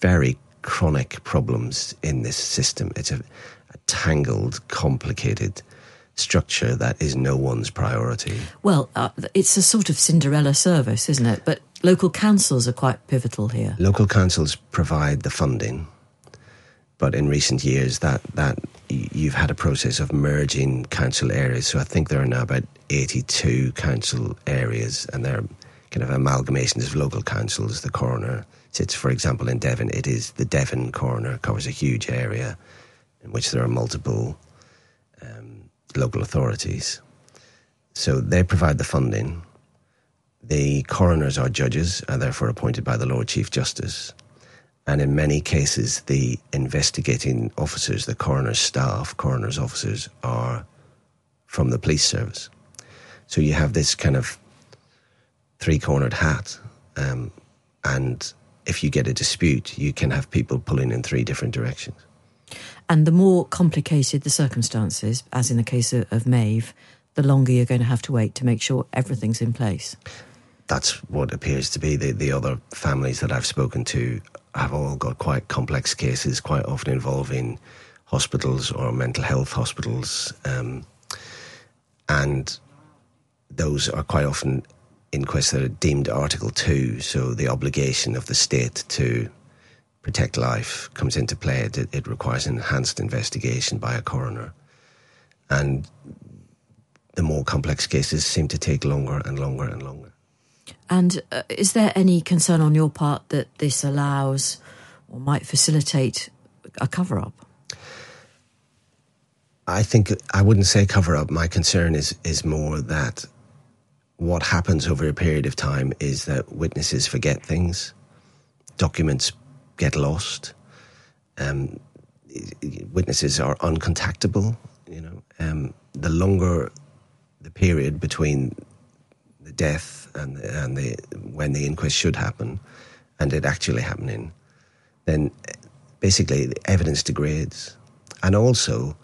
very 0.00 0.38
chronic 0.62 1.22
problems 1.24 1.94
in 2.02 2.22
this 2.22 2.36
system. 2.36 2.92
It's 2.96 3.10
a, 3.10 3.16
a 3.16 3.78
tangled, 3.86 4.66
complicated 4.68 5.62
structure 6.14 6.74
that 6.76 7.00
is 7.00 7.16
no 7.16 7.36
one's 7.36 7.70
priority. 7.70 8.38
Well, 8.62 8.88
uh, 8.94 9.10
it's 9.34 9.56
a 9.56 9.62
sort 9.62 9.90
of 9.90 9.98
Cinderella 9.98 10.54
service, 10.54 11.08
isn't 11.08 11.26
it? 11.26 11.42
But 11.44 11.60
local 11.82 12.10
councils 12.10 12.68
are 12.68 12.72
quite 12.72 13.04
pivotal 13.08 13.48
here. 13.48 13.74
Local 13.78 14.06
councils 14.06 14.54
provide 14.54 15.22
the 15.22 15.30
funding, 15.30 15.86
but 16.98 17.14
in 17.14 17.28
recent 17.28 17.64
years, 17.64 18.00
that 18.00 18.22
that 18.34 18.58
you've 18.88 19.34
had 19.34 19.50
a 19.50 19.54
process 19.54 20.00
of 20.00 20.12
merging 20.12 20.84
council 20.86 21.32
areas. 21.32 21.66
So 21.66 21.78
I 21.78 21.84
think 21.84 22.08
there 22.08 22.20
are 22.20 22.26
now 22.26 22.42
about 22.42 22.64
82 22.90 23.72
council 23.72 24.36
areas, 24.46 25.06
and 25.12 25.24
they're 25.24 25.44
kind 25.90 26.02
of 26.02 26.10
amalgamations 26.10 26.86
of 26.86 26.94
local 26.94 27.22
councils. 27.22 27.80
The 27.80 27.90
coroner 27.90 28.44
sits, 28.72 28.94
for 28.94 29.10
example, 29.10 29.48
in 29.48 29.58
Devon. 29.58 29.90
It 29.90 30.06
is 30.06 30.32
the 30.32 30.44
Devon 30.44 30.92
coroner 30.92 31.38
covers 31.38 31.66
a 31.66 31.70
huge 31.70 32.08
area 32.08 32.56
in 33.22 33.32
which 33.32 33.50
there 33.50 33.62
are 33.62 33.68
multiple 33.68 34.38
um, 35.22 35.68
local 35.96 36.22
authorities. 36.22 37.00
So 37.94 38.20
they 38.20 38.42
provide 38.42 38.78
the 38.78 38.84
funding. 38.84 39.42
The 40.42 40.82
coroners 40.84 41.36
are 41.36 41.48
judges, 41.48 42.02
are 42.08 42.16
therefore 42.16 42.48
appointed 42.48 42.84
by 42.84 42.96
the 42.96 43.06
Lord 43.06 43.28
Chief 43.28 43.50
Justice. 43.50 44.14
And 44.86 45.00
in 45.00 45.14
many 45.14 45.40
cases, 45.40 46.00
the 46.02 46.38
investigating 46.52 47.52
officers, 47.58 48.06
the 48.06 48.14
coroner's 48.14 48.58
staff, 48.58 49.16
coroner's 49.16 49.58
officers, 49.58 50.08
are 50.22 50.64
from 51.46 51.70
the 51.70 51.78
police 51.78 52.04
service. 52.04 52.48
So 53.26 53.40
you 53.40 53.52
have 53.52 53.74
this 53.74 53.94
kind 53.94 54.16
of 54.16 54.38
three 55.58 55.78
cornered 55.78 56.14
hat. 56.14 56.58
Um, 56.96 57.30
and 57.84 58.32
if 58.70 58.84
you 58.84 58.88
get 58.88 59.08
a 59.08 59.12
dispute, 59.12 59.76
you 59.76 59.92
can 59.92 60.10
have 60.10 60.30
people 60.30 60.60
pulling 60.60 60.92
in 60.92 61.02
three 61.02 61.24
different 61.24 61.52
directions. 61.52 61.96
And 62.88 63.06
the 63.06 63.12
more 63.12 63.44
complicated 63.44 64.22
the 64.22 64.30
circumstances, 64.30 65.24
as 65.32 65.50
in 65.50 65.56
the 65.56 65.62
case 65.74 65.92
of, 65.92 66.10
of 66.12 66.26
Maeve, 66.26 66.72
the 67.14 67.26
longer 67.26 67.52
you're 67.52 67.66
going 67.66 67.80
to 67.80 67.86
have 67.86 68.02
to 68.02 68.12
wait 68.12 68.34
to 68.36 68.46
make 68.46 68.62
sure 68.62 68.86
everything's 68.92 69.40
in 69.42 69.52
place. 69.52 69.96
That's 70.68 70.92
what 71.10 71.34
appears 71.34 71.68
to 71.70 71.80
be 71.80 71.96
the, 71.96 72.12
the 72.12 72.30
other 72.30 72.60
families 72.72 73.20
that 73.20 73.32
I've 73.32 73.46
spoken 73.46 73.84
to 73.86 74.20
have 74.54 74.72
all 74.72 74.96
got 74.96 75.18
quite 75.18 75.48
complex 75.48 75.94
cases, 75.94 76.40
quite 76.40 76.64
often 76.64 76.92
involving 76.92 77.58
hospitals 78.04 78.70
or 78.70 78.92
mental 78.92 79.24
health 79.24 79.52
hospitals. 79.52 80.32
Um, 80.44 80.84
and 82.08 82.58
those 83.50 83.88
are 83.88 84.04
quite 84.04 84.26
often 84.26 84.62
inquests 85.12 85.50
that 85.50 85.62
are 85.62 85.68
deemed 85.68 86.08
Article 86.08 86.50
2, 86.50 87.00
so 87.00 87.34
the 87.34 87.48
obligation 87.48 88.16
of 88.16 88.26
the 88.26 88.34
state 88.34 88.84
to 88.88 89.28
protect 90.02 90.36
life 90.36 90.88
comes 90.94 91.16
into 91.16 91.36
play. 91.36 91.60
It, 91.60 91.78
it 91.92 92.06
requires 92.06 92.46
an 92.46 92.56
enhanced 92.56 93.00
investigation 93.00 93.78
by 93.78 93.94
a 93.94 94.02
coroner. 94.02 94.52
And 95.48 95.88
the 97.14 97.22
more 97.22 97.44
complex 97.44 97.86
cases 97.86 98.24
seem 98.24 98.48
to 98.48 98.58
take 98.58 98.84
longer 98.84 99.20
and 99.24 99.38
longer 99.38 99.64
and 99.64 99.82
longer. 99.82 100.12
And 100.88 101.20
uh, 101.32 101.42
is 101.48 101.72
there 101.72 101.92
any 101.94 102.20
concern 102.20 102.60
on 102.60 102.74
your 102.74 102.90
part 102.90 103.28
that 103.28 103.46
this 103.58 103.84
allows 103.84 104.58
or 105.08 105.20
might 105.20 105.46
facilitate 105.46 106.30
a 106.80 106.86
cover 106.86 107.18
up? 107.18 107.34
I 109.66 109.82
think 109.82 110.12
I 110.32 110.42
wouldn't 110.42 110.66
say 110.66 110.86
cover 110.86 111.16
up. 111.16 111.30
My 111.30 111.46
concern 111.46 111.94
is 111.94 112.16
is 112.24 112.44
more 112.44 112.80
that 112.80 113.24
what 114.20 114.42
happens 114.42 114.86
over 114.86 115.08
a 115.08 115.14
period 115.14 115.46
of 115.46 115.56
time 115.56 115.94
is 115.98 116.26
that 116.26 116.52
witnesses 116.52 117.06
forget 117.06 117.42
things, 117.42 117.94
documents 118.76 119.32
get 119.78 119.96
lost, 119.96 120.52
um, 121.38 121.80
witnesses 122.92 123.40
are 123.40 123.56
uncontactable. 123.56 124.54
You 124.86 125.00
know, 125.00 125.22
um, 125.38 125.72
the 125.94 126.10
longer 126.10 126.70
the 127.40 127.50
period 127.50 127.98
between 127.98 128.54
the 129.40 129.52
death 129.52 130.10
and 130.14 130.36
and 130.36 130.76
the 130.76 130.96
when 131.32 131.54
the 131.54 131.64
inquest 131.64 131.96
should 131.96 132.14
happen 132.14 132.60
and 133.20 133.32
it 133.32 133.46
actually 133.46 133.80
happening, 133.80 134.32
then 135.06 135.30
basically 136.00 136.44
the 136.44 136.60
evidence 136.66 137.02
degrades, 137.02 137.74
and 138.22 138.36
also 138.36 138.94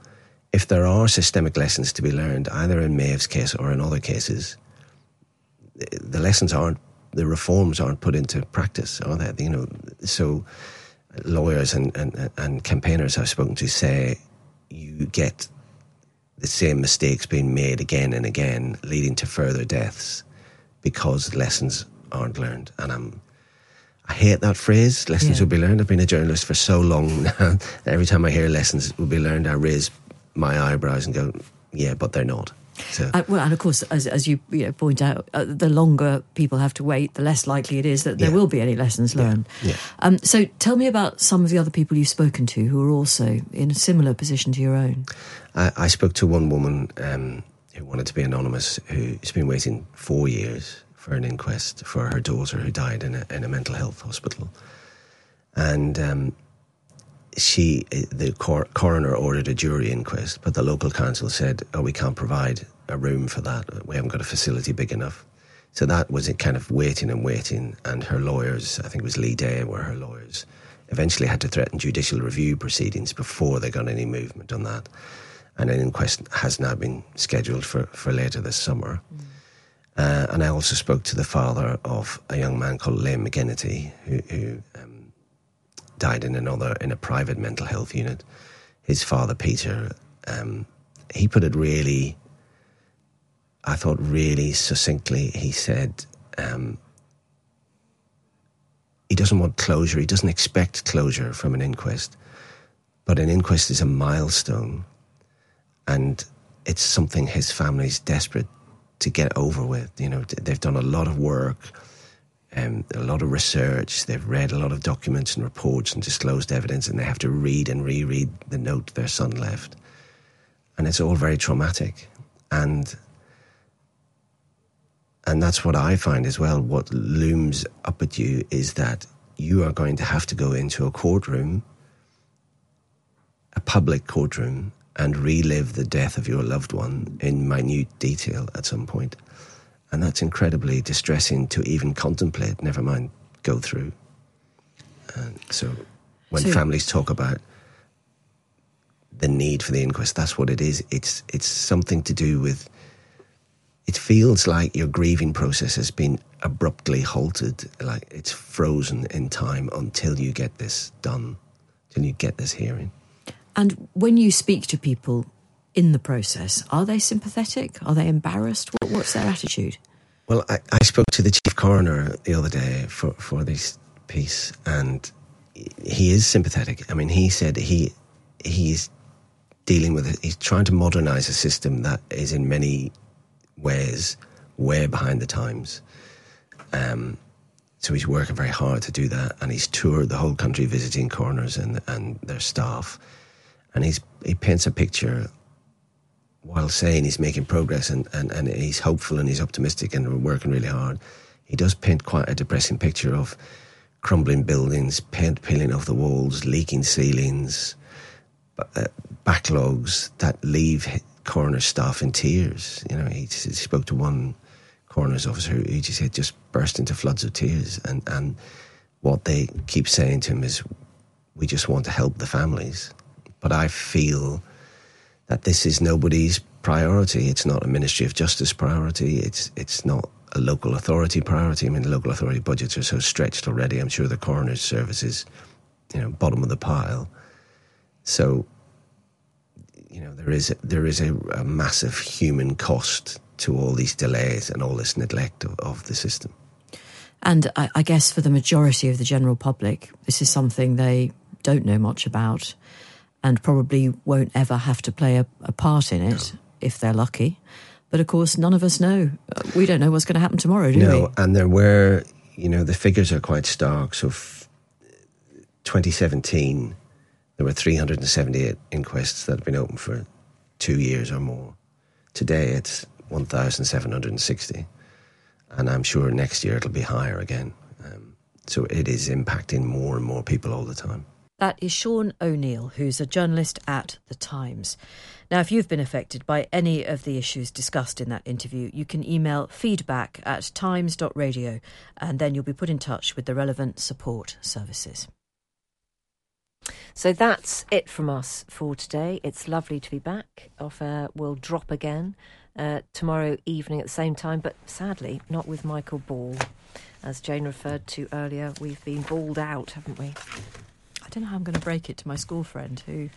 if 0.52 0.66
there 0.66 0.84
are 0.84 1.08
systemic 1.08 1.56
lessons 1.56 1.90
to 1.94 2.02
be 2.02 2.12
learned, 2.12 2.50
either 2.50 2.82
in 2.82 2.98
Maeve's 2.98 3.26
case 3.26 3.54
or 3.54 3.72
in 3.72 3.80
other 3.80 3.98
cases, 3.98 4.58
the 6.00 6.20
lessons 6.20 6.52
aren't, 6.52 6.78
the 7.12 7.26
reforms 7.26 7.80
aren't 7.80 8.00
put 8.00 8.14
into 8.14 8.42
practice, 8.46 9.00
are 9.02 9.16
they? 9.16 9.44
You 9.44 9.50
know, 9.50 9.66
so 10.00 10.44
lawyers 11.24 11.72
and, 11.74 11.96
and, 11.96 12.30
and 12.36 12.62
campaigners 12.64 13.16
I've 13.16 13.28
spoken 13.28 13.54
to 13.56 13.68
say 13.68 14.18
you 14.70 15.06
get 15.06 15.48
the 16.38 16.46
same 16.46 16.80
mistakes 16.80 17.24
being 17.24 17.54
made 17.54 17.80
again 17.80 18.12
and 18.12 18.26
again, 18.26 18.76
leading 18.84 19.14
to 19.16 19.26
further 19.26 19.64
deaths 19.64 20.22
because 20.82 21.34
lessons 21.34 21.86
aren't 22.12 22.38
learned. 22.38 22.70
And 22.78 22.92
I'm, 22.92 23.20
I 24.08 24.12
hate 24.12 24.40
that 24.40 24.56
phrase, 24.56 25.08
lessons 25.08 25.38
Yeah. 25.38 25.44
will 25.44 25.50
be 25.50 25.58
learned. 25.58 25.80
I've 25.80 25.86
been 25.86 26.00
a 26.00 26.06
journalist 26.06 26.44
for 26.44 26.54
so 26.54 26.80
long 26.80 27.22
now. 27.40 27.58
Every 27.86 28.04
time 28.06 28.24
I 28.26 28.30
hear 28.30 28.48
lessons 28.48 28.96
will 28.98 29.06
be 29.06 29.18
learned, 29.18 29.46
I 29.46 29.52
raise 29.54 29.90
my 30.34 30.60
eyebrows 30.60 31.06
and 31.06 31.14
go, 31.14 31.32
yeah, 31.72 31.94
but 31.94 32.12
they're 32.12 32.24
not. 32.24 32.52
So, 32.92 33.10
Uh, 33.14 33.22
well, 33.28 33.40
and 33.40 33.52
of 33.52 33.58
course, 33.58 33.82
as, 33.84 34.06
as 34.06 34.26
you, 34.26 34.38
you 34.50 34.66
know, 34.66 34.72
point 34.72 35.00
out, 35.02 35.28
uh, 35.34 35.44
the 35.46 35.68
longer 35.68 36.22
people 36.34 36.58
have 36.58 36.74
to 36.74 36.84
wait, 36.84 37.14
the 37.14 37.22
less 37.22 37.46
likely 37.46 37.78
it 37.78 37.86
is 37.86 38.02
that 38.04 38.18
there 38.18 38.28
Yeah. 38.30 38.34
will 38.36 38.46
be 38.46 38.60
any 38.60 38.76
lessons 38.76 39.14
learned. 39.14 39.46
yeah. 39.62 39.76
Um, 40.00 40.18
so, 40.18 40.44
tell 40.58 40.76
me 40.76 40.86
about 40.86 41.20
some 41.20 41.44
of 41.44 41.50
the 41.50 41.58
other 41.58 41.70
people 41.70 41.96
you've 41.96 42.08
spoken 42.08 42.46
to 42.46 42.60
who 42.66 42.82
are 42.82 42.90
also 42.90 43.40
in 43.52 43.70
a 43.70 43.74
similar 43.74 44.14
position 44.14 44.52
to 44.52 44.60
your 44.60 44.74
own. 44.74 45.06
I, 45.54 45.72
I 45.76 45.88
spoke 45.88 46.12
to 46.14 46.26
one 46.26 46.48
woman 46.50 46.90
um, 46.98 47.42
who 47.74 47.84
wanted 47.84 48.06
to 48.06 48.14
be 48.14 48.22
anonymous, 48.22 48.78
who's 48.86 49.32
been 49.32 49.46
waiting 49.46 49.86
four 49.94 50.28
years 50.28 50.76
for 50.94 51.14
an 51.14 51.24
inquest 51.24 51.84
for 51.86 52.08
her 52.08 52.20
daughter 52.20 52.58
who 52.58 52.70
died 52.70 53.04
in 53.04 53.14
a, 53.14 53.24
in 53.30 53.44
a 53.44 53.48
mental 53.48 53.74
health 53.74 54.00
hospital. 54.02 54.48
And 55.54 55.98
um, 55.98 56.32
she, 57.36 57.84
the 57.90 58.34
cor- 58.38 58.66
coroner 58.74 59.14
ordered 59.14 59.48
a 59.48 59.54
jury 59.54 59.90
inquest, 59.90 60.40
but 60.42 60.54
the 60.54 60.62
local 60.62 60.90
council 60.90 61.28
said, 61.28 61.62
"Oh, 61.74 61.82
we 61.82 61.92
can't 61.92 62.16
provide 62.16 62.66
a 62.88 62.96
room 62.96 63.28
for 63.28 63.40
that. 63.42 63.86
We 63.86 63.96
haven't 63.96 64.12
got 64.12 64.20
a 64.20 64.24
facility 64.24 64.72
big 64.72 64.92
enough." 64.92 65.24
So 65.72 65.84
that 65.86 66.10
was 66.10 66.26
it, 66.26 66.38
kind 66.38 66.56
of 66.56 66.70
waiting 66.70 67.10
and 67.10 67.22
waiting. 67.22 67.76
And 67.84 68.02
her 68.04 68.18
lawyers, 68.18 68.80
I 68.80 68.88
think 68.88 69.02
it 69.02 69.04
was 69.04 69.18
Leigh 69.18 69.34
Day, 69.34 69.62
were 69.64 69.82
her 69.82 69.94
lawyers, 69.94 70.46
eventually 70.88 71.28
had 71.28 71.40
to 71.42 71.48
threaten 71.48 71.78
judicial 71.78 72.20
review 72.20 72.56
proceedings 72.56 73.12
before 73.12 73.60
they 73.60 73.70
got 73.70 73.86
any 73.88 74.06
movement 74.06 74.52
on 74.52 74.62
that. 74.62 74.88
And 75.58 75.70
an 75.70 75.80
inquest 75.80 76.22
has 76.32 76.58
now 76.58 76.74
been 76.74 77.04
scheduled 77.14 77.64
for, 77.64 77.84
for 77.86 78.12
later 78.12 78.40
this 78.40 78.56
summer. 78.56 79.00
Uh, 79.98 80.26
and 80.30 80.42
I 80.42 80.48
also 80.48 80.74
spoke 80.74 81.02
to 81.04 81.16
the 81.16 81.24
father 81.24 81.78
of 81.84 82.20
a 82.30 82.38
young 82.38 82.58
man 82.58 82.78
called 82.78 82.98
Liam 82.98 83.26
McGinnity, 83.26 83.92
who, 84.04 84.16
who 84.34 84.62
died 85.98 86.24
in 86.24 86.34
another 86.34 86.74
in 86.80 86.92
a 86.92 86.96
private 86.96 87.38
mental 87.38 87.66
health 87.66 87.94
unit. 87.94 88.24
His 88.82 89.02
father, 89.02 89.34
Peter, 89.34 89.92
um, 90.26 90.66
he 91.14 91.28
put 91.28 91.44
it 91.44 91.54
really, 91.54 92.16
I 93.64 93.76
thought, 93.76 93.98
really 94.00 94.52
succinctly. 94.52 95.28
He 95.30 95.52
said, 95.52 96.04
um, 96.38 96.78
he 99.08 99.14
doesn't 99.14 99.38
want 99.38 99.56
closure. 99.56 100.00
He 100.00 100.06
doesn't 100.06 100.28
expect 100.28 100.84
closure 100.84 101.32
from 101.32 101.54
an 101.54 101.62
inquest, 101.62 102.16
but 103.04 103.18
an 103.18 103.28
inquest 103.28 103.70
is 103.70 103.80
a 103.80 103.86
milestone, 103.86 104.84
and 105.86 106.24
it's 106.64 106.82
something 106.82 107.26
his 107.26 107.52
family's 107.52 108.00
desperate 108.00 108.48
to 108.98 109.10
get 109.10 109.36
over 109.36 109.64
with. 109.64 109.92
You 110.00 110.08
know, 110.08 110.22
they've 110.42 110.60
done 110.60 110.76
a 110.76 110.82
lot 110.82 111.06
of 111.06 111.18
work, 111.18 111.58
um, 112.56 112.84
a 112.94 113.00
lot 113.00 113.22
of 113.22 113.30
research. 113.30 114.06
They've 114.06 114.26
read 114.26 114.52
a 114.52 114.58
lot 114.58 114.72
of 114.72 114.82
documents 114.82 115.36
and 115.36 115.44
reports 115.44 115.92
and 115.92 116.02
disclosed 116.02 116.50
evidence, 116.50 116.88
and 116.88 116.98
they 116.98 117.04
have 117.04 117.18
to 117.20 117.30
read 117.30 117.68
and 117.68 117.84
reread 117.84 118.30
the 118.48 118.58
note 118.58 118.94
their 118.94 119.08
son 119.08 119.30
left, 119.32 119.76
and 120.78 120.88
it's 120.88 121.00
all 121.00 121.14
very 121.14 121.36
traumatic, 121.36 122.08
and 122.50 122.96
and 125.26 125.42
that's 125.42 125.64
what 125.64 125.76
I 125.76 125.96
find 125.96 126.24
as 126.24 126.38
well. 126.38 126.60
What 126.60 126.92
looms 126.92 127.66
up 127.84 128.00
at 128.00 128.18
you 128.18 128.46
is 128.50 128.74
that 128.74 129.06
you 129.36 129.64
are 129.64 129.72
going 129.72 129.96
to 129.96 130.04
have 130.04 130.24
to 130.26 130.34
go 130.34 130.52
into 130.52 130.86
a 130.86 130.90
courtroom, 130.90 131.62
a 133.54 133.60
public 133.60 134.06
courtroom, 134.06 134.72
and 134.96 135.16
relive 135.16 135.74
the 135.74 135.84
death 135.84 136.16
of 136.16 136.26
your 136.26 136.42
loved 136.42 136.72
one 136.72 137.18
in 137.20 137.48
minute 137.48 137.88
detail 137.98 138.48
at 138.54 138.64
some 138.64 138.86
point. 138.86 139.16
And 139.96 140.02
that's 140.02 140.20
incredibly 140.20 140.82
distressing 140.82 141.48
to 141.48 141.62
even 141.62 141.94
contemplate, 141.94 142.62
never 142.62 142.82
mind 142.82 143.08
go 143.44 143.58
through. 143.60 143.92
And 145.14 145.40
so 145.50 145.74
when 146.28 146.42
So- 146.42 146.52
families 146.52 146.84
talk 146.84 147.08
about 147.08 147.38
the 149.16 149.26
need 149.26 149.62
for 149.62 149.72
the 149.72 149.82
inquest, 149.82 150.14
that's 150.14 150.36
what 150.36 150.50
it 150.50 150.60
is. 150.60 150.84
It's, 150.90 151.22
it's 151.32 151.46
something 151.46 152.02
to 152.02 152.12
do 152.12 152.40
with 152.40 152.68
it 153.86 153.96
feels 153.96 154.46
like 154.46 154.76
your 154.76 154.86
grieving 154.88 155.32
process 155.32 155.76
has 155.76 155.90
been 155.90 156.18
abruptly 156.42 157.00
halted, 157.00 157.64
like 157.80 158.06
it's 158.10 158.30
frozen 158.30 159.06
in 159.12 159.30
time 159.30 159.70
until 159.72 160.20
you 160.20 160.30
get 160.30 160.58
this 160.58 160.92
done, 161.00 161.38
till 161.88 162.04
you 162.04 162.12
get 162.12 162.36
this 162.36 162.52
hearing. 162.52 162.90
And 163.54 163.88
when 163.94 164.18
you 164.18 164.30
speak 164.30 164.66
to 164.66 164.76
people 164.76 165.24
in 165.76 165.92
the 165.92 165.98
process, 165.98 166.64
are 166.70 166.86
they 166.86 166.98
sympathetic? 166.98 167.78
Are 167.84 167.94
they 167.94 168.08
embarrassed? 168.08 168.70
What, 168.72 168.90
what's 168.90 169.12
their 169.12 169.26
attitude? 169.26 169.76
Well, 170.26 170.44
I, 170.48 170.58
I 170.72 170.82
spoke 170.82 171.06
to 171.12 171.22
the 171.22 171.30
chief 171.30 171.54
coroner 171.54 172.16
the 172.24 172.34
other 172.34 172.48
day 172.48 172.86
for, 172.88 173.12
for 173.12 173.44
this 173.44 173.78
piece, 174.08 174.52
and 174.64 175.08
he 175.84 176.10
is 176.10 176.26
sympathetic. 176.26 176.90
I 176.90 176.94
mean, 176.94 177.10
he 177.10 177.28
said 177.28 177.56
he 177.56 177.92
he's 178.44 178.90
dealing 179.66 179.94
with 179.94 180.08
it. 180.08 180.18
He's 180.22 180.36
trying 180.36 180.64
to 180.64 180.74
modernize 180.74 181.28
a 181.28 181.34
system 181.34 181.82
that 181.82 182.00
is 182.10 182.32
in 182.32 182.48
many 182.48 182.92
ways 183.58 184.16
way 184.56 184.86
behind 184.86 185.20
the 185.20 185.26
times. 185.26 185.82
Um, 186.72 187.18
so 187.78 187.92
he's 187.94 188.06
working 188.08 188.34
very 188.34 188.48
hard 188.48 188.82
to 188.82 188.92
do 188.92 189.08
that, 189.08 189.36
and 189.40 189.52
he's 189.52 189.66
toured 189.66 190.08
the 190.08 190.16
whole 190.16 190.34
country 190.34 190.64
visiting 190.64 191.08
coroners 191.08 191.56
and 191.58 191.80
and 191.86 192.18
their 192.22 192.40
staff, 192.40 192.98
and 193.74 193.84
he's 193.84 194.00
he 194.24 194.34
paints 194.34 194.66
a 194.66 194.70
picture 194.72 195.30
while 196.46 196.68
saying 196.68 197.04
he's 197.04 197.18
making 197.18 197.44
progress 197.44 197.90
and, 197.90 198.06
and, 198.12 198.30
and 198.30 198.48
he's 198.48 198.78
hopeful 198.78 199.18
and 199.18 199.28
he's 199.28 199.40
optimistic 199.40 199.94
and 199.94 200.22
working 200.22 200.52
really 200.52 200.68
hard. 200.68 200.98
He 201.44 201.56
does 201.56 201.74
paint 201.74 202.04
quite 202.04 202.28
a 202.28 202.34
depressing 202.34 202.78
picture 202.78 203.14
of 203.14 203.36
crumbling 204.00 204.44
buildings, 204.44 205.00
paint 205.00 205.42
peeling 205.42 205.72
off 205.72 205.86
the 205.86 205.94
walls, 205.94 206.44
leaking 206.44 206.84
ceilings, 206.84 207.74
uh, 208.58 208.84
backlogs 209.24 210.10
that 210.18 210.42
leave 210.44 210.86
coroner 211.24 211.60
staff 211.60 212.02
in 212.02 212.12
tears. 212.12 212.84
You 212.88 212.96
know, 212.96 213.06
he, 213.06 213.22
he 213.22 213.26
spoke 213.26 213.84
to 213.86 213.94
one 213.94 214.34
coroner's 214.88 215.26
officer 215.26 215.52
who 215.52 215.64
just 215.80 215.98
said 215.98 216.12
just 216.12 216.34
burst 216.52 216.78
into 216.78 216.94
floods 216.94 217.24
of 217.24 217.32
tears, 217.32 217.80
and 217.84 218.02
and 218.06 218.36
what 219.00 219.24
they 219.24 219.48
keep 219.66 219.88
saying 219.88 220.20
to 220.20 220.32
him 220.32 220.44
is, 220.44 220.62
"We 221.34 221.46
just 221.46 221.68
want 221.68 221.84
to 221.86 221.90
help 221.90 222.18
the 222.18 222.26
families," 222.26 222.94
but 223.40 223.52
I 223.52 223.68
feel 223.68 224.42
that 225.26 225.42
this 225.42 225.66
is 225.66 225.80
nobody's 225.80 226.38
priority. 226.62 227.28
It's 227.28 227.46
not 227.46 227.64
a 227.64 227.68
Ministry 227.68 228.06
of 228.06 228.14
Justice 228.14 228.52
priority. 228.52 229.18
It's 229.18 229.50
it's 229.56 229.84
not 229.84 230.08
a 230.32 230.40
local 230.40 230.74
authority 230.74 231.20
priority. 231.20 231.66
I 231.66 231.70
mean, 231.70 231.82
the 231.82 231.88
local 231.88 232.10
authority 232.10 232.40
budgets 232.40 232.76
are 232.76 232.82
so 232.82 232.98
stretched 232.98 233.48
already. 233.48 233.78
I'm 233.78 233.88
sure 233.88 234.06
the 234.06 234.16
coroner's 234.16 234.60
service 234.60 235.02
is, 235.02 235.24
you 235.94 236.00
know, 236.00 236.10
bottom 236.10 236.42
of 236.42 236.48
the 236.48 236.56
pile. 236.56 237.08
So, 238.04 238.46
you 239.90 240.00
know, 240.00 240.14
there 240.14 240.30
is 240.30 240.54
there 240.62 240.86
is 240.86 241.00
a, 241.00 241.14
a 241.34 241.44
massive 241.44 241.98
human 241.98 242.54
cost 242.54 243.20
to 243.38 243.56
all 243.56 243.72
these 243.72 243.94
delays 243.94 244.50
and 244.50 244.62
all 244.62 244.74
this 244.74 244.96
neglect 244.96 245.44
of, 245.44 245.58
of 245.60 245.84
the 245.84 245.94
system. 245.94 246.32
And 247.22 247.50
I, 247.56 247.68
I 247.74 247.82
guess 247.82 248.12
for 248.12 248.20
the 248.20 248.30
majority 248.30 248.88
of 248.88 248.98
the 248.98 249.04
general 249.04 249.36
public, 249.36 249.90
this 250.04 250.22
is 250.22 250.30
something 250.30 250.76
they 250.76 251.12
don't 251.42 251.64
know 251.64 251.78
much 251.78 252.06
about 252.06 252.54
and 253.26 253.42
probably 253.42 253.92
won't 254.04 254.30
ever 254.36 254.56
have 254.56 254.80
to 254.80 254.92
play 254.92 255.16
a, 255.16 255.26
a 255.40 255.50
part 255.50 255.92
in 255.92 256.00
it 256.00 256.32
no. 256.32 256.40
if 256.60 256.78
they're 256.78 256.94
lucky. 256.94 257.40
But 257.90 257.98
of 257.98 258.06
course, 258.06 258.38
none 258.38 258.54
of 258.54 258.62
us 258.62 258.78
know. 258.78 259.10
We 259.56 259.66
don't 259.66 259.80
know 259.80 259.90
what's 259.90 260.04
going 260.04 260.14
to 260.14 260.20
happen 260.20 260.38
tomorrow, 260.38 260.70
do 260.70 260.78
we? 260.78 260.84
no, 260.84 261.00
we? 261.00 261.22
and 261.24 261.34
there 261.34 261.48
were, 261.48 262.04
you 262.36 262.48
know, 262.48 262.62
the 262.62 262.72
figures 262.72 263.10
are 263.10 263.18
quite 263.18 263.44
stark. 263.44 263.94
So, 263.94 264.08
f- 264.08 264.48
2017, 265.64 266.76
there 267.36 267.44
were 267.44 267.52
378 267.52 268.56
inquests 268.70 269.26
that 269.26 269.38
had 269.38 269.44
been 269.44 269.56
open 269.56 269.76
for 269.76 270.06
two 270.60 270.78
years 270.78 271.10
or 271.10 271.18
more. 271.18 271.56
Today, 272.14 272.50
it's 272.50 272.86
1,760, 273.08 274.66
and 275.50 275.68
I'm 275.68 275.82
sure 275.82 276.12
next 276.12 276.44
year 276.44 276.58
it'll 276.58 276.70
be 276.70 276.80
higher 276.80 277.18
again. 277.18 277.52
Um, 277.84 278.16
so 278.46 278.66
it 278.66 278.86
is 278.86 279.08
impacting 279.08 279.64
more 279.64 279.96
and 279.96 280.04
more 280.04 280.22
people 280.22 280.54
all 280.54 280.64
the 280.64 280.76
time. 280.76 281.04
That 281.38 281.58
is 281.60 281.70
Sean 281.70 282.14
O'Neill, 282.18 282.68
who's 282.76 282.98
a 282.98 283.04
journalist 283.04 283.58
at 283.68 283.98
The 284.08 284.14
Times. 284.14 284.78
Now, 285.30 285.40
if 285.40 285.52
you've 285.52 285.68
been 285.68 285.80
affected 285.80 286.24
by 286.24 286.46
any 286.50 286.82
of 286.82 287.04
the 287.04 287.18
issues 287.18 287.50
discussed 287.50 288.00
in 288.00 288.08
that 288.08 288.22
interview, 288.24 288.70
you 288.72 288.86
can 288.86 289.06
email 289.06 289.46
feedback 289.48 290.22
at 290.24 290.50
times.radio 290.54 291.60
and 291.98 292.18
then 292.18 292.34
you'll 292.34 292.42
be 292.42 292.54
put 292.54 292.70
in 292.70 292.78
touch 292.78 293.16
with 293.16 293.26
the 293.26 293.34
relevant 293.34 293.78
support 293.78 294.38
services. 294.40 295.08
So 296.94 297.12
that's 297.12 297.66
it 297.70 297.90
from 297.90 298.08
us 298.08 298.46
for 298.48 298.74
today. 298.74 299.20
It's 299.22 299.46
lovely 299.46 299.78
to 299.78 299.90
be 299.90 299.98
back. 299.98 300.48
Off 300.58 300.80
air 300.80 301.08
will 301.14 301.34
drop 301.34 301.70
again 301.70 302.16
uh, 302.58 302.80
tomorrow 302.94 303.36
evening 303.44 303.80
at 303.80 303.86
the 303.86 303.92
same 303.92 304.14
time, 304.14 304.40
but 304.40 304.56
sadly 304.64 305.20
not 305.28 305.46
with 305.46 305.66
Michael 305.66 305.98
Ball. 305.98 306.34
As 307.02 307.20
Jane 307.20 307.44
referred 307.44 307.86
to 307.88 308.08
earlier, 308.10 308.54
we've 308.58 308.82
been 308.86 309.02
balled 309.02 309.38
out, 309.38 309.72
haven't 309.72 309.98
we? 309.98 310.14
I 311.16 311.18
don't 311.18 311.24
know 311.24 311.30
how 311.30 311.36
I'm 311.36 311.44
going 311.44 311.54
to 311.54 311.64
break 311.64 311.88
it 311.88 311.96
to 311.98 312.08
my 312.08 312.16
school 312.16 312.44
friend 312.44 312.78
who. 312.84 313.08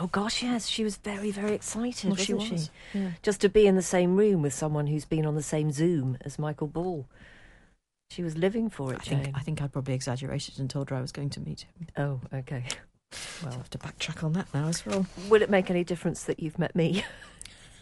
Oh 0.00 0.08
gosh, 0.08 0.42
yes, 0.42 0.66
she 0.66 0.82
was 0.82 0.96
very, 0.96 1.30
very 1.30 1.52
excited, 1.52 2.08
well, 2.08 2.16
she 2.16 2.34
was. 2.34 2.70
She? 2.92 2.98
Yeah. 2.98 3.10
Just 3.22 3.40
to 3.42 3.48
be 3.48 3.68
in 3.68 3.76
the 3.76 3.82
same 3.82 4.16
room 4.16 4.42
with 4.42 4.52
someone 4.52 4.88
who's 4.88 5.04
been 5.04 5.24
on 5.24 5.36
the 5.36 5.42
same 5.42 5.70
Zoom 5.70 6.18
as 6.22 6.40
Michael 6.40 6.66
Ball. 6.66 7.06
She 8.10 8.24
was 8.24 8.36
living 8.36 8.68
for 8.68 8.92
it, 8.92 9.02
I 9.02 9.04
Jane. 9.04 9.24
Think, 9.26 9.36
I 9.36 9.40
think 9.42 9.62
I 9.62 9.68
probably 9.68 9.94
exaggerated 9.94 10.58
and 10.58 10.68
told 10.68 10.90
her 10.90 10.96
I 10.96 11.00
was 11.00 11.12
going 11.12 11.30
to 11.30 11.40
meet 11.40 11.60
him. 11.60 11.86
Oh, 11.96 12.20
okay. 12.36 12.64
Well, 13.42 13.52
I'll 13.52 13.58
have 13.58 13.70
to 13.70 13.78
backtrack 13.78 14.22
on 14.22 14.34
that 14.34 14.46
now 14.54 14.68
as 14.68 14.86
well. 14.86 15.04
Will 15.28 15.42
it 15.42 15.50
make 15.50 15.68
any 15.68 15.82
difference 15.82 16.24
that 16.24 16.38
you've 16.38 16.60
met 16.60 16.76
me? 16.76 17.04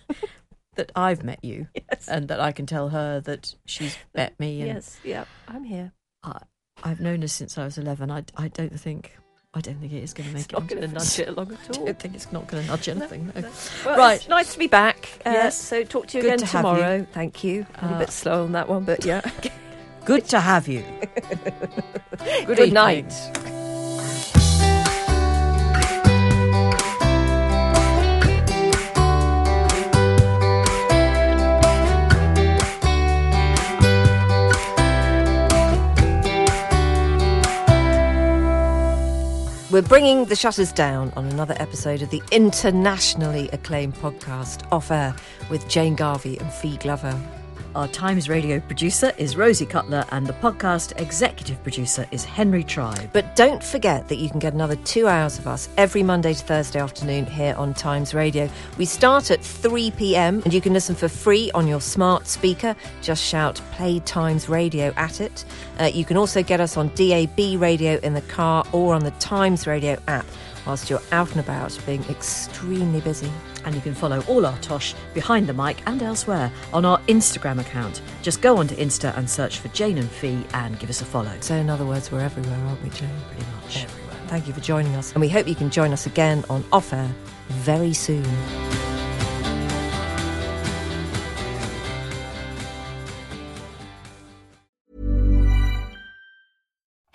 that 0.76 0.90
I've 0.96 1.22
met 1.22 1.44
you, 1.44 1.68
yes. 1.74 2.08
and 2.08 2.28
that 2.28 2.40
I 2.40 2.52
can 2.52 2.64
tell 2.64 2.88
her 2.88 3.20
that 3.20 3.54
she's 3.66 3.94
met 4.14 4.40
me. 4.40 4.64
yes, 4.64 4.98
yeah, 5.04 5.26
I'm 5.46 5.64
here. 5.64 5.92
I, 6.22 6.40
I've 6.82 7.00
known 7.00 7.20
her 7.20 7.28
since 7.28 7.58
I 7.58 7.64
was 7.64 7.76
eleven. 7.76 8.10
I, 8.10 8.24
I 8.38 8.48
don't 8.48 8.80
think 8.80 9.18
I 9.54 9.60
don't 9.62 9.76
think 9.76 9.92
it 9.92 10.02
is 10.02 10.12
going 10.12 10.28
to 10.28 10.34
make 10.34 10.44
it's 10.44 10.52
it. 10.52 10.58
Not 10.58 10.66
going 10.68 10.82
to 10.82 10.88
nudge 10.88 11.18
it 11.18 11.28
along 11.28 11.52
at 11.52 11.76
all. 11.76 11.82
I 11.82 11.86
don't 11.86 11.98
think 11.98 12.14
it's 12.14 12.30
not 12.32 12.46
going 12.48 12.64
to 12.64 12.68
nudge 12.68 12.88
anything. 12.88 13.32
No, 13.34 13.40
no. 13.40 13.50
Well, 13.86 13.96
right, 13.96 14.28
nice 14.28 14.52
to 14.52 14.58
be 14.58 14.66
back. 14.66 15.08
Uh, 15.24 15.30
yes, 15.30 15.58
so 15.58 15.84
talk 15.84 16.06
to 16.08 16.18
you 16.18 16.22
Good 16.22 16.34
again 16.34 16.46
to 16.46 16.46
tomorrow. 16.46 16.96
You. 16.96 17.06
Thank 17.12 17.42
you. 17.44 17.66
I'm 17.76 17.94
uh, 17.94 17.96
a 17.96 17.98
bit 18.00 18.10
slow 18.10 18.44
on 18.44 18.52
that 18.52 18.68
one, 18.68 18.84
but 18.84 19.04
yeah. 19.06 19.22
Good 20.04 20.26
to 20.26 20.40
have 20.40 20.68
you. 20.68 20.84
Good, 22.46 22.56
Good 22.56 22.72
night. 22.72 23.12
We're 39.70 39.82
bringing 39.82 40.24
the 40.24 40.34
shutters 40.34 40.72
down 40.72 41.12
on 41.14 41.26
another 41.26 41.54
episode 41.58 42.00
of 42.00 42.08
the 42.08 42.22
internationally 42.32 43.50
acclaimed 43.52 43.96
podcast 43.96 44.66
Off 44.72 44.90
Air 44.90 45.14
with 45.50 45.68
Jane 45.68 45.94
Garvey 45.94 46.38
and 46.38 46.50
Fi 46.50 46.76
Glover. 46.76 47.14
Our 47.74 47.86
Times 47.88 48.28
radio 48.28 48.60
producer 48.60 49.12
is 49.18 49.36
Rosie 49.36 49.66
Cutler, 49.66 50.04
and 50.10 50.26
the 50.26 50.32
podcast 50.32 50.98
executive 51.00 51.62
producer 51.62 52.06
is 52.10 52.24
Henry 52.24 52.64
Tribe. 52.64 53.10
But 53.12 53.36
don't 53.36 53.62
forget 53.62 54.08
that 54.08 54.16
you 54.16 54.30
can 54.30 54.38
get 54.38 54.54
another 54.54 54.76
two 54.76 55.06
hours 55.06 55.38
of 55.38 55.46
us 55.46 55.68
every 55.76 56.02
Monday 56.02 56.32
to 56.32 56.44
Thursday 56.44 56.80
afternoon 56.80 57.26
here 57.26 57.54
on 57.56 57.74
Times 57.74 58.14
Radio. 58.14 58.48
We 58.78 58.86
start 58.86 59.30
at 59.30 59.44
3 59.44 59.90
pm, 59.92 60.42
and 60.44 60.54
you 60.54 60.60
can 60.60 60.72
listen 60.72 60.94
for 60.94 61.08
free 61.08 61.50
on 61.52 61.68
your 61.68 61.80
smart 61.80 62.26
speaker. 62.26 62.74
Just 63.02 63.22
shout 63.22 63.60
Play 63.72 64.00
Times 64.00 64.48
Radio 64.48 64.92
at 64.96 65.20
it. 65.20 65.44
Uh, 65.78 65.84
you 65.84 66.04
can 66.04 66.16
also 66.16 66.42
get 66.42 66.60
us 66.60 66.76
on 66.76 66.88
DAB 66.94 67.60
radio 67.60 67.96
in 68.02 68.14
the 68.14 68.22
car 68.22 68.64
or 68.72 68.94
on 68.94 69.04
the 69.04 69.12
Times 69.12 69.66
Radio 69.66 69.98
app 70.08 70.26
whilst 70.68 70.90
you're 70.90 71.02
out 71.10 71.30
and 71.32 71.40
about 71.40 71.76
being 71.86 72.04
extremely 72.04 73.00
busy. 73.00 73.32
And 73.64 73.74
you 73.74 73.80
can 73.80 73.94
follow 73.94 74.22
all 74.28 74.46
our 74.46 74.56
tosh 74.58 74.94
behind 75.14 75.46
the 75.46 75.54
mic 75.54 75.78
and 75.86 76.02
elsewhere 76.02 76.52
on 76.72 76.84
our 76.84 76.98
Instagram 77.08 77.58
account. 77.58 78.02
Just 78.22 78.42
go 78.42 78.58
onto 78.58 78.76
Insta 78.76 79.16
and 79.16 79.28
search 79.28 79.58
for 79.58 79.68
Jane 79.68 79.98
and 79.98 80.10
Fi 80.10 80.44
and 80.52 80.78
give 80.78 80.90
us 80.90 81.00
a 81.00 81.04
follow. 81.04 81.34
So, 81.40 81.54
in 81.54 81.70
other 81.70 81.86
words, 81.86 82.12
we're 82.12 82.20
everywhere, 82.20 82.58
aren't 82.66 82.82
we, 82.84 82.90
Jane? 82.90 83.10
Pretty 83.28 83.50
much. 83.56 83.84
Everywhere. 83.84 84.16
Thank 84.28 84.46
you 84.46 84.52
for 84.52 84.60
joining 84.60 84.94
us. 84.94 85.12
And 85.12 85.22
we 85.22 85.28
hope 85.28 85.48
you 85.48 85.54
can 85.54 85.70
join 85.70 85.92
us 85.92 86.06
again 86.06 86.44
on 86.50 86.62
Off 86.70 86.92
Air 86.92 87.10
very 87.48 87.94
soon. 87.94 88.67